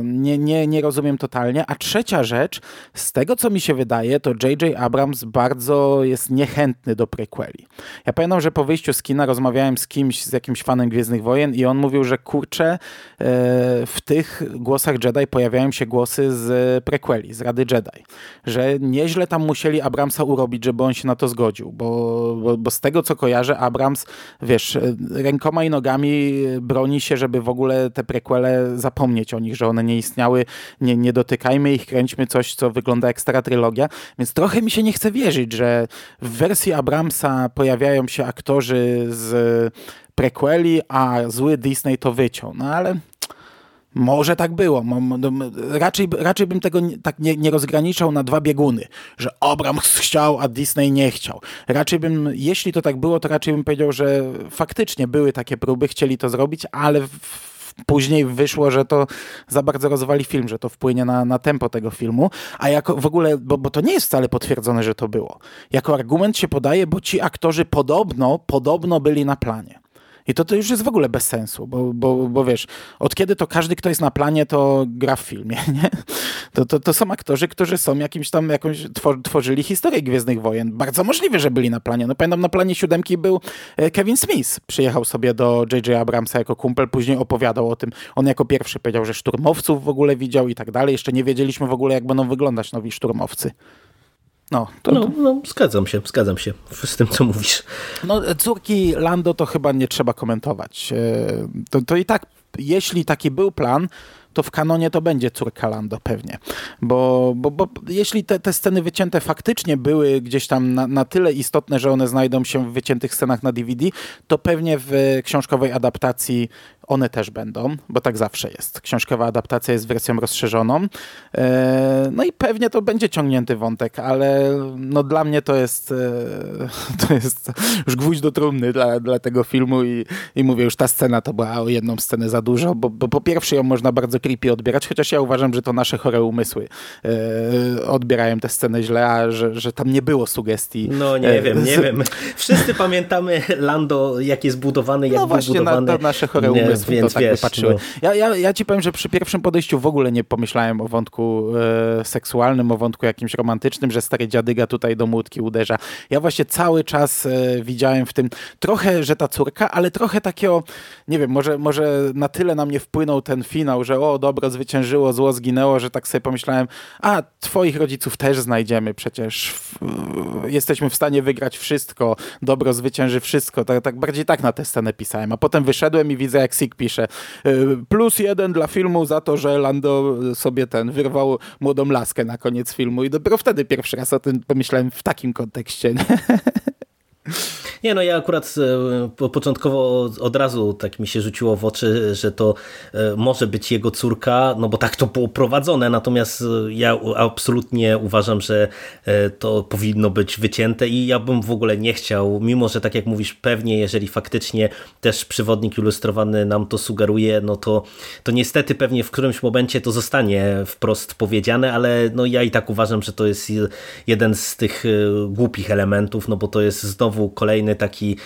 nie, 0.05 0.39
nie, 0.39 0.66
nie 0.66 0.81
rozumiem 0.81 1.18
totalnie. 1.18 1.64
A 1.66 1.74
trzecia 1.74 2.24
rzecz, 2.24 2.61
z 2.95 3.12
tego 3.12 3.37
co 3.37 3.51
mi 3.51 3.61
się 3.61 3.74
wydaje, 3.74 4.20
to 4.20 4.31
J.J. 4.43 4.77
Abrams 4.77 5.24
bardzo 5.24 6.05
jest 6.05 6.31
niechętny 6.31 6.97
do 6.97 7.07
prequeli. 7.07 7.66
Ja 8.07 8.12
pamiętam, 8.12 8.41
że 8.41 8.53
po 8.53 8.64
wyjściu 8.64 8.93
z 8.93 9.03
kina 9.03 9.27
rozmawiałem 9.27 9.79
z 9.79 9.89
kimś, 9.89 10.24
z 10.24 10.33
jakimś 10.33 10.62
fanem 10.62 10.89
Gwiezdnych 10.89 11.22
Wojen 11.22 11.55
i 11.55 11.64
on 11.64 11.79
mówił, 11.79 12.05
że 12.05 12.18
kurczę, 12.18 12.74
y, 12.74 13.24
w 13.87 13.97
tych 14.05 14.43
głosach 14.67 15.05
Jedi 15.05 15.27
pojawiają 15.27 15.73
się 15.73 15.87
głosy 15.87 16.33
z 16.33 16.85
prequeli, 16.85 17.35
z 17.35 17.41
Rady 17.41 17.64
Jedi. 17.71 18.05
Że 18.47 18.79
nieźle 18.81 19.27
tam 19.27 19.47
musieli 19.47 19.81
Abramsa 19.81 20.25
urobić, 20.25 20.64
żeby 20.64 20.83
on 20.83 20.95
się 20.95 21.07
na 21.07 21.17
to 21.17 21.29
zgodził, 21.29 21.73
bo, 21.73 21.87
bo, 22.43 22.57
bo 22.57 22.71
z 22.71 22.81
tego 22.81 23.03
co 23.03 23.17
kojarzę, 23.17 23.59
Abrams, 23.59 24.07
wiesz, 24.43 24.79
rękoma 25.11 25.64
i 25.64 25.71
nogami 25.71 26.33
broni 26.61 27.01
się, 27.01 27.17
żeby 27.17 27.41
w 27.41 27.49
ogóle 27.49 27.91
te 27.91 28.05
prequele 28.05 28.79
zapomnieć 28.79 29.35
o 29.35 29.39
nich, 29.39 29.57
że 29.57 29.67
one 29.67 29.85
nie 29.85 29.97
istniały, 29.99 30.45
nie, 30.81 30.97
nie 30.97 31.12
dotykajmy 31.12 31.73
ich, 31.73 31.87
kręćmy 31.87 32.27
coś, 32.27 32.55
co 32.55 32.71
wygląda 32.71 33.09
jak 33.09 33.21
stara 33.21 33.43
trylogia, 33.43 33.89
więc 34.19 34.33
trochę 34.33 34.62
mi 34.62 34.71
się 34.71 34.83
nie 34.83 34.93
chce 34.93 35.11
wierzyć, 35.11 35.53
że 35.53 35.87
w 36.23 36.29
wersji 36.29 36.73
Abramsa 36.73 37.49
pojawiają 37.49 38.09
się 38.09 38.25
aktorzy 38.25 39.07
z 39.09 39.75
prequeli, 40.17 40.81
a 40.89 41.21
zły 41.27 41.59
Disney 41.59 41.99
to 41.99 42.12
wyciął. 42.12 42.53
No 42.55 42.64
ale 42.75 42.97
może 43.97 44.36
tak 44.36 44.55
było. 44.55 44.84
Raczej, 45.70 46.09
raczej 46.18 46.47
bym 46.47 46.61
tego 46.61 46.80
tak 47.03 47.18
nie, 47.18 47.36
nie 47.36 47.51
rozgraniczał 47.51 48.12
na 48.12 48.22
dwa 48.22 48.40
bieguny, 48.40 48.86
że 49.18 49.30
Abrams 49.40 49.99
chciał, 50.03 50.38
a 50.40 50.49
Disney 50.49 50.92
nie 50.92 51.11
chciał. 51.11 51.40
Raczej 51.68 51.99
bym, 51.99 52.30
jeśli 52.34 52.72
to 52.72 52.82
tak 52.82 52.97
było, 52.97 53.20
to 53.20 53.28
raczej 53.28 53.55
bym 53.55 53.64
powiedział, 53.64 53.92
że 53.92 54.22
faktycznie 54.51 55.09
były 55.09 55.32
takie 55.32 55.57
próby, 55.57 55.88
chcieli 55.88 56.18
to 56.18 56.28
zrobić, 56.28 56.66
ale 56.72 57.01
później 57.86 58.24
wyszło, 58.24 58.70
że 58.70 58.84
to 58.84 59.07
za 59.49 59.62
bardzo 59.62 59.88
rozwali 59.88 60.24
film, 60.24 60.49
że 60.49 60.59
to 60.59 60.68
wpłynie 60.68 61.05
na, 61.05 61.24
na 61.24 61.38
tempo 61.38 61.68
tego 61.68 61.90
filmu, 61.90 62.30
a 62.59 62.68
jako 62.68 62.97
w 62.97 63.07
ogóle, 63.07 63.38
bo, 63.38 63.59
bo 63.59 63.70
to 63.70 63.80
nie 63.80 63.92
jest 63.92 64.07
wcale 64.07 64.28
potwierdzone, 64.28 64.82
że 64.82 64.94
to 64.94 65.09
było. 65.09 65.38
Jako 65.70 65.94
argument 65.94 66.38
się 66.38 66.49
podaje, 66.49 66.86
bo 66.86 67.01
ci 67.01 67.20
aktorzy 67.20 67.64
podobno, 67.64 68.38
podobno 68.38 69.01
byli 69.01 69.24
na 69.24 69.36
planie. 69.36 69.86
I 70.27 70.35
to, 70.35 70.45
to 70.45 70.57
już 70.57 70.70
jest 70.70 70.83
w 70.83 70.89
ogóle 70.89 71.09
bez 71.09 71.27
sensu, 71.27 71.66
bo, 71.66 71.95
bo, 71.95 72.16
bo 72.29 72.45
wiesz, 72.45 72.66
od 72.99 73.14
kiedy 73.14 73.37
to 73.37 73.47
każdy, 73.47 73.77
kto 73.77 73.89
jest 73.89 74.01
na 74.01 74.11
planie, 74.11 74.47
to 74.47 74.85
gra 74.89 75.16
w 75.16 75.20
filmie, 75.20 75.57
nie? 75.83 75.91
To, 76.53 76.66
to, 76.66 76.81
to 76.81 76.93
są 76.93 77.11
aktorzy, 77.11 77.49
którzy 77.49 77.79
są 77.79 77.99
jakimś 77.99 78.31
tam, 78.31 78.49
jakąś, 78.49 78.87
tworzyli 79.24 79.62
historię 79.62 80.03
Gwiezdnych 80.03 80.41
Wojen. 80.41 80.72
Bardzo 80.72 81.05
możliwe, 81.05 81.39
że 81.39 81.51
byli 81.51 81.70
na 81.70 81.81
planie. 81.81 82.07
No 82.07 82.14
pamiętam, 82.14 82.41
na 82.41 82.49
planie 82.49 82.74
siódemki 82.74 83.18
był 83.18 83.41
e, 83.77 83.91
Kevin 83.91 84.16
Smith. 84.16 84.61
Przyjechał 84.66 85.05
sobie 85.05 85.35
do 85.35 85.66
J.J. 85.72 86.01
Abramsa 86.01 86.39
jako 86.39 86.57
kumpel, 86.57 86.89
później 86.89 87.16
opowiadał 87.16 87.70
o 87.70 87.77
tym. 87.77 87.91
On 88.14 88.27
jako 88.27 88.45
pierwszy 88.45 88.79
powiedział, 88.79 89.05
że 89.05 89.14
szturmowców 89.14 89.85
w 89.85 89.89
ogóle 89.89 90.16
widział 90.16 90.49
i 90.49 90.55
tak 90.55 90.70
dalej. 90.70 90.93
Jeszcze 90.93 91.12
nie 91.12 91.24
wiedzieliśmy 91.24 91.66
w 91.66 91.72
ogóle, 91.72 91.95
jak 91.95 92.07
będą 92.07 92.29
wyglądać 92.29 92.72
nowi 92.72 92.93
szturmowcy. 92.93 93.51
No, 94.51 94.66
to, 94.82 94.92
no, 94.92 95.11
no, 95.18 95.40
zgadzam 95.47 95.86
się, 95.86 96.01
zgadzam 96.05 96.38
się 96.38 96.53
z 96.84 96.97
tym, 96.97 97.09
co 97.09 97.24
mówisz. 97.24 97.62
No, 98.05 98.22
córki 98.38 98.92
Lando 98.97 99.34
to 99.34 99.47
chyba 99.47 99.72
nie 99.72 99.88
trzeba 99.88 100.12
komentować. 100.12 100.92
E, 100.92 101.49
to, 101.70 101.82
to 101.82 101.97
i 101.97 102.05
tak, 102.05 102.26
jeśli 102.59 103.05
taki 103.05 103.30
był 103.30 103.53
plan, 103.53 103.88
to 104.36 104.42
w 104.42 104.51
kanonie 104.51 104.90
to 104.90 105.03
będzie 105.03 105.30
córka 105.30 105.68
Lando 105.68 105.99
pewnie. 106.03 106.38
Bo, 106.82 107.32
bo, 107.36 107.51
bo 107.51 107.68
jeśli 107.88 108.24
te, 108.24 108.40
te 108.40 108.53
sceny 108.53 108.82
wycięte 108.82 109.20
faktycznie 109.20 109.76
były 109.76 110.20
gdzieś 110.20 110.47
tam 110.47 110.74
na, 110.74 110.86
na 110.86 111.05
tyle 111.05 111.32
istotne, 111.32 111.78
że 111.78 111.90
one 111.90 112.09
znajdą 112.09 112.44
się 112.44 112.70
w 112.70 112.72
wyciętych 112.72 113.14
scenach 113.14 113.42
na 113.42 113.53
DVD, 113.53 113.86
to 114.26 114.38
pewnie 114.38 114.78
w 114.78 115.20
książkowej 115.24 115.72
adaptacji 115.72 116.49
one 116.87 117.09
też 117.09 117.30
będą, 117.30 117.76
bo 117.89 118.01
tak 118.01 118.16
zawsze 118.16 118.51
jest. 118.51 118.80
Książkowa 118.80 119.26
adaptacja 119.26 119.74
jest 119.74 119.87
wersją 119.87 120.20
rozszerzoną. 120.20 120.87
E, 121.34 122.11
no 122.12 122.24
i 122.24 122.32
pewnie 122.32 122.70
to 122.70 122.82
będzie 122.82 123.09
ciągnięty 123.09 123.57
wątek, 123.57 123.99
ale 123.99 124.59
no 124.76 125.03
dla 125.03 125.24
mnie 125.24 125.43
to 125.43 125.55
jest 125.55 125.93
e, 125.93 125.97
to 127.09 127.14
jest 127.14 127.53
już 127.87 127.97
gwóźdź 127.97 128.20
do 128.20 128.32
trumny 128.32 128.72
dla, 128.72 129.01
dla 129.01 129.18
tego 129.18 129.45
filmu 129.45 129.84
i, 129.84 130.05
i 130.37 130.45
mówię, 130.45 130.64
już 130.64 130.76
ta 130.76 130.89
scena 130.89 131.20
to 131.20 131.32
była 131.32 131.61
o 131.61 131.68
jedną 131.68 131.97
scenę 131.97 132.28
za 132.28 132.43
dużo, 132.43 132.74
bo, 132.74 132.91
bo 132.91 133.09
po 133.09 133.20
pierwsze 133.20 133.57
ją 133.57 133.62
można 133.62 133.93
bardzo 133.93 134.20
creepy 134.20 134.53
odbierać, 134.53 134.89
chociaż 134.89 135.12
ja 135.12 135.20
uważam, 135.20 135.55
że 135.55 135.62
to 135.62 135.72
nasze 135.72 135.99
chore 135.99 136.22
umysły 136.22 136.68
e, 137.05 137.87
odbierają 137.87 138.41
tę 138.41 138.49
scenę 138.49 138.82
źle, 138.82 139.07
a 139.07 139.30
że, 139.30 139.55
że 139.55 139.72
tam 139.72 139.93
nie 139.93 140.03
było 140.03 140.26
sugestii. 140.26 140.89
No 140.93 141.18
nie 141.18 141.43
wiem, 141.43 141.64
nie 141.64 141.78
wiem. 141.78 142.03
Wszyscy 142.37 142.74
pamiętamy 142.74 143.43
Lando, 143.59 144.20
jak 144.20 144.45
jest 144.45 144.59
budowany, 144.59 145.09
jak 145.09 145.16
no 145.16 145.26
był 145.26 145.39
budowany. 145.47 145.87
Na, 145.87 145.97
to 145.97 146.03
nasze 146.03 146.26
chore 146.26 146.53
umysły 146.53 146.76
więc 146.85 147.12
to 147.12 147.14
tak 147.14 147.22
wiesz, 147.22 147.41
wypatrzyły. 147.41 147.74
No. 147.74 147.79
Ja, 148.03 148.14
ja, 148.14 148.37
ja 148.37 148.53
ci 148.53 148.64
powiem, 148.64 148.83
że 148.83 148.93
przy 148.93 149.09
pierwszym 149.09 149.41
podejściu 149.41 149.79
w 149.79 149.87
ogóle 149.87 150.12
nie 150.12 150.24
pomyślałem 150.24 150.81
o 150.81 150.89
wątku 150.89 151.53
e, 152.01 152.05
seksualnym, 152.05 152.72
o 152.72 152.77
wątku 152.77 153.07
jakimś 153.07 153.35
romantycznym, 153.35 153.91
że 153.91 154.03
stary 154.03 154.29
dziadyga 154.29 154.66
tutaj 154.66 154.97
do 154.97 155.07
młódki 155.07 155.41
uderza. 155.41 155.79
Ja 156.11 156.20
właśnie 156.20 156.45
cały 156.45 156.85
czas 156.85 157.27
e, 157.27 157.62
widziałem 157.62 158.07
w 158.07 158.12
tym 158.12 158.31
trochę, 158.59 159.05
że 159.05 159.16
ta 159.16 159.29
córka, 159.29 159.70
ale 159.70 159.91
trochę 159.91 160.20
takiego, 160.20 160.62
nie 161.09 161.18
wiem, 161.18 161.31
może, 161.31 161.59
może 161.59 162.11
na 162.14 162.29
tyle 162.29 162.55
na 162.55 162.66
mnie 162.66 162.81
wpłynął 162.81 163.22
ten 163.22 163.45
finał, 163.45 163.85
że 163.85 164.01
o, 164.01 164.18
dobro 164.18 164.51
zwyciężyło, 164.51 165.12
zło 165.12 165.33
zginęło, 165.33 165.81
że 165.81 165.91
tak 165.91 166.09
sobie 166.09 166.20
pomyślałem, 166.20 166.68
a 167.03 167.22
twoich 167.41 167.77
rodziców 167.77 168.16
też 168.16 168.39
znajdziemy, 168.39 168.95
przecież 168.95 169.53
w, 169.53 169.79
jesteśmy 170.47 170.91
w 170.91 170.95
stanie 170.95 171.22
wygrać 171.22 171.59
wszystko, 171.59 172.16
dobro 172.43 172.72
zwycięży 172.72 173.20
wszystko. 173.20 173.64
Tak, 173.64 173.85
tak 173.85 173.99
bardziej 173.99 174.24
tak 174.24 174.43
na 174.43 174.53
tę 174.53 174.64
scenę 174.64 174.93
pisałem, 174.93 175.33
a 175.33 175.37
potem 175.37 175.64
wyszedłem 175.64 176.11
i 176.11 176.16
widzę, 176.16 176.39
jak 176.39 176.55
Sig 176.67 176.75
pisze. 176.75 177.09
Y, 177.47 177.79
plus 177.89 178.19
jeden 178.19 178.53
dla 178.53 178.67
filmu 178.67 179.07
za 179.07 179.21
to, 179.21 179.37
że 179.37 179.59
Lando 179.59 180.19
sobie 180.35 180.67
ten 180.67 180.93
wyrwał 180.93 181.39
młodą 181.61 181.85
laskę 181.85 182.25
na 182.25 182.39
koniec 182.39 182.75
filmu 182.75 183.05
i 183.05 183.11
dopiero 183.11 183.37
wtedy 183.37 183.64
pierwszy 183.64 183.97
raz 183.97 184.12
o 184.12 184.21
tym 184.21 184.41
pomyślałem 184.47 184.91
w 184.91 185.03
takim 185.03 185.33
kontekście. 185.33 185.95
Nie? 187.85 187.95
No 187.95 188.03
ja 188.03 188.16
akurat 188.16 188.55
e, 189.22 189.29
początkowo 189.29 190.11
od 190.20 190.37
razu 190.37 190.74
tak 190.74 190.99
mi 190.99 191.07
się 191.07 191.20
rzuciło 191.20 191.57
w 191.57 191.64
oczy, 191.64 192.14
że 192.14 192.33
to 192.33 192.55
e, 192.95 193.16
może 193.16 193.47
być 193.47 193.72
jego 193.72 193.91
córka, 193.91 194.55
no 194.59 194.68
bo 194.68 194.79
tak 194.79 194.97
to 194.97 195.07
było 195.07 195.29
prowadzone, 195.29 195.91
natomiast 195.91 196.43
e, 196.43 196.72
ja 196.72 196.99
absolutnie 197.16 197.99
uważam, 197.99 198.41
że 198.41 198.68
to 199.39 199.62
powinno 199.62 200.11
być 200.11 200.41
wycięte 200.41 200.89
i 200.89 201.07
ja 201.07 201.18
bym 201.18 201.43
w 201.43 201.51
ogóle 201.51 201.77
nie 201.77 201.93
chciał, 201.93 202.41
mimo 202.41 202.68
że 202.68 202.81
tak 202.81 202.95
jak 202.95 203.07
mówisz, 203.07 203.35
pewnie 203.35 203.79
jeżeli 203.79 204.09
faktycznie 204.09 204.68
też 205.01 205.24
przewodnik 205.24 205.79
ilustrowany 205.79 206.45
nam 206.45 206.66
to 206.66 206.79
sugeruje, 206.79 207.41
no 207.41 207.57
to, 207.57 207.83
to 208.22 208.33
niestety 208.33 208.74
pewnie 208.74 209.05
w 209.05 209.11
którymś 209.11 209.43
momencie 209.43 209.81
to 209.81 209.93
zostanie 209.93 210.57
wprost 210.66 211.14
powiedziane, 211.14 211.72
ale 211.72 212.11
no 212.14 212.27
ja 212.27 212.43
i 212.43 212.51
tak 212.51 212.70
uważam, 212.70 213.03
że 213.03 213.12
to 213.12 213.27
jest 213.27 213.53
jeden 214.07 214.35
z 214.35 214.57
tych 214.57 214.85
głupich 215.29 215.70
elementów, 215.70 216.29
no 216.29 216.37
bo 216.37 216.49
to 216.49 216.61
jest 216.61 216.83
znowu 216.83 217.29
kolejny 217.29 217.66
taki 217.75 218.17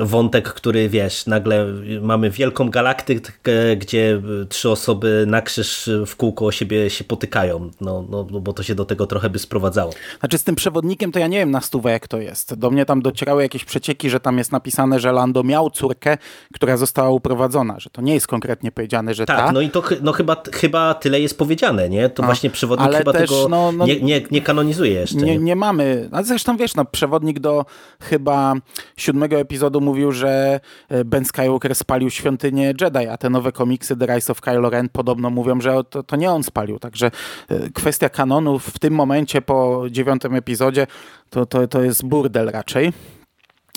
wątek, 0.00 0.48
który 0.48 0.88
wiesz, 0.88 1.26
nagle 1.26 1.66
mamy 2.02 2.30
wielką 2.30 2.70
galaktykę, 2.70 3.76
gdzie 3.76 4.22
trzy 4.48 4.70
osoby 4.70 5.24
na 5.26 5.42
krzyż 5.42 5.90
w 6.06 6.16
kółko 6.16 6.46
o 6.46 6.52
siebie 6.52 6.90
się 6.90 7.04
potykają, 7.04 7.70
no, 7.80 8.04
no, 8.10 8.26
no 8.30 8.40
bo 8.40 8.52
to 8.52 8.62
się 8.62 8.74
do 8.74 8.84
tego 8.84 9.06
trochę 9.06 9.30
by 9.30 9.38
sprowadzało. 9.38 9.92
Znaczy 10.20 10.38
z 10.38 10.44
tym 10.44 10.54
przewodnikiem 10.54 11.12
to 11.12 11.18
ja 11.18 11.26
nie 11.26 11.38
wiem 11.38 11.50
na 11.50 11.60
stówę 11.60 11.90
jak 11.90 12.08
to 12.08 12.20
jest. 12.20 12.54
Do 12.54 12.70
mnie 12.70 12.84
tam 12.84 13.02
docierały 13.02 13.42
jakieś 13.42 13.64
przecieki, 13.64 14.10
że 14.10 14.20
tam 14.20 14.38
jest 14.38 14.52
napisane, 14.52 15.00
że 15.00 15.12
Lando 15.12 15.42
miał 15.42 15.70
córkę, 15.70 16.18
która 16.54 16.76
została 16.76 17.10
uprowadzona, 17.10 17.80
że 17.80 17.90
to 17.90 18.02
nie 18.02 18.14
jest 18.14 18.26
konkretnie 18.26 18.72
powiedziane, 18.72 19.14
że 19.14 19.26
tak. 19.26 19.36
Ta. 19.36 19.52
no 19.52 19.60
i 19.60 19.70
to 19.70 19.82
no 20.02 20.12
chyba, 20.12 20.42
chyba 20.52 20.94
tyle 20.94 21.20
jest 21.20 21.38
powiedziane, 21.38 21.88
nie? 21.88 22.08
To 22.08 22.22
A, 22.22 22.26
właśnie 22.26 22.50
przewodnik 22.50 22.92
chyba 22.96 23.12
też, 23.12 23.30
tego 23.30 23.48
no, 23.48 23.72
no, 23.72 23.86
nie, 23.86 24.00
nie, 24.00 24.22
nie 24.30 24.42
kanonizuje 24.42 24.92
jeszcze. 24.92 25.16
Nie, 25.16 25.22
nie, 25.24 25.38
nie 25.38 25.56
mamy, 25.56 26.08
a 26.12 26.22
zresztą 26.22 26.56
wiesz, 26.56 26.74
no 26.74 26.84
przewodnik 26.84 27.40
do 27.40 27.64
chyba 28.00 28.54
siódmego 28.96 29.36
epizodu 29.36 29.80
mówił, 29.80 30.12
że 30.12 30.60
e, 30.88 31.04
Ben 31.04 31.24
Skywalker 31.24 31.74
spalił 31.74 32.10
świątynię 32.10 32.74
Jedi, 32.80 33.06
a 33.06 33.16
te 33.16 33.30
nowe 33.30 33.52
komiksy 33.52 33.96
The 33.96 34.06
Rise 34.06 34.32
of 34.32 34.40
Kylo 34.40 34.70
Ren 34.70 34.88
podobno 34.88 35.30
mówią, 35.30 35.60
że 35.60 35.84
to, 35.90 36.02
to 36.02 36.16
nie 36.16 36.30
on 36.30 36.42
spalił. 36.42 36.78
Także 36.78 37.10
e, 37.48 37.70
kwestia 37.70 38.08
kanonów 38.08 38.66
w 38.66 38.78
tym 38.78 38.94
momencie 38.94 39.42
po 39.42 39.84
dziewiątym 39.90 40.34
epizodzie 40.34 40.86
to, 41.30 41.46
to, 41.46 41.68
to 41.68 41.82
jest 41.82 42.04
burdel 42.04 42.50
raczej. 42.50 42.92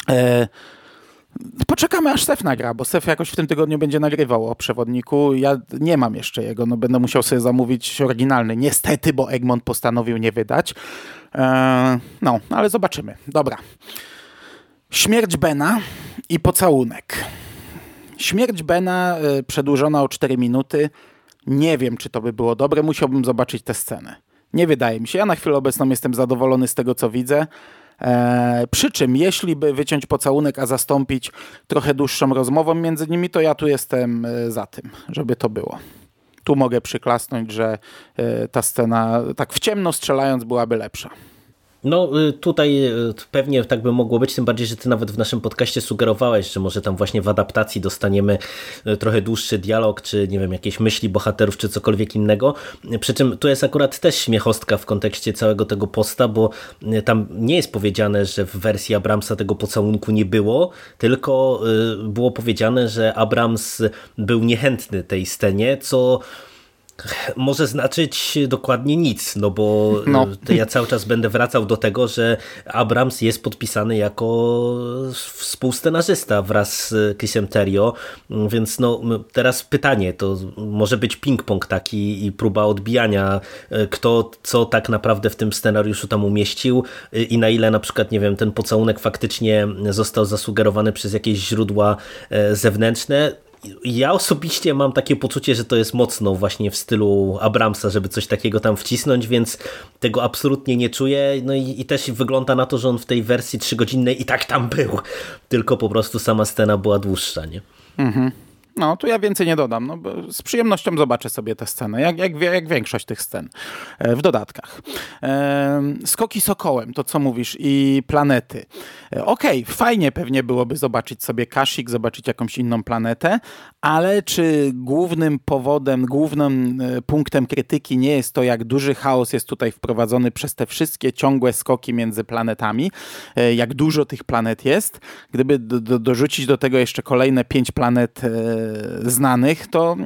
E 0.10 0.48
Poczekamy 1.68 2.12
aż 2.12 2.24
Sef 2.24 2.44
nagra, 2.44 2.74
bo 2.74 2.86
Sef 2.86 3.08
jakoś 3.08 3.30
w 3.30 3.36
tym 3.36 3.48
tygodniu 3.48 3.78
będzie 3.78 4.00
nagrywał 4.00 4.48
o 4.48 4.56
przewodniku. 4.56 5.34
Ja 5.34 5.58
nie 5.80 5.98
mam 5.98 6.16
jeszcze 6.16 6.44
jego, 6.44 6.66
no 6.66 6.78
będę 6.78 7.00
musiał 7.00 7.24
sobie 7.24 7.42
zamówić 7.42 8.02
oryginalny. 8.02 8.58
Niestety, 8.58 9.14
bo 9.14 9.32
Egmont 9.32 9.64
postanowił 9.64 10.18
nie 10.18 10.32
wydać. 10.32 10.74
Eee, 11.34 12.00
no, 12.22 12.40
ale 12.50 12.70
zobaczymy. 12.70 13.16
Dobra. 13.28 13.58
Śmierć 14.92 15.38
Bena 15.38 15.80
i 16.30 16.40
pocałunek. 16.40 17.26
Śmierć 18.18 18.64
Bena 18.64 19.18
y, 19.40 19.44
przedłużona 19.44 20.04
o 20.04 20.10
4 20.10 20.38
minuty. 20.38 20.90
Nie 21.48 21.78
wiem, 21.78 21.98
czy 21.98 22.10
to 22.10 22.22
by 22.22 22.34
było 22.34 22.56
dobre. 22.56 22.84
Musiałbym 22.84 23.26
zobaczyć 23.26 23.64
tę 23.64 23.74
scenę. 23.74 24.16
Nie 24.54 24.68
wydaje 24.68 25.00
mi 25.00 25.08
się. 25.08 25.20
Ja 25.20 25.26
na 25.26 25.36
chwilę 25.36 25.58
obecną 25.58 25.90
jestem 25.90 26.14
zadowolony 26.14 26.68
z 26.68 26.76
tego, 26.76 26.96
co 26.96 27.10
widzę. 27.10 27.48
E, 28.02 28.68
przy 28.72 28.92
czym, 28.92 29.16
jeśli 29.16 29.56
by 29.56 29.74
wyciąć 29.74 30.06
pocałunek, 30.06 30.60
a 30.60 30.66
zastąpić 30.66 31.32
trochę 31.68 31.94
dłuższą 31.94 32.34
rozmową 32.34 32.76
między 32.76 33.08
nimi, 33.08 33.30
to 33.30 33.42
ja 33.42 33.56
tu 33.56 33.68
jestem 33.68 34.26
e, 34.26 34.52
za 34.52 34.66
tym, 34.66 34.90
żeby 35.10 35.36
to 35.36 35.50
było. 35.50 35.80
Tu 36.44 36.56
mogę 36.56 36.82
przyklasnąć, 36.82 37.52
że 37.52 37.78
e, 38.18 38.48
ta 38.48 38.62
scena, 38.62 39.22
tak 39.36 39.54
w 39.54 39.60
ciemno 39.60 39.94
strzelając, 39.94 40.44
byłaby 40.44 40.76
lepsza. 40.76 41.10
No 41.84 42.20
y, 42.30 42.34
tutaj 42.34 42.86
y, 42.86 43.14
pewnie 43.32 43.66
tak 43.66 43.82
by 43.82 43.92
mogło 43.92 44.20
być, 44.20 44.36
tym 44.36 44.46
bardziej, 44.46 44.68
że 44.68 44.76
ty 44.76 44.90
nawet 44.90 45.12
w 45.12 45.18
naszym 45.18 45.42
podcaście 45.42 45.82
sugerowałeś, 45.82 46.54
że 46.54 46.60
może 46.60 46.82
tam 46.82 46.96
właśnie 46.96 47.22
w 47.22 47.30
adaptacji 47.30 47.82
dostaniemy 47.82 48.38
y, 48.88 48.98
trochę 48.98 49.22
dłuższy 49.22 49.58
dialog, 49.58 50.02
czy 50.02 50.28
nie 50.28 50.40
wiem, 50.40 50.54
jakieś 50.54 50.80
myśli 50.80 51.10
bohaterów, 51.10 51.58
czy 51.58 51.70
cokolwiek 51.70 52.16
innego. 52.16 52.56
Przy 53.00 53.14
czym 53.14 53.38
tu 53.38 53.48
jest 53.48 53.64
akurat 53.64 54.00
też 54.00 54.16
śmiechostka 54.16 54.78
w 54.78 54.86
kontekście 54.86 55.34
całego 55.34 55.66
tego 55.66 55.88
posta, 55.88 56.28
bo 56.28 56.50
tam 57.06 57.28
nie 57.32 57.56
jest 57.56 57.72
powiedziane, 57.72 58.26
że 58.26 58.46
w 58.46 58.56
wersji 58.56 58.96
Abramsa 58.96 59.36
tego 59.36 59.56
pocałunku 59.56 60.12
nie 60.12 60.26
było, 60.26 60.72
tylko 60.98 61.62
było 62.04 62.32
powiedziane, 62.32 62.90
że 62.90 63.14
Abrams 63.14 63.82
był 64.18 64.44
niechętny 64.44 65.04
tej 65.04 65.26
scenie, 65.26 65.78
co 65.78 66.20
może 67.36 67.68
znaczyć 67.68 68.38
dokładnie 68.48 68.98
nic, 68.98 69.36
no 69.36 69.52
bo 69.52 69.96
no. 70.08 70.28
ja 70.50 70.66
cały 70.66 70.88
czas 70.88 71.06
będę 71.06 71.30
wracał 71.30 71.66
do 71.66 71.78
tego, 71.78 72.08
że 72.08 72.38
Abrams 72.66 73.22
jest 73.22 73.44
podpisany 73.44 73.98
jako 73.98 74.78
współscenarzysta 75.14 76.42
wraz 76.42 76.90
z 76.90 77.18
Chrisem 77.18 77.48
Terrio, 77.48 77.94
więc 78.30 78.80
no 78.80 79.02
teraz 79.32 79.64
pytanie, 79.64 80.14
to 80.14 80.38
może 80.58 80.98
być 80.98 81.18
ping-pong 81.18 81.68
taki 81.68 82.26
i 82.26 82.32
próba 82.32 82.64
odbijania, 82.64 83.42
e, 83.70 83.88
kto 83.88 84.32
co 84.44 84.66
tak 84.66 84.90
naprawdę 84.90 85.30
w 85.30 85.36
tym 85.36 85.54
scenariuszu 85.54 86.08
tam 86.08 86.26
umieścił 86.26 86.84
e, 87.14 87.24
i 87.24 87.38
na 87.38 87.50
ile 87.50 87.72
na 87.72 87.80
przykład, 87.80 88.12
nie 88.12 88.20
wiem, 88.20 88.36
ten 88.36 88.52
pocałunek 88.52 89.00
faktycznie 89.00 89.68
został 89.90 90.26
zasugerowany 90.26 90.94
przez 90.94 91.14
jakieś 91.14 91.40
źródła 91.40 91.98
e, 92.30 92.56
zewnętrzne, 92.56 93.36
ja 93.84 94.14
osobiście 94.14 94.74
mam 94.74 94.94
takie 94.94 95.16
poczucie, 95.16 95.56
że 95.56 95.66
to 95.66 95.76
jest 95.76 95.94
mocno 95.94 96.36
właśnie 96.36 96.72
w 96.72 96.76
stylu 96.76 97.38
Abramsa, 97.42 97.90
żeby 97.90 98.10
coś 98.10 98.28
takiego 98.28 98.60
tam 98.60 98.78
wcisnąć, 98.78 99.28
więc 99.28 99.58
tego 100.00 100.24
absolutnie 100.24 100.78
nie 100.78 100.90
czuję. 100.90 101.42
No 101.44 101.54
i, 101.54 101.82
i 101.82 101.86
też 101.86 102.12
wygląda 102.12 102.56
na 102.56 102.66
to, 102.66 102.78
że 102.78 102.90
on 102.90 103.00
w 103.00 103.06
tej 103.06 103.24
wersji 103.24 103.60
trzygodzinnej 103.60 104.22
i 104.22 104.26
tak 104.26 104.46
tam 104.46 104.70
był, 104.70 105.00
tylko 105.50 105.78
po 105.78 105.90
prostu 105.90 106.20
sama 106.20 106.46
scena 106.46 106.78
była 106.78 107.00
dłuższa, 107.00 107.46
nie? 107.46 107.62
Mhm. 107.98 108.32
No, 108.78 108.98
tu 108.98 109.08
ja 109.08 109.20
więcej 109.20 109.48
nie 109.48 109.56
dodam. 109.56 109.88
No, 109.88 109.98
z 110.32 110.42
przyjemnością 110.42 110.98
zobaczę 110.98 111.30
sobie 111.30 111.56
tę 111.56 111.66
scenę, 111.66 112.02
jak, 112.02 112.18
jak, 112.18 112.42
jak 112.42 112.68
większość 112.68 113.06
tych 113.06 113.22
scen 113.22 113.50
e, 114.00 114.16
w 114.16 114.22
dodatkach. 114.22 114.82
E, 115.24 115.84
skoki 116.06 116.42
Sokołem, 116.42 116.94
to 116.94 117.04
co 117.04 117.20
mówisz, 117.20 117.58
i 117.60 118.04
planety. 118.08 118.66
Okej, 119.12 119.64
okay, 119.64 119.76
fajnie 119.76 120.12
pewnie 120.12 120.44
byłoby 120.44 120.78
zobaczyć 120.78 121.24
sobie 121.24 121.46
Kashyyyk, 121.46 121.90
zobaczyć 121.90 122.28
jakąś 122.28 122.58
inną 122.58 122.84
planetę, 122.84 123.40
ale 123.82 124.24
czy 124.24 124.72
głównym 124.74 125.40
powodem, 125.40 126.06
głównym 126.06 126.82
e, 126.82 127.02
punktem 127.02 127.46
krytyki 127.46 127.98
nie 127.98 128.16
jest 128.16 128.34
to, 128.34 128.44
jak 128.44 128.64
duży 128.64 128.96
chaos 128.96 129.34
jest 129.34 129.48
tutaj 129.48 129.72
wprowadzony 129.72 130.32
przez 130.32 130.56
te 130.56 130.66
wszystkie 130.66 131.14
ciągłe 131.14 131.54
skoki 131.54 131.94
między 131.94 132.24
planetami, 132.24 132.92
e, 133.36 133.54
jak 133.56 133.74
dużo 133.74 134.06
tych 134.06 134.24
planet 134.24 134.66
jest. 134.66 135.00
Gdyby 135.32 135.60
do, 135.60 135.82
do, 135.82 136.00
dorzucić 136.00 136.46
do 136.46 136.58
tego 136.58 136.78
jeszcze 136.78 137.04
kolejne 137.04 137.46
pięć 137.46 137.72
planet 137.72 138.22
e, 138.24 138.30
znanych, 139.10 139.68
to 139.68 139.98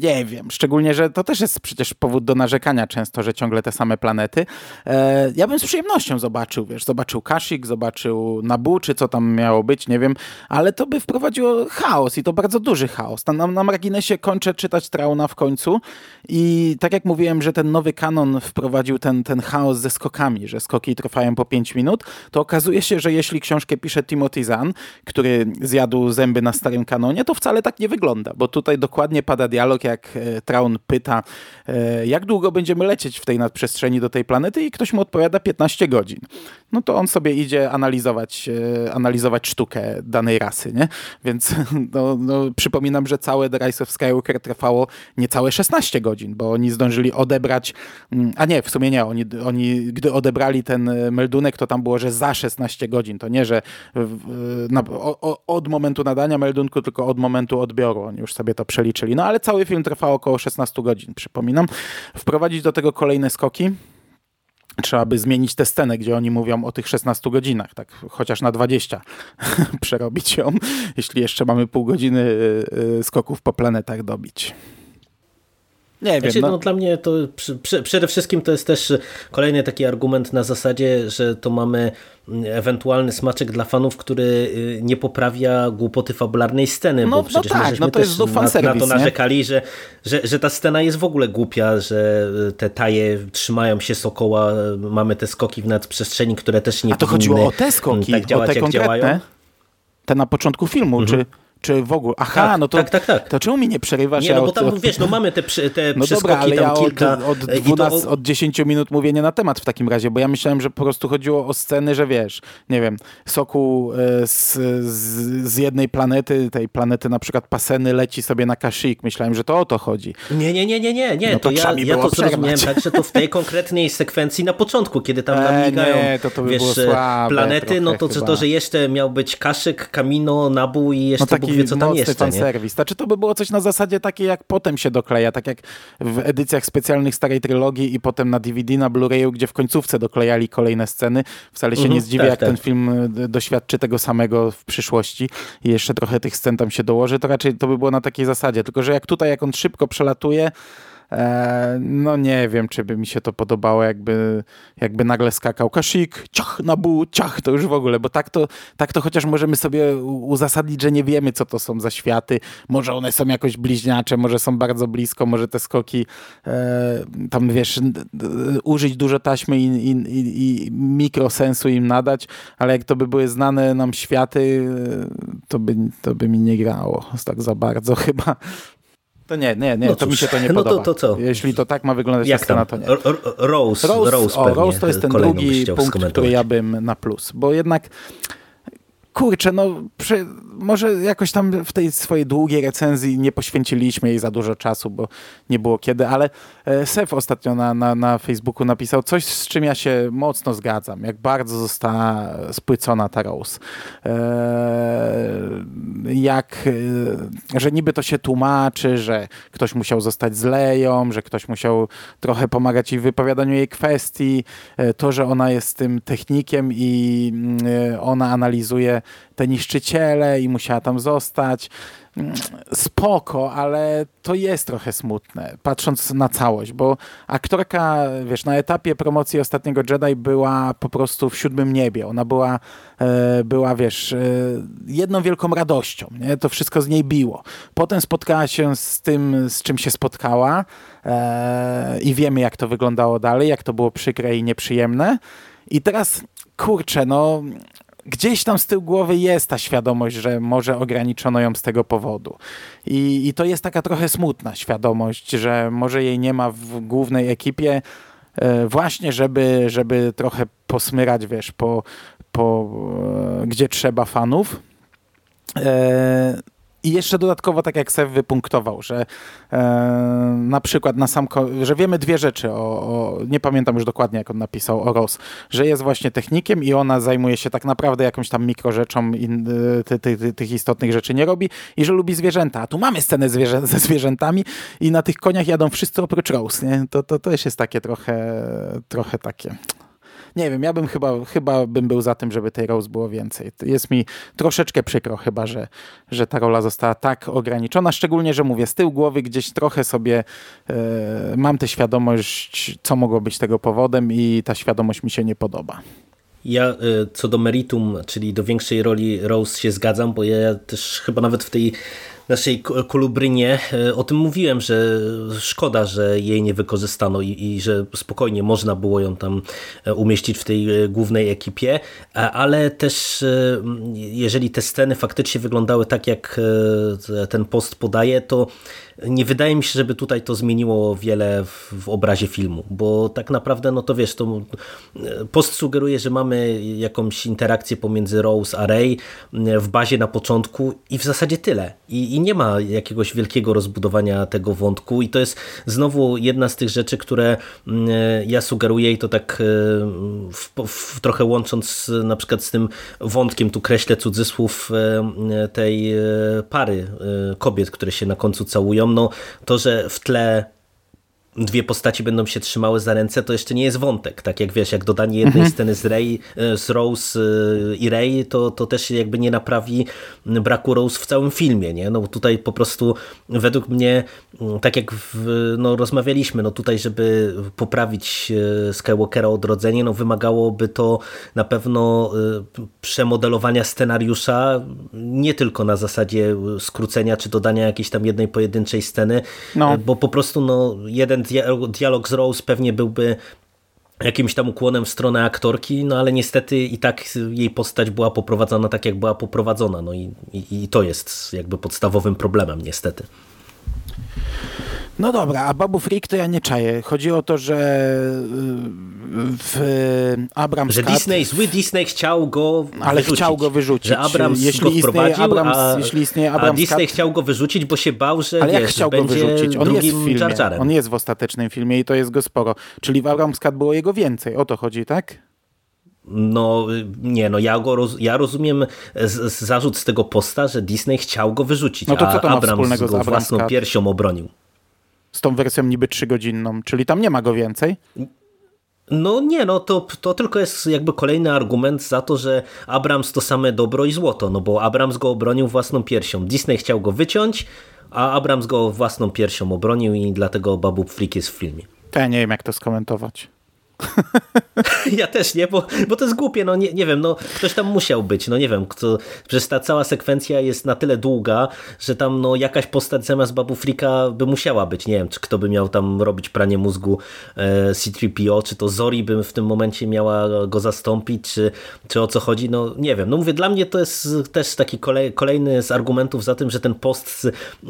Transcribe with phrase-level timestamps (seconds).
[0.00, 3.72] nie wiem, szczególnie, że to też jest przecież powód do narzekania często, że ciągle te
[3.72, 4.46] same planety.
[4.86, 9.64] E, ja bym z przyjemnością zobaczył, wiesz, zobaczył Kashyyyk, zobaczył Nabu, czy co tam miało
[9.64, 10.14] być, nie wiem,
[10.48, 13.26] ale to by wprowadziło chaos i to bardzo duży chaos.
[13.26, 15.80] Na, na marginesie kończę czytać Trauna w końcu
[16.28, 20.60] i tak jak mówiłem, że ten nowy kanon wprowadził ten, ten chaos ze skokami, że
[20.60, 24.70] skoki trwają po 5 minut, to okazuje się, że jeśli książkę pisze Timothy Zahn,
[25.04, 29.48] który zjadł zęby na starym kanonie, to wcale tak nie wygląda, bo tutaj dokładnie pada
[29.48, 31.22] dialog, jak e, Traun pyta,
[31.68, 35.40] e, jak długo będziemy lecieć w tej nadprzestrzeni do tej planety i ktoś mu odpowiada
[35.40, 36.18] 15 godzin.
[36.72, 38.48] No to on sobie idzie analizować,
[38.86, 40.88] e, analizować sztukę danej rasy, nie?
[41.24, 41.54] Więc
[41.94, 46.70] no, no, przypominam, że całe The Rise of Skywalker trwało niecałe 16 godzin, bo oni
[46.70, 47.74] zdążyli odebrać,
[48.12, 51.98] mm, a nie, w sumie nie, oni, oni gdy odebrali ten meldunek, to tam było,
[51.98, 53.62] że za 16 godzin, to nie, że
[54.70, 59.16] na, o, od momentu nadania meldunku, tylko od momentu odbioru, oni już sobie to przeliczyli.
[59.16, 61.66] No ale cały film trwał około 16 godzin, przypominam.
[62.16, 63.70] Wprowadzić do tego kolejne skoki.
[64.82, 68.52] Trzeba by zmienić tę scenę, gdzie oni mówią o tych 16 godzinach, tak chociaż na
[68.52, 69.00] 20
[69.80, 70.52] przerobić ją,
[70.96, 72.66] jeśli jeszcze mamy pół godziny y,
[72.98, 74.54] y, skoków po planetach dobić.
[76.02, 76.32] Nie wiem.
[76.40, 76.48] No.
[76.48, 76.58] no.
[76.58, 78.92] dla mnie to przy, przy, przede wszystkim to jest też
[79.30, 81.92] kolejny taki argument na zasadzie, że to mamy
[82.52, 87.58] ewentualny smaczek dla fanów, który y, nie poprawia głupoty fabularnej sceny, no, bo przecież no
[87.58, 89.62] tak, no to jest też na, na, to narzekali, że,
[90.04, 95.16] że, że ta scena jest w ogóle głupia, że te taje trzymają się sokoła, mamy
[95.16, 98.50] te skoki w nadprzestrzeni, które też nie A to chodziło o te skoki, tak działać,
[98.50, 98.84] o te konkretne?
[98.84, 99.18] Działają.
[100.04, 101.24] Te na początku filmu, mhm.
[101.24, 101.30] czy
[101.66, 102.14] czy w ogóle.
[102.18, 103.28] Aha, tak, no to, tak, tak, tak.
[103.28, 104.24] to czemu mi nie przerywasz?
[104.24, 107.12] Nie, no bo tam, od, wiesz, no mamy te, te no dobra, ale ja kilka.
[107.12, 108.10] Od, od, 12, to...
[108.10, 110.82] od 10 minut mówię nie na temat w takim razie, bo ja myślałem, że po
[110.82, 112.96] prostu chodziło o sceny, że wiesz, nie wiem,
[113.26, 114.52] soku e, z,
[114.84, 119.02] z, z jednej planety, tej planety na przykład Paseny leci sobie na Kashyyyk.
[119.02, 120.14] Myślałem, że to o to chodzi.
[120.30, 121.32] Nie, nie, nie, nie, nie, nie.
[121.32, 124.52] No to, to ja, ja to zrozumiałem tak, że to w tej konkretnej sekwencji na
[124.52, 126.62] początku, kiedy tam e, migają nie, to to by wiesz,
[127.28, 128.26] planety, no to, chyba.
[128.26, 131.94] to, że jeszcze miał być Kaszyk, Kamino, Nabu i jeszcze no Bóg wie co tam
[131.94, 132.72] jeszcze serwis.
[132.72, 135.58] Znaczy to by było coś na zasadzie takiej, jak potem się dokleja, tak jak
[136.00, 140.48] w edycjach specjalnych starej trylogii i potem na DVD, na Blu-rayu, gdzie w końcówce doklejali
[140.48, 141.24] kolejne sceny.
[141.52, 142.48] Wcale się mhm, nie zdziwię, tak, jak tak.
[142.48, 145.30] ten film e, doświadczy tego samego w przyszłości
[145.64, 148.26] i jeszcze trochę tych scen tam się dołoży, to raczej to by było na takiej
[148.26, 148.64] zasadzie.
[148.64, 150.50] Tylko, że jak tutaj, jak on szybko przelatuje,
[151.80, 154.44] no nie wiem, czy by mi się to podobało, jakby,
[154.80, 158.92] jakby nagle skakał Kashyyyk, ciach, Nabu, ciach, to już w ogóle, bo tak to, tak
[158.92, 162.40] to chociaż możemy sobie uzasadnić, że nie wiemy, co to są za światy.
[162.68, 166.06] Może one są jakoś bliźniacze, może są bardzo blisko, może te skoki
[166.46, 167.80] e, tam, wiesz,
[168.64, 172.28] użyć dużo taśmy i, i, i, i mikrosensu im nadać,
[172.58, 174.68] ale jak to by były znane nam światy,
[175.02, 178.36] e, to by, to by mi nie grało tak za bardzo chyba.
[179.26, 180.70] To nie, nie, nie, no to mi się to nie podoba.
[180.76, 181.16] No to, to co?
[181.20, 182.86] Jeśli to tak ma wyglądać Jak scena, to nie.
[183.38, 187.32] Rose, Rose, Rose, o, Rose to jest ten drugi punkt, który ja bym na plus,
[187.34, 187.88] bo jednak
[189.16, 194.30] kurczę, no przy, może jakoś tam w tej swojej długiej recenzji nie poświęciliśmy jej za
[194.30, 195.08] dużo czasu, bo
[195.50, 196.30] nie było kiedy, ale
[196.64, 201.04] e, Sef ostatnio na, na, na Facebooku napisał coś, z czym ja się mocno zgadzam,
[201.04, 203.58] jak bardzo została spłycona ta Rose.
[204.04, 204.12] Eee,
[206.22, 206.56] jak,
[207.54, 211.88] e, że niby to się tłumaczy, że ktoś musiał zostać z Leją, że ktoś musiał
[212.20, 214.44] trochę pomagać jej w wypowiadaniu jej kwestii,
[214.76, 217.58] e, to, że ona jest tym technikiem i mm,
[218.00, 219.02] ona analizuje
[219.34, 221.70] te niszczyciele i musiała tam zostać.
[222.16, 222.34] Mm,
[222.74, 226.96] spoko, ale to jest trochę smutne, patrząc na całość, bo
[227.26, 232.06] aktorka, wiesz, na etapie promocji ostatniego Jedi była po prostu w siódmym niebie.
[232.06, 232.60] Ona była,
[233.00, 234.18] e, była wiesz, e,
[234.86, 236.36] jedną wielką radością, nie?
[236.36, 237.42] To wszystko z niej biło.
[237.74, 240.64] Potem spotkała się z tym, z czym się spotkała
[241.04, 245.18] e, i wiemy, jak to wyglądało dalej, jak to było przykre i nieprzyjemne.
[245.70, 246.22] I teraz,
[246.56, 247.42] kurczę, no
[248.06, 252.36] gdzieś tam z tyłu głowy jest ta świadomość, że może ograniczono ją z tego powodu.
[252.86, 257.28] I, I to jest taka trochę smutna świadomość, że może jej nie ma w głównej
[257.28, 257.82] ekipie,
[258.36, 261.82] e, właśnie żeby, żeby trochę posmyrać, wiesz, po,
[262.32, 262.68] po
[263.42, 264.62] e, gdzie trzeba fanów.
[266.86, 269.06] I jeszcze dodatkowo, tak jak Sev wypunktował, że
[269.52, 269.58] e,
[270.38, 271.28] na przykład na sam,
[271.62, 275.18] że wiemy dwie rzeczy o, o, nie pamiętam już dokładnie jak on napisał o Rose,
[275.50, 279.84] że jest właśnie technikiem i ona zajmuje się tak naprawdę jakąś tam mikrorzeczą i e,
[279.84, 282.60] ty, ty, ty, tych istotnych rzeczy nie robi i że lubi zwierzęta.
[282.60, 284.44] A tu mamy scenę zwierzę, ze zwierzętami
[284.80, 286.84] i na tych koniach jadą wszyscy oprócz Rose, nie?
[286.90, 288.42] To, to, to też jest takie trochę,
[288.88, 289.56] trochę takie
[290.36, 293.52] nie wiem, ja bym chyba, chyba bym był za tym, żeby tej Rose było więcej.
[293.62, 294.06] Jest mi
[294.36, 295.68] troszeczkę przykro chyba, że,
[296.10, 300.24] że ta rola została tak ograniczona, szczególnie, że mówię, z tyłu głowy gdzieś trochę sobie
[300.70, 300.74] e,
[301.36, 305.80] mam tę świadomość, co mogło być tego powodem i ta świadomość mi się nie podoba.
[306.44, 306.76] Ja e,
[307.12, 311.44] co do meritum, czyli do większej roli Rose się zgadzam, bo ja też chyba nawet
[311.44, 311.72] w tej
[312.28, 313.58] naszej kolubrynie.
[313.72, 315.00] E, o tym mówiłem, że
[315.40, 319.42] szkoda, że jej nie wykorzystano i, i, że spokojnie można było ją tam
[319.84, 321.80] e, umieścić w tej e, głównej ekipie,
[322.14, 323.24] ale też
[323.94, 326.40] jeżeli te sceny faktycznie wyglądały tak, jak
[327.30, 328.46] ten post podaje, to
[329.08, 333.30] nie wydaje mi się, żeby tutaj to zmieniło wiele w, w, obrazie filmu, bo tak
[333.30, 334.42] naprawdę, no to wiesz, to
[335.32, 338.98] post sugeruje, że mamy jakąś interakcję pomiędzy Rose a Ray
[339.32, 341.72] w bazie na początku i w zasadzie tyle.
[341.88, 345.36] I, i nie ma jakiegoś wielkiego rozbudowania tego wątku i to jest
[345.66, 347.36] znowu jedna z tych rzeczy, które
[348.26, 349.44] ja sugeruję i to tak e,
[350.32, 352.68] w, w, trochę łącząc na przykład z tym
[353.00, 354.70] wątkiem, tu kreślę cudzysłów
[355.30, 356.02] e, tej e,
[356.50, 356.86] pary
[357.38, 359.08] kobiet, które się na końcu całują, no
[359.44, 360.55] to, że w tle
[361.38, 364.22] dwie postaci będą się trzymały za ręce, to jeszcze nie jest wątek.
[364.22, 365.50] Tak jak wiesz, jak dodanie jednej mhm.
[365.50, 369.86] sceny z, Ray, e, z Rose e, i Ray, to, to też jakby nie naprawi
[370.26, 371.74] braku Rose w całym filmie.
[371.74, 371.90] Nie?
[371.90, 372.94] No tutaj po prostu
[373.28, 374.04] według mnie,
[374.40, 378.32] mm, tak jak w, no, rozmawialiśmy, no tutaj, żeby poprawić
[378.68, 380.98] e, Skywalkera odrodzenie, no wymagałoby to
[381.34, 382.12] na pewno
[382.80, 384.60] przemodelowania scenariusza,
[384.92, 389.22] nie tylko na zasadzie skrócenia czy dodania jakiejś tam jednej pojedynczej sceny,
[389.56, 389.78] no.
[389.78, 391.25] bo po prostu no, jeden
[391.68, 393.16] dialog z Rose pewnie byłby
[394.04, 398.68] jakimś tam ukłonem w stronę aktorki, no ale niestety i tak jej postać była poprowadzona
[398.68, 399.82] tak, jak była poprowadzona.
[399.82, 403.06] No i, i, i to jest jakby podstawowym problemem niestety.
[404.98, 406.82] No dobra, a Babu Freak to ja nie czaję.
[406.82, 409.56] Chodzi o to, że y, w
[410.34, 413.16] Abrams Że Disney, zły Disney chciał go Ale wyrzucić.
[413.16, 413.88] chciał go wyrzucić.
[413.88, 416.94] Że Abrams jeśli go wprowadził, Abrams, a, jeśli istnieje Abrams a Disney Cut...
[416.94, 419.56] chciał go wyrzucić, bo się bał, że Ale wiesz, jak chciał go wyrzucić?
[419.56, 420.20] On jest w filmie.
[420.20, 420.60] Jar Jarem.
[420.60, 422.54] On jest w ostatecznym filmie i to jest go sporo.
[422.80, 424.36] Czyli w Abrams Cut było jego więcej.
[424.36, 425.18] O to chodzi, tak?
[426.04, 426.66] No
[427.02, 430.98] nie, no ja, go roz, ja rozumiem z, z zarzut z tego posta, że Disney
[430.98, 433.48] chciał go wyrzucić, no to co to a Abrams go własną Cut?
[433.48, 434.28] piersią obronił
[435.16, 437.76] z tą wersją niby trzygodzinną, czyli tam nie ma go więcej?
[438.90, 443.20] No nie, no to, to tylko jest jakby kolejny argument za to, że Abrams to
[443.20, 446.26] same dobro i złoto, no bo Abrams go obronił własną piersią.
[446.26, 447.46] Disney chciał go wyciąć,
[447.90, 451.62] a Abrams go własną piersią obronił i dlatego Babu Flick jest w filmie.
[451.90, 453.28] To ja nie wiem, jak to skomentować.
[454.98, 457.66] Ja też nie, bo, bo to jest głupie, no nie, nie wiem, no ktoś tam
[457.66, 458.98] musiał być, no nie wiem, kto,
[459.28, 461.48] przecież ta cała sekwencja jest na tyle długa,
[461.80, 465.38] że tam no jakaś postać zamiast Babu Frika by musiała być, nie wiem, czy kto
[465.38, 466.98] by miał tam robić pranie mózgu
[467.36, 471.50] e, C-3PO, czy to Zori by w tym momencie miała go zastąpić, czy,
[471.88, 474.78] czy o co chodzi, no nie wiem, no mówię, dla mnie to jest też taki
[474.78, 477.28] kolej, kolejny z argumentów za tym, że ten post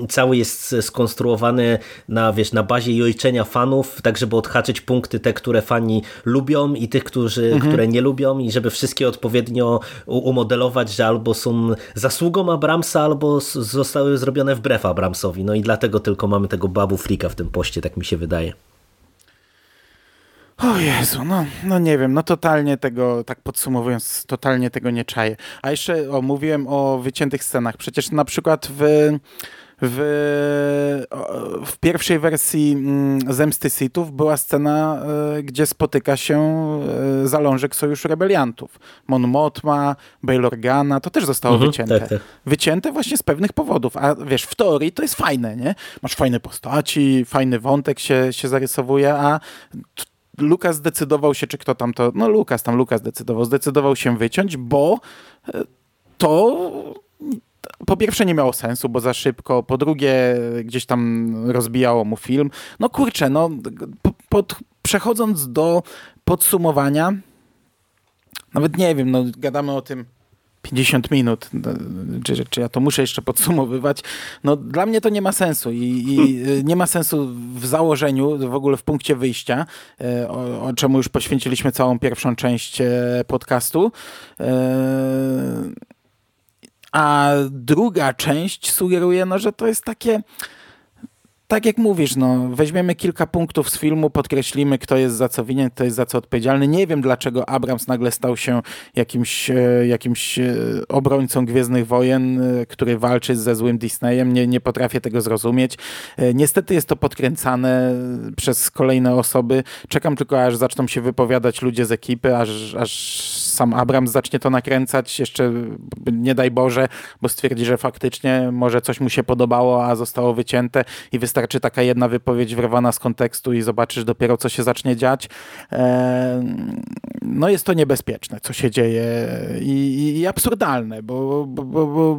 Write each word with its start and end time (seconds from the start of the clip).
cały 0.08 0.36
jest 0.36 0.74
skonstruowany 0.80 1.78
na, 2.08 2.32
wiesz, 2.32 2.52
na 2.52 2.62
bazie 2.62 2.96
jojczenia 2.96 3.44
fanów, 3.44 4.02
tak 4.02 4.18
żeby 4.18 4.36
odhaczyć 4.36 4.80
punkty 4.80 5.20
te, 5.20 5.32
które 5.32 5.62
fani 5.62 5.95
lubią 6.24 6.74
i 6.74 6.88
tych, 6.88 7.04
którzy, 7.04 7.44
mhm. 7.44 7.60
które 7.60 7.88
nie 7.88 8.00
lubią 8.00 8.38
i 8.38 8.50
żeby 8.50 8.70
wszystkie 8.70 9.08
odpowiednio 9.08 9.80
umodelować, 10.06 10.90
że 10.90 11.06
albo 11.06 11.34
są 11.34 11.74
zasługą 11.94 12.52
Abramsa, 12.52 13.00
albo 13.02 13.40
zostały 13.54 14.18
zrobione 14.18 14.54
wbrew 14.54 14.86
Abramsowi. 14.86 15.44
No 15.44 15.54
i 15.54 15.60
dlatego 15.60 16.00
tylko 16.00 16.26
mamy 16.26 16.48
tego 16.48 16.68
babu 16.68 16.96
frika 16.96 17.28
w 17.28 17.34
tym 17.34 17.50
poście, 17.50 17.80
tak 17.80 17.96
mi 17.96 18.04
się 18.04 18.16
wydaje. 18.16 18.52
O 20.58 20.78
Jezu, 20.78 21.24
no, 21.24 21.46
no 21.64 21.78
nie 21.78 21.98
wiem, 21.98 22.12
no 22.12 22.22
totalnie 22.22 22.76
tego, 22.76 23.24
tak 23.24 23.40
podsumowując, 23.40 24.24
totalnie 24.26 24.70
tego 24.70 24.90
nie 24.90 25.04
czaję. 25.04 25.36
A 25.62 25.70
jeszcze 25.70 26.10
o, 26.10 26.22
mówiłem 26.22 26.66
o 26.68 26.98
wyciętych 26.98 27.44
scenach. 27.44 27.76
Przecież 27.76 28.10
na 28.10 28.24
przykład 28.24 28.68
w 28.78 29.10
w, 29.82 31.02
w 31.66 31.78
pierwszej 31.78 32.18
wersji 32.18 32.72
mm, 32.72 33.34
Zemsty 33.34 33.70
Sithów 33.70 34.12
była 34.12 34.36
scena, 34.36 35.02
e, 35.36 35.42
gdzie 35.42 35.66
spotyka 35.66 36.16
się 36.16 36.40
e, 37.24 37.28
zalążek 37.28 37.76
Sojuszu 37.76 38.08
Rebeliantów. 38.08 38.80
Mon 39.06 39.28
Mothma, 39.28 39.96
Bail 40.22 40.46
Organa, 40.46 41.00
to 41.00 41.10
też 41.10 41.24
zostało 41.24 41.54
mhm, 41.54 41.70
wycięte. 41.70 42.00
Tak, 42.00 42.08
tak. 42.08 42.18
Wycięte 42.46 42.92
właśnie 42.92 43.16
z 43.16 43.22
pewnych 43.22 43.52
powodów, 43.52 43.96
a 43.96 44.14
wiesz, 44.14 44.42
w 44.42 44.54
teorii 44.54 44.92
to 44.92 45.02
jest 45.02 45.14
fajne, 45.14 45.56
nie? 45.56 45.74
Masz 46.02 46.14
fajne 46.14 46.40
postaci, 46.40 47.24
fajny 47.24 47.60
wątek 47.60 47.98
się, 47.98 48.32
się 48.32 48.48
zarysowuje, 48.48 49.14
a 49.14 49.40
Lukas 50.38 50.76
zdecydował 50.76 51.34
się, 51.34 51.46
czy 51.46 51.58
kto 51.58 51.74
tam 51.74 51.94
to, 51.94 52.12
no 52.14 52.28
Lukas 52.28 52.62
tam, 52.62 52.76
Lukas 52.76 53.00
zdecydował, 53.00 53.44
zdecydował 53.44 53.96
się 53.96 54.18
wyciąć, 54.18 54.56
bo 54.56 55.00
e, 55.48 55.62
to 56.18 56.70
po 57.86 57.96
pierwsze 57.96 58.26
nie 58.26 58.34
miało 58.34 58.52
sensu, 58.52 58.88
bo 58.88 59.00
za 59.00 59.14
szybko, 59.14 59.62
po 59.62 59.78
drugie 59.78 60.14
gdzieś 60.64 60.86
tam 60.86 61.32
rozbijało 61.50 62.04
mu 62.04 62.16
film. 62.16 62.50
No 62.80 62.90
kurczę, 62.90 63.30
no 63.30 63.50
pod, 64.28 64.58
przechodząc 64.82 65.52
do 65.52 65.82
podsumowania, 66.24 67.12
nawet 68.54 68.78
nie 68.78 68.94
wiem, 68.94 69.10
no 69.10 69.24
gadamy 69.38 69.72
o 69.72 69.82
tym 69.82 70.04
50 70.62 71.10
minut, 71.10 71.50
czy, 72.24 72.44
czy 72.50 72.60
ja 72.60 72.68
to 72.68 72.80
muszę 72.80 73.02
jeszcze 73.02 73.22
podsumowywać, 73.22 74.00
no 74.44 74.56
dla 74.56 74.86
mnie 74.86 75.00
to 75.00 75.08
nie 75.08 75.22
ma 75.22 75.32
sensu 75.32 75.72
i, 75.72 75.78
i 75.78 76.44
nie 76.64 76.76
ma 76.76 76.86
sensu 76.86 77.28
w 77.54 77.66
założeniu, 77.66 78.50
w 78.50 78.54
ogóle 78.54 78.76
w 78.76 78.82
punkcie 78.82 79.16
wyjścia, 79.16 79.66
e, 80.00 80.28
o, 80.28 80.62
o 80.62 80.72
czemu 80.72 80.96
już 80.96 81.08
poświęciliśmy 81.08 81.72
całą 81.72 81.98
pierwszą 81.98 82.36
część 82.36 82.80
e, 82.80 83.24
podcastu. 83.26 83.92
A 86.96 87.32
druga 87.50 88.14
część 88.14 88.72
sugeruje, 88.72 89.26
no, 89.26 89.38
że 89.38 89.52
to 89.52 89.66
jest 89.66 89.84
takie 89.84 90.22
tak 91.48 91.66
jak 91.66 91.78
mówisz, 91.78 92.16
no, 92.16 92.48
weźmiemy 92.52 92.94
kilka 92.94 93.26
punktów 93.26 93.70
z 93.70 93.78
filmu, 93.78 94.10
podkreślimy, 94.10 94.78
kto 94.78 94.96
jest 94.96 95.16
za 95.16 95.28
co 95.28 95.44
winien, 95.44 95.70
kto 95.70 95.84
jest 95.84 95.96
za 95.96 96.06
co 96.06 96.18
odpowiedzialny. 96.18 96.68
Nie 96.68 96.86
wiem, 96.86 97.00
dlaczego 97.00 97.48
Abrams 97.48 97.86
nagle 97.86 98.10
stał 98.10 98.36
się 98.36 98.62
jakimś, 98.94 99.50
e, 99.50 99.86
jakimś 99.86 100.38
e, 100.38 100.54
obrońcą 100.88 101.46
Gwiezdnych 101.46 101.86
Wojen, 101.86 102.40
e, 102.40 102.66
który 102.66 102.98
walczy 102.98 103.36
ze 103.36 103.54
złym 103.54 103.78
Disneyem. 103.78 104.32
Nie, 104.32 104.46
nie 104.46 104.60
potrafię 104.60 105.00
tego 105.00 105.20
zrozumieć. 105.20 105.78
Niestety 106.34 106.74
jest 106.74 106.88
to 106.88 106.96
podkręcane 106.96 107.94
przez 108.36 108.70
kolejne 108.70 109.14
osoby. 109.14 109.62
Czekam 109.88 110.16
tylko, 110.16 110.44
aż 110.44 110.56
zaczną 110.56 110.86
się 110.86 111.00
wypowiadać 111.00 111.62
ludzie 111.62 111.86
z 111.86 111.92
ekipy, 111.92 112.36
aż, 112.36 112.74
aż 112.74 113.30
sam 113.56 113.74
Abrams 113.74 114.10
zacznie 114.10 114.38
to 114.38 114.50
nakręcać, 114.50 115.20
jeszcze 115.20 115.52
nie 116.12 116.34
daj 116.34 116.50
Boże, 116.50 116.88
bo 117.22 117.28
stwierdzi, 117.28 117.64
że 117.64 117.76
faktycznie 117.76 118.48
może 118.52 118.80
coś 118.80 119.00
mu 119.00 119.08
się 119.08 119.24
podobało, 119.24 119.86
a 119.86 119.96
zostało 119.96 120.34
wycięte 120.34 120.84
i 121.12 121.18
wystarczy 121.18 121.60
taka 121.60 121.82
jedna 121.82 122.08
wypowiedź 122.08 122.54
wyrwana 122.54 122.92
z 122.92 122.98
kontekstu 122.98 123.52
i 123.52 123.62
zobaczysz 123.62 124.04
dopiero, 124.04 124.36
co 124.36 124.48
się 124.48 124.62
zacznie 124.62 124.96
dziać. 124.96 125.28
E, 125.72 126.44
no 127.22 127.48
jest 127.48 127.66
to 127.66 127.72
niebezpieczne, 127.72 128.40
co 128.40 128.52
się 128.52 128.70
dzieje 128.70 129.28
i, 129.60 130.18
i 130.18 130.26
absurdalne, 130.26 131.02
bo, 131.02 131.46
bo, 131.46 131.62
bo, 131.64 131.86
bo, 131.86 132.18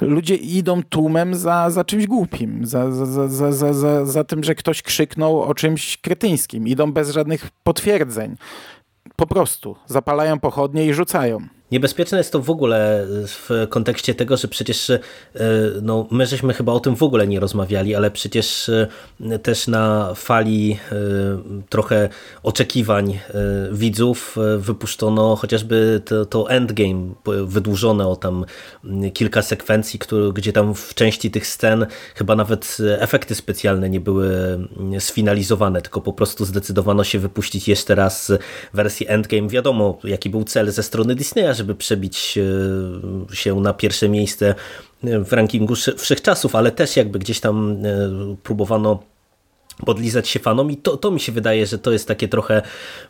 ludzie 0.00 0.34
idą 0.34 0.82
tłumem 0.82 1.34
za, 1.34 1.70
za 1.70 1.84
czymś 1.84 2.06
głupim, 2.06 2.66
za, 2.66 2.92
za, 2.92 3.28
za, 3.28 3.52
za, 3.52 3.72
za, 3.72 4.06
za 4.06 4.24
tym, 4.24 4.44
że 4.44 4.54
ktoś 4.54 4.82
krzyknął 4.82 5.42
o 5.42 5.54
czymś 5.54 5.96
kretyńskim. 5.96 6.68
Idą 6.68 6.92
bez 6.92 7.10
żadnych 7.10 7.50
potwierdzeń 7.62 8.36
po 9.16 9.26
prostu 9.26 9.76
zapalają 9.86 10.40
pochodnie 10.40 10.86
i 10.86 10.94
rzucają. 10.94 11.55
Niebezpieczne 11.70 12.18
jest 12.18 12.32
to 12.32 12.42
w 12.42 12.50
ogóle 12.50 13.06
w 13.08 13.66
kontekście 13.68 14.14
tego, 14.14 14.36
że 14.36 14.48
przecież 14.48 14.90
e, 14.90 15.00
no, 15.82 16.06
my 16.10 16.26
żeśmy 16.26 16.54
chyba 16.54 16.72
o 16.72 16.80
tym 16.80 16.96
w 16.96 17.02
ogóle 17.02 17.26
nie 17.26 17.40
rozmawiali, 17.40 17.94
ale 17.94 18.10
przecież 18.10 18.68
e, 18.68 19.38
też 19.38 19.66
na 19.66 20.14
fali 20.14 20.78
e, 20.92 20.96
trochę 21.68 22.08
oczekiwań 22.42 23.18
widzów 23.72 24.36
wypuszczono 24.58 25.36
chociażby 25.36 26.02
to, 26.04 26.26
to 26.26 26.50
endgame 26.50 27.14
wydłużone 27.46 28.08
o 28.08 28.16
tam 28.16 28.44
kilka 29.14 29.42
sekwencji, 29.42 30.00
gdzie 30.34 30.52
tam 30.52 30.74
w 30.74 30.94
części 30.94 31.30
tych 31.30 31.46
scen 31.46 31.86
chyba 32.14 32.36
nawet 32.36 32.76
efekty 32.98 33.34
specjalne 33.34 33.90
nie 33.90 34.00
były 34.00 34.58
sfinalizowane, 34.98 35.82
tylko 35.82 36.00
po 36.00 36.12
prostu 36.12 36.44
zdecydowano 36.44 37.04
się 37.04 37.18
wypuścić 37.18 37.68
jeszcze 37.68 37.94
raz 37.94 38.32
wersję 38.74 39.08
endgame. 39.08 39.48
Wiadomo, 39.48 39.98
jaki 40.04 40.30
był 40.30 40.44
cel 40.44 40.70
ze 40.70 40.82
strony 40.82 41.14
Disneya, 41.14 41.55
żeby 41.56 41.74
przebić 41.74 42.38
e, 43.32 43.36
się 43.36 43.60
na 43.60 43.72
pierwsze 43.72 44.08
miejsce 44.08 44.54
w 45.02 45.32
rankingu 45.32 45.74
wszechczasów, 45.98 46.54
ale 46.54 46.70
też 46.70 46.96
jakby 46.96 47.18
gdzieś 47.18 47.40
tam 47.40 47.76
e, 47.84 48.36
próbowano 48.42 49.02
podlizać 49.84 50.28
się 50.28 50.38
fanom 50.38 50.70
i 50.70 50.76
to, 50.76 50.96
to 50.96 51.10
mi 51.10 51.20
się 51.20 51.32
wydaje, 51.32 51.66
że 51.66 51.78
to 51.78 51.92
jest 51.92 52.08
takie 52.08 52.28
trochę 52.28 52.62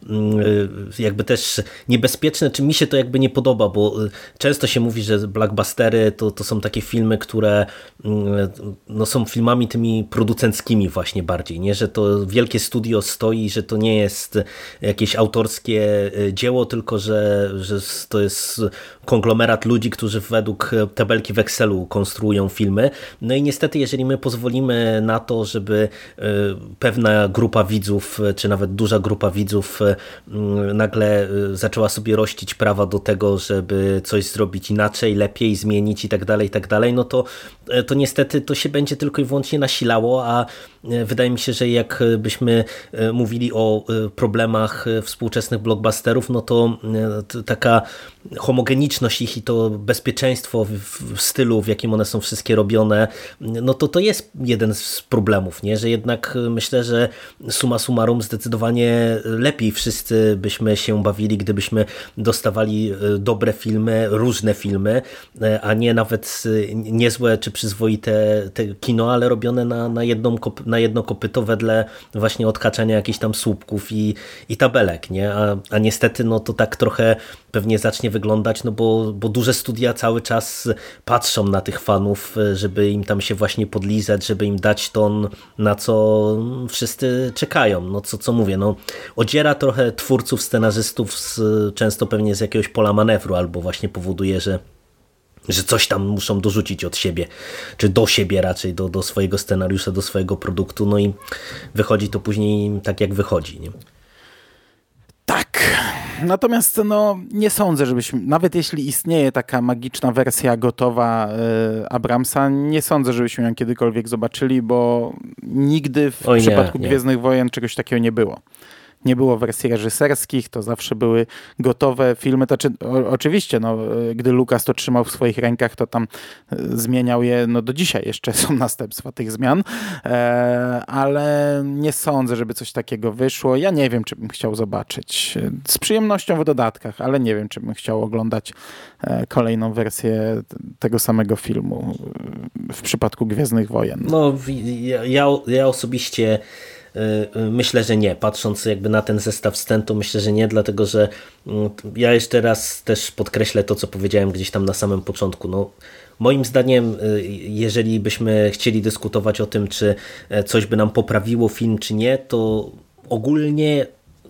mm, 0.09 0.41
y, 0.41 0.69
jakby 0.99 1.25
też 1.25 1.61
niebezpieczne, 1.89 2.51
czy 2.51 2.63
mi 2.63 2.75
się 2.75 2.87
to 2.87 2.97
jakby 2.97 3.19
nie 3.19 3.31
podoba, 3.31 3.69
bo 3.69 4.05
y, 4.05 4.11
często 4.39 4.67
się 4.67 4.81
mówi, 4.81 5.03
że 5.03 5.19
blockbustery 5.19 6.13
to, 6.13 6.31
to 6.31 6.45
są 6.45 6.61
takie 6.61 6.81
filmy, 6.81 7.19
które 7.19 7.67
mm, 8.05 8.49
no, 8.89 9.07
są 9.07 9.25
filmami 9.25 9.69
tymi 9.69 10.05
producenckimi 10.05 10.89
właśnie 10.89 11.23
bardziej, 11.23 11.61
nie? 11.61 11.75
że 11.75 11.89
to 11.89 12.27
wielkie 12.27 12.61
studio 12.61 13.03
stoi, 13.03 13.51
że 13.51 13.63
to 13.63 13.77
nie 13.77 13.97
jest 13.97 14.39
jakieś 14.81 15.17
autorskie 15.17 16.11
y, 16.19 16.33
dzieło, 16.33 16.67
tylko 16.67 16.99
że, 16.99 17.51
że 17.61 17.81
to 18.09 18.21
jest 18.21 18.61
konglomerat 19.05 19.65
ludzi, 19.65 19.91
którzy 19.91 20.21
według 20.21 20.71
tabelki 20.95 21.33
w 21.33 21.39
Excelu 21.39 21.87
konstruują 21.87 22.49
filmy. 22.49 22.91
No 23.23 23.35
i 23.35 23.43
niestety, 23.43 23.79
jeżeli 23.79 24.05
my 24.05 24.19
pozwolimy 24.19 25.01
na 25.01 25.21
to, 25.21 25.45
żeby 25.45 25.89
pewna 26.79 27.29
grupa 27.29 27.65
widzów, 27.65 28.21
czy 28.37 28.49
nawet 28.49 28.75
duża 28.75 28.99
grupa 28.99 29.31
widzów 29.31 29.81
mm, 30.29 30.77
nagle 30.77 31.29
y, 31.31 31.57
zaczęła 31.57 31.89
sobie 31.89 32.17
rościć 32.17 32.55
prawa 32.55 32.87
do 32.87 32.99
tego, 32.99 33.39
żeby 33.39 34.01
coś 34.05 34.25
zrobić 34.25 34.71
inaczej, 34.71 35.15
lepiej, 35.15 35.57
zmienić 35.57 36.05
i 36.05 36.09
tak 36.09 36.25
dalej, 36.25 36.47
i 36.47 36.51
tak 36.51 36.69
dalej, 36.69 36.93
no 36.93 37.05
to, 37.05 37.25
e, 37.69 37.83
to 37.83 37.95
niestety 37.95 38.41
to 38.41 38.55
się 38.55 38.69
będzie 38.69 38.97
tylko 38.97 39.23
i 39.23 39.25
wyłącznie 39.25 39.59
nasilało, 39.59 40.27
a 40.27 40.43
e, 40.43 40.47
wydaje 41.05 41.31
mi 41.31 41.39
się, 41.39 41.53
że 41.53 41.69
jak 41.69 42.03
byśmy 42.19 42.65
e, 42.93 43.13
mówili 43.13 43.53
o 43.53 43.85
problemach 44.17 44.87
współczesnych 45.03 45.61
blockbusterów, 45.61 46.31
no 46.31 46.41
to 46.41 46.79
taka 47.47 47.83
homogeniczność 48.39 49.23
ich 49.23 49.37
i 49.37 49.43
to 49.43 49.71
bezpieczeństwo 49.71 50.67
w 51.15 51.21
stylu, 51.21 51.63
w 51.63 51.69
jakim 51.69 51.95
one 51.95 52.05
są 52.05 52.21
wszystkie 52.21 52.57
robione, 52.57 53.09
no 53.41 53.75
to 53.75 53.89
to 53.89 54.01
jest 54.01 54.31
jeden 54.41 54.75
z 54.75 55.03
problemów, 55.03 55.63
nie? 55.63 55.77
że 55.77 55.91
jednak 55.91 56.39
myślę, 56.51 56.85
że 56.85 57.09
suma 57.51 57.79
summarum 57.79 58.23
zdecydowanie 58.23 59.19
lepiej 59.25 59.73
wszyscy 59.73 60.37
byśmy 60.37 60.77
się 60.77 61.03
bawili, 61.03 61.39
gdybyśmy 61.39 61.85
dostawali 62.19 62.93
e, 62.93 63.19
dobre 63.19 63.53
filmy, 63.53 64.09
różne 64.11 64.55
filmy, 64.55 65.03
e, 65.43 65.61
a 65.61 65.75
nie 65.75 65.95
nawet 65.95 66.43
e, 66.71 66.75
niezłe 66.75 67.39
czy 67.39 67.51
przyzwoite 67.51 68.43
te 68.55 68.67
kino, 68.67 69.13
ale 69.13 69.29
robione 69.29 69.65
na, 69.65 69.89
na, 69.89 70.05
jedną, 70.05 70.37
na 70.67 70.76
jedno 70.79 71.03
kopyto 71.03 71.43
wedle 71.43 71.85
właśnie 72.15 72.49
odkaczania 72.49 72.95
jakichś 72.95 73.19
tam 73.19 73.35
słupków 73.35 73.93
i, 73.93 74.15
i 74.49 74.57
tabelek, 74.57 75.11
nie? 75.11 75.35
A, 75.35 75.57
a 75.71 75.79
niestety 75.79 76.25
no 76.25 76.41
to 76.41 76.53
tak 76.53 76.77
trochę 76.77 77.17
pewnie 77.53 77.79
zacznie 77.79 78.11
wyglądać, 78.11 78.65
no 78.65 78.73
bo, 78.73 79.13
bo 79.13 79.29
duże 79.29 79.55
studia 79.55 79.95
cały 79.95 80.21
czas 80.21 80.69
patrzą 81.05 81.45
na 81.45 81.61
tych 81.61 81.81
fanów, 81.81 82.37
żeby 82.55 82.91
im 82.91 83.05
tam 83.05 83.21
się 83.21 83.35
właśnie 83.35 83.67
podlizać, 83.67 84.27
żeby 84.27 84.47
im 84.47 84.57
dać 84.57 84.91
ton, 84.91 85.29
na 85.59 85.75
co 85.75 86.37
wszyscy 86.69 87.33
czekają. 87.35 87.81
No 87.81 88.01
co, 88.01 88.19
co 88.19 88.33
mówię, 88.33 88.57
no 88.57 88.77
odziera 89.17 89.55
trochę 89.55 89.93
twórców, 89.93 90.43
scenarzystów 90.43 91.19
z, 91.19 91.41
często 91.75 92.07
pewnie 92.07 92.35
z 92.35 92.41
jakiegoś 92.41 92.69
pola 92.69 92.93
manewru, 92.93 93.35
albo 93.35 93.61
właśnie 93.61 93.89
powoduje, 93.89 94.41
że 94.41 94.59
że 95.49 95.63
coś 95.63 95.89
tam 95.89 96.07
muszą 96.07 96.41
dorzucić 96.41 96.85
od 96.85 96.97
siebie, 96.97 97.27
czy 97.77 97.89
do 97.89 98.07
siebie 98.07 98.41
raczej, 98.41 98.75
do, 98.75 98.89
do 98.89 99.03
swojego 99.03 99.39
scenariusza, 99.39 99.91
do 99.91 100.03
swojego 100.03 100.37
produktu, 100.37 100.87
no 100.87 100.99
i 100.99 101.15
wychodzi 101.75 102.09
to 102.09 102.21
później 102.21 102.81
tak, 102.81 103.01
jak 103.01 103.15
wychodzi. 103.15 103.61
Nie? 103.61 103.71
Tak. 105.27 105.47
Natomiast 106.23 106.81
no, 106.85 107.19
nie 107.33 107.51
sądzę, 107.51 107.87
żebyśmy, 107.87 108.21
nawet 108.21 108.55
jeśli 108.55 108.89
istnieje 108.89 109.33
taka 109.33 109.63
magiczna 109.63 110.13
wersja 110.13 110.57
gotowa 110.57 111.29
y, 111.83 111.89
Abramsa, 111.89 112.49
nie 112.49 112.83
sądzę, 112.83 113.13
żebyśmy 113.13 113.45
ją 113.45 113.55
kiedykolwiek 113.55 114.09
zobaczyli, 114.09 114.63
bo 114.63 115.13
nigdy 115.43 116.11
w 116.11 116.29
Oj, 116.29 116.41
przypadku 116.41 116.79
nie, 116.79 116.89
Gwiezdnych 116.89 117.21
Wojen 117.21 117.51
czegoś 117.51 117.75
takiego 117.75 118.03
nie 118.03 118.13
było 118.13 118.41
nie 119.05 119.17
było 119.17 119.39
wersji 119.39 119.71
reżyserskich, 119.71 120.49
to 120.49 120.63
zawsze 120.63 120.95
były 120.95 121.27
gotowe 121.59 122.17
filmy. 122.19 122.47
O, 122.81 123.09
oczywiście, 123.09 123.61
no, 123.61 123.79
gdy 124.15 124.33
Lukas 124.33 124.65
to 124.65 124.75
trzymał 124.75 125.05
w 125.05 125.11
swoich 125.11 125.39
rękach, 125.39 125.77
to 125.77 125.87
tam 125.87 126.09
e, 126.53 126.57
zmieniał 126.59 127.23
je, 127.23 127.47
no 127.47 127.63
do 127.63 127.73
dzisiaj 127.73 128.03
jeszcze 128.07 128.33
są 128.43 128.55
następstwa 128.55 129.13
tych 129.13 129.33
zmian, 129.33 129.63
e, 130.05 130.83
ale 130.87 131.63
nie 131.67 131.93
sądzę, 131.93 132.37
żeby 132.37 132.55
coś 132.55 132.73
takiego 132.73 133.13
wyszło. 133.13 133.57
Ja 133.57 133.71
nie 133.71 133.91
wiem, 133.91 134.05
czy 134.05 134.17
bym 134.17 134.29
chciał 134.29 134.55
zobaczyć. 134.55 135.39
Z 135.69 135.79
przyjemnością 135.79 136.41
w 136.41 136.45
dodatkach, 136.45 137.01
ale 137.01 137.21
nie 137.21 137.35
wiem, 137.35 137.49
czy 137.49 137.61
bym 137.61 137.75
chciał 137.75 138.03
oglądać 138.03 138.53
e, 139.01 139.27
kolejną 139.27 139.73
wersję 139.73 140.43
tego 140.79 140.99
samego 140.99 141.37
filmu 141.37 141.95
e, 142.71 142.73
w 142.73 142.83
przypadku 142.83 143.27
Gwiezdnych 143.27 143.69
Wojen. 143.69 144.07
No, 144.09 144.35
ja, 145.05 145.29
ja 145.47 145.69
osobiście 145.69 146.17
Y, 146.27 146.39
y, 146.39 146.86
myślę, 147.35 147.85
że 147.85 147.97
nie. 147.97 148.15
Patrząc 148.15 148.65
jakby 148.65 148.89
na 148.89 149.03
ten 149.03 149.19
zestaw 149.19 149.57
stętu, 149.57 149.95
myślę, 149.95 150.21
że 150.21 150.33
nie, 150.33 150.49
dlatego 150.49 150.87
że 150.87 151.09
mm, 151.47 151.71
ja 151.97 152.15
jeszcze 152.15 152.41
raz 152.41 152.83
też 152.83 153.11
podkreślę 153.11 153.65
to, 153.65 153.75
co 153.75 153.87
powiedziałem 153.87 154.33
gdzieś 154.33 154.51
tam 154.51 154.65
na 154.65 154.75
samym 154.75 155.03
początku. 155.03 155.49
No, 155.49 155.71
moim 156.19 156.45
zdaniem, 156.45 156.95
y, 156.95 157.23
jeżeli 157.49 158.01
byśmy 158.01 158.51
chcieli 158.53 158.83
dyskutować 158.83 159.41
o 159.41 159.47
tym, 159.47 159.69
czy 159.69 159.95
e, 160.29 160.45
coś 160.45 160.67
by 160.67 160.77
nam 160.77 160.91
poprawiło 160.91 161.49
film, 161.49 161.79
czy 161.79 161.95
nie, 161.95 162.19
to 162.19 162.71
ogólnie 163.09 163.87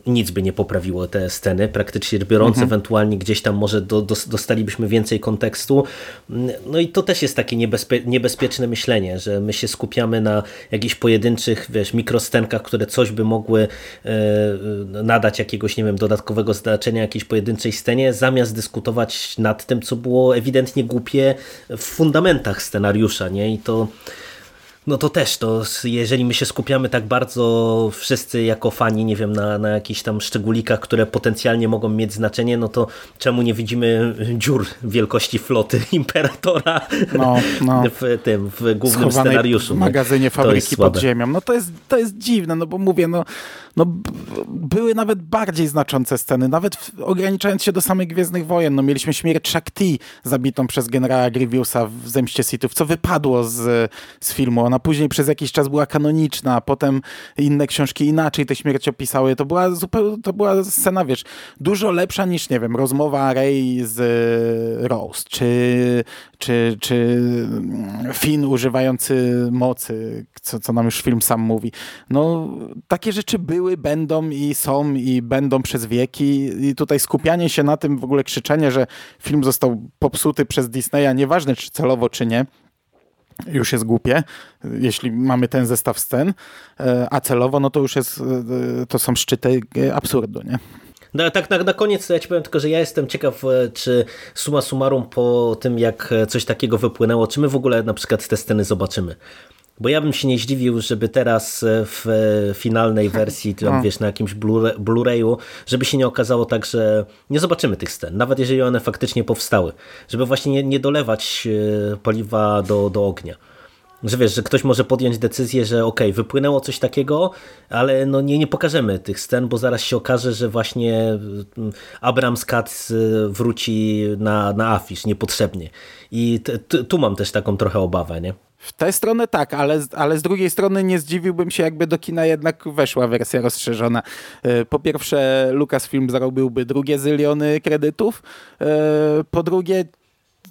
nic 0.07 0.31
by 0.31 0.43
nie 0.43 0.53
poprawiło 0.53 1.07
te 1.09 1.31
sceny, 1.31 1.69
praktycznie 1.69 2.19
biorąc, 2.19 2.57
Mhm. 2.57 2.69
ewentualnie 2.69 3.19
gdzieś 3.19 3.43
tam 3.43 3.55
może 3.57 3.81
do, 3.81 4.03
do, 4.03 4.15
dostalibyśmy 4.27 4.89
więcej 4.89 5.21
kontekstu. 5.21 5.85
No 6.67 6.79
i 6.79 6.89
to 6.89 7.03
też 7.03 7.23
jest 7.23 7.37
takie 7.37 7.57
niebezpie, 7.57 8.03
niebezpieczne 8.07 8.67
myślenie, 8.67 9.19
że 9.19 9.41
my 9.41 9.53
się 9.53 9.69
skupiamy 9.69 10.21
na 10.21 10.43
jakichś 10.71 10.95
pojedynczych, 10.95 11.67
wiesz, 11.71 11.95
mikroscenkach, 11.95 12.63
które 12.63 12.87
coś 12.87 13.11
by 13.11 13.25
mogły 13.25 13.69
e, 14.05 14.11
nadać 15.03 15.39
jakiegoś, 15.39 15.77
nie 15.77 15.85
wiem, 15.85 15.97
dodatkowego 15.97 16.55
znaczenia 16.55 17.03
jakiejś 17.03 17.25
pojedynczej 17.25 17.73
scenie, 17.73 18.13
zamiast 18.13 18.55
dyskutować 18.55 19.39
nad 19.39 19.67
tym, 19.67 19.83
co 19.83 19.97
było 19.97 20.37
ewidentnie 20.37 20.85
głupie 20.85 21.35
w 21.69 21.83
fundamentach 21.83 22.63
scenariusza, 22.63 23.29
nie? 23.29 23.55
I 23.55 23.59
to 23.59 23.89
no 24.87 24.99
to 24.99 25.09
też, 25.09 25.39
to 25.39 25.63
jeżeli 25.85 26.25
my 26.25 26.35
się 26.35 26.47
skupiamy 26.47 26.89
tak 26.89 27.07
bardzo 27.07 27.91
wszyscy 27.93 28.43
jako 28.43 28.71
fani, 28.71 29.05
nie 29.05 29.17
wiem, 29.17 29.33
na, 29.33 29.59
na 29.59 29.69
jakichś 29.69 30.03
tam 30.03 30.21
szczególikach, 30.21 30.81
które 30.81 31.07
potencjalnie 31.07 31.69
mogą 31.69 31.89
mieć 31.89 32.13
znaczenie, 32.13 32.57
no 32.57 32.69
to 32.69 32.87
czemu 33.19 33.43
nie 33.43 33.55
widzimy 33.55 34.15
dziur 34.35 34.67
wielkości 34.83 35.39
floty 35.39 35.81
Imperatora 35.93 36.81
No, 37.19 37.37
no. 37.61 37.83
w 38.01 38.19
tym, 38.23 38.51
w 38.51 38.61
głównym 38.61 38.91
schowanej 38.91 39.33
scenariuszu. 39.33 39.75
w 39.75 39.77
nie? 39.77 39.81
magazynie 39.81 40.31
fabryki 40.31 40.77
pod 40.77 40.97
ziemią. 40.97 41.27
No 41.27 41.41
to 41.41 41.53
jest, 41.53 41.71
to 41.89 41.99
jest 41.99 42.19
dziwne, 42.19 42.57
no 42.57 42.67
bo 42.67 42.79
mówię, 42.79 43.09
no, 43.09 43.25
no 43.77 43.87
były 44.49 44.95
nawet 44.95 45.23
bardziej 45.23 45.69
znaczące 45.69 46.19
sceny, 46.19 46.49
nawet 46.49 46.77
w, 46.77 47.01
ograniczając 47.03 47.63
się 47.63 47.73
do 47.73 47.81
samych 47.81 48.09
Gwiezdnych 48.09 48.47
Wojen. 48.47 48.75
No 48.75 48.83
mieliśmy 48.83 49.15
śmierć 49.15 49.49
Shakti 49.49 49.99
zabitą 50.25 50.67
przez 50.67 50.89
generała 50.89 51.31
Grievousa 51.31 51.87
w 51.87 52.09
Zemście 52.09 52.43
Sithów, 52.43 52.75
co 52.75 52.87
wypadło 52.87 53.45
z, 53.45 53.91
z 54.21 54.33
filmu. 54.33 54.65
Ona 54.65 54.76
później 54.79 55.09
przez 55.09 55.29
jakiś 55.29 55.53
czas 55.53 55.69
była 55.69 55.87
kanoniczna, 55.87 56.55
a 56.55 56.61
potem 56.61 57.01
inne 57.39 57.67
książki 57.67 58.07
inaczej 58.07 58.47
tę 58.47 58.57
śmierć 58.57 58.89
opisały. 58.89 59.37
To 59.37 59.45
była 59.45 59.71
zupełnie, 59.71 60.23
to 60.23 60.33
była 60.33 60.65
scena, 60.65 61.05
wiesz, 61.05 61.25
dużo 61.61 61.91
lepsza 61.91 62.25
niż, 62.25 62.51
nie 62.51 62.61
wiem, 62.61 62.77
rozmowa 62.77 63.33
Rey 63.33 63.81
z 63.85 64.01
e, 64.01 64.89
Rose, 64.89 65.23
czy, 65.31 66.05
czy, 66.39 66.77
czy 66.81 66.95
mm, 66.95 68.13
Finn 68.13 68.45
używający 68.45 69.49
mocy, 69.53 70.27
co, 70.43 70.61
co 70.61 70.73
nam 70.73 70.85
już 70.85 71.03
film 71.03 71.23
sam 71.23 71.41
mówi. 71.41 71.73
No, 72.11 72.49
takie 72.89 73.13
rzeczy 73.13 73.39
były, 73.39 73.77
będą 73.77 74.31
i 74.31 74.55
są 74.55 74.95
i 74.95 75.23
będą 75.23 75.63
przez 75.63 75.87
wieki 75.87 76.51
i 76.69 76.75
tutaj 76.75 77.01
skupianie 77.01 77.49
się 77.49 77.63
na 77.63 77.77
tym, 77.77 77.99
w 77.99 78.05
ogóle 78.05 78.25
krzyczenie, 78.25 78.71
że 78.71 78.87
film 79.23 79.45
został 79.45 79.91
popsuty 79.99 80.45
przez 80.45 80.71
Disneya, 80.71 81.15
nieważne 81.15 81.57
czy 81.57 81.71
celowo, 81.71 82.09
czy 82.09 82.27
nie, 82.27 82.47
już 83.47 83.73
jest 83.73 83.85
głupie, 83.85 84.23
jeśli 84.65 85.13
mamy 85.13 85.49
ten 85.49 85.67
zestaw 85.67 85.99
scen, 85.99 86.35
e, 86.81 87.07
a 87.11 87.21
celowo, 87.21 87.61
no 87.61 87.71
to 87.71 87.81
już 87.81 87.97
jest, 87.97 88.21
e, 88.83 88.87
to 88.87 88.99
są 88.99 89.15
szczyty 89.15 89.61
e, 89.79 89.95
absurdu, 89.95 90.43
nie? 90.43 90.59
No 91.15 91.31
tak 91.31 91.51
na, 91.51 91.59
na 91.59 91.73
koniec 91.73 92.09
ja 92.09 92.19
ci 92.19 92.29
powiem 92.29 92.43
tylko, 92.43 92.61
że 92.61 92.71
ja 92.71 92.79
jestem 92.79 93.07
ciekaw, 93.07 93.43
czy 93.75 94.05
suma 94.35 94.61
summarum 94.61 95.09
po 95.09 95.57
tym, 95.61 95.79
jak 95.79 96.15
coś 96.29 96.45
takiego 96.45 96.79
wypłynęło, 96.79 97.27
czy 97.27 97.41
my 97.41 97.49
w 97.49 97.57
ogóle 97.57 97.83
na 97.83 97.95
przykład 97.95 98.29
te 98.29 98.37
sceny 98.37 98.65
zobaczymy. 98.65 99.17
Bo 99.81 99.89
ja 99.89 100.01
bym 100.01 100.13
się 100.13 100.29
nie 100.29 100.39
zdziwił, 100.39 100.81
żeby 100.81 101.09
teraz 101.09 101.63
e, 101.63 101.85
w 101.87 102.07
e, 102.07 102.55
finalnej 102.55 103.09
wersji, 103.09 103.55
tam, 103.65 103.77
No. 103.77 103.83
wiesz, 103.83 104.01
na 104.01 104.07
jakimś 104.07 104.35
Blu- 104.35 104.77
Blu-rayu, 104.79 105.37
żeby 105.67 105.85
się 105.85 105.99
nie 105.99 106.07
okazało 106.07 106.45
tak, 106.45 106.67
że 106.67 107.05
nie 107.31 107.41
zobaczymy 107.41 107.77
tych 107.77 107.93
scen, 107.93 108.17
nawet 108.17 108.39
jeżeli 108.39 108.63
one 108.63 108.81
faktycznie 108.81 109.25
powstały. 109.25 109.73
Żeby 110.09 110.27
właśnie 110.27 110.53
nie, 110.53 110.63
nie 110.63 110.81
dolewać 110.81 111.49
e, 111.93 111.97
paliwa 111.97 112.63
do, 112.63 112.91
do 112.91 113.07
ognia. 113.07 113.35
Że 114.05 114.17
wiesz, 114.17 114.35
że 114.35 114.43
ktoś 114.43 114.65
może 114.65 114.85
podjąć 114.85 115.19
decyzję, 115.19 115.65
że 115.65 115.85
okej, 115.85 116.13
wypłynęło 116.13 116.61
coś 116.61 116.79
takiego, 116.79 117.31
ale 117.71 118.07
no 118.07 118.21
nie, 118.21 118.39
nie 118.39 118.47
pokażemy 118.47 118.99
tych 118.99 119.21
scen, 119.21 119.49
bo 119.49 119.59
zaraz 119.59 119.81
się 119.81 119.97
okaże, 119.97 120.33
że 120.33 120.49
właśnie 120.49 120.99
mm, 121.59 121.73
Abrams 122.01 122.47
y, 122.91 123.29
wróci 123.29 124.05
na, 124.19 124.53
na 124.53 124.69
afisz 124.69 125.07
niepotrzebnie. 125.07 125.71
I 126.11 126.41
t, 126.41 126.59
t, 126.59 126.85
tu 126.85 126.99
mam 126.99 127.17
też 127.17 127.33
taką 127.33 127.57
trochę 127.57 127.79
obawę, 127.79 128.21
nie? 128.21 128.35
W 128.67 128.73
tę 128.73 128.93
stronę 128.93 129.29
tak, 129.29 129.55
ale, 129.55 129.81
ale 129.97 130.19
z 130.19 130.23
drugiej 130.23 130.51
strony 130.51 130.85
nie 130.85 130.99
zdziwiłbym 130.99 131.51
się, 131.51 131.63
jakby 131.63 131.87
do 131.87 131.99
kina 131.99 132.27
jednak 132.27 132.65
weszła 132.69 133.09
wersja 133.09 133.41
rozszerzona. 133.41 134.03
E, 134.43 134.65
Po 134.65 134.79
pierwsze, 134.79 135.49
Lucasfilm 135.53 136.11
zarobiłby 136.11 136.65
drugie 136.65 136.99
zyliony 136.99 137.61
kredytów. 137.61 138.23
E, 138.61 138.67
Po 139.31 139.43
drugie, 139.43 139.85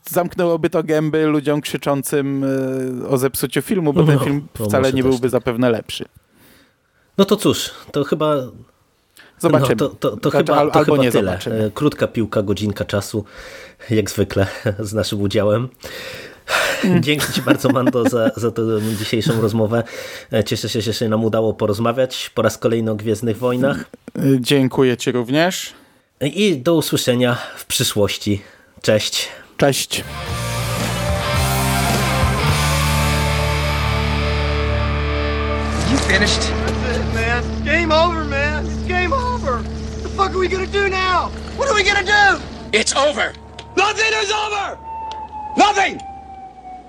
zamknęłoby 0.10 0.70
to 0.70 0.84
gęby 0.84 1.26
ludziom 1.26 1.62
krzyczącym 1.62 2.44
e, 3.04 3.08
o 3.08 3.18
zepsuciu 3.18 3.62
filmu, 3.62 3.94
bo 3.94 4.04
ten 4.04 4.16
No, 4.16 4.24
film 4.24 4.48
to 4.54 4.66
wcale 4.66 4.94
nie 4.94 5.04
byłby 5.04 5.22
tak. 5.22 5.30
zapewne 5.32 5.70
lepszy. 5.70 6.06
No 7.18 7.26
to 7.26 7.36
cóż, 7.36 7.72
to 7.92 8.04
chyba 8.04 8.36
Zobaczymy. 9.40 9.76
No, 9.82 9.90
to, 9.90 9.96
to, 9.96 10.18
to 10.18 10.30
Znaczy, 10.30 10.38
chyba, 10.48 10.60
al- 10.60 10.72
to 10.72 10.80
albo 10.80 10.92
chyba 10.94 11.04
nie 11.04 11.12
tyle. 11.12 11.32
zobaczymy. 11.32 11.72
Krótka 11.74 12.08
piłka, 12.08 12.42
godzinka 12.42 12.86
czasu, 12.86 13.26
jak 13.90 14.10
zwykle 14.10 14.48
z 14.80 14.94
naszym 14.94 15.22
udziałem. 15.22 15.68
Dzięki 17.00 17.34
Ci 17.34 17.42
bardzo, 17.42 17.70
Mando, 17.70 18.10
za, 18.10 18.32
za 18.36 18.52
tę 18.52 18.62
dzisiejszą 19.00 19.42
rozmowę. 19.42 19.84
E, 20.34 20.44
Cieszę 20.44 20.70
się, 20.70 20.82
że 20.82 20.94
się 20.94 21.10
nam 21.10 21.24
udało 21.26 21.54
porozmawiać 21.54 22.32
po 22.36 22.42
raz 22.42 22.58
kolejny 22.58 22.92
o 22.92 22.96
Gwiezdnych 22.96 23.38
Wojnach. 23.38 23.78
E, 23.80 24.22
Dziękuję 24.40 24.98
Ci 24.98 25.12
również. 25.12 25.74
I 26.22 26.58
do 26.58 26.76
usłyszenia 26.76 27.38
w 27.58 27.66
przyszłości. 27.66 28.42
Cześć. 28.82 29.28
Cześć. 29.58 30.04
You 35.92 35.98
finished? 35.98 36.42
That's 36.42 36.98
it, 36.98 37.14
man. 37.14 37.64
Game 37.66 37.92
over, 37.92 38.26
man. 38.26 38.66
It's 38.66 38.88
game 38.88 39.14
over. 39.14 39.58
What 39.62 40.04
the 40.04 40.10
fuck 40.10 40.32
are 40.34 40.40
we 40.40 40.48
gonna 40.48 40.66
do 40.68 40.90
now? 40.90 41.30
What 41.58 41.70
are 41.70 41.76
we 41.76 41.84
gonna 41.84 42.04
do? 42.04 42.42
It's 42.74 42.96
over. 42.96 43.34
Nothing 43.78 44.14
is 44.24 44.32
over! 44.32 44.78
Nothing! 45.58 46.00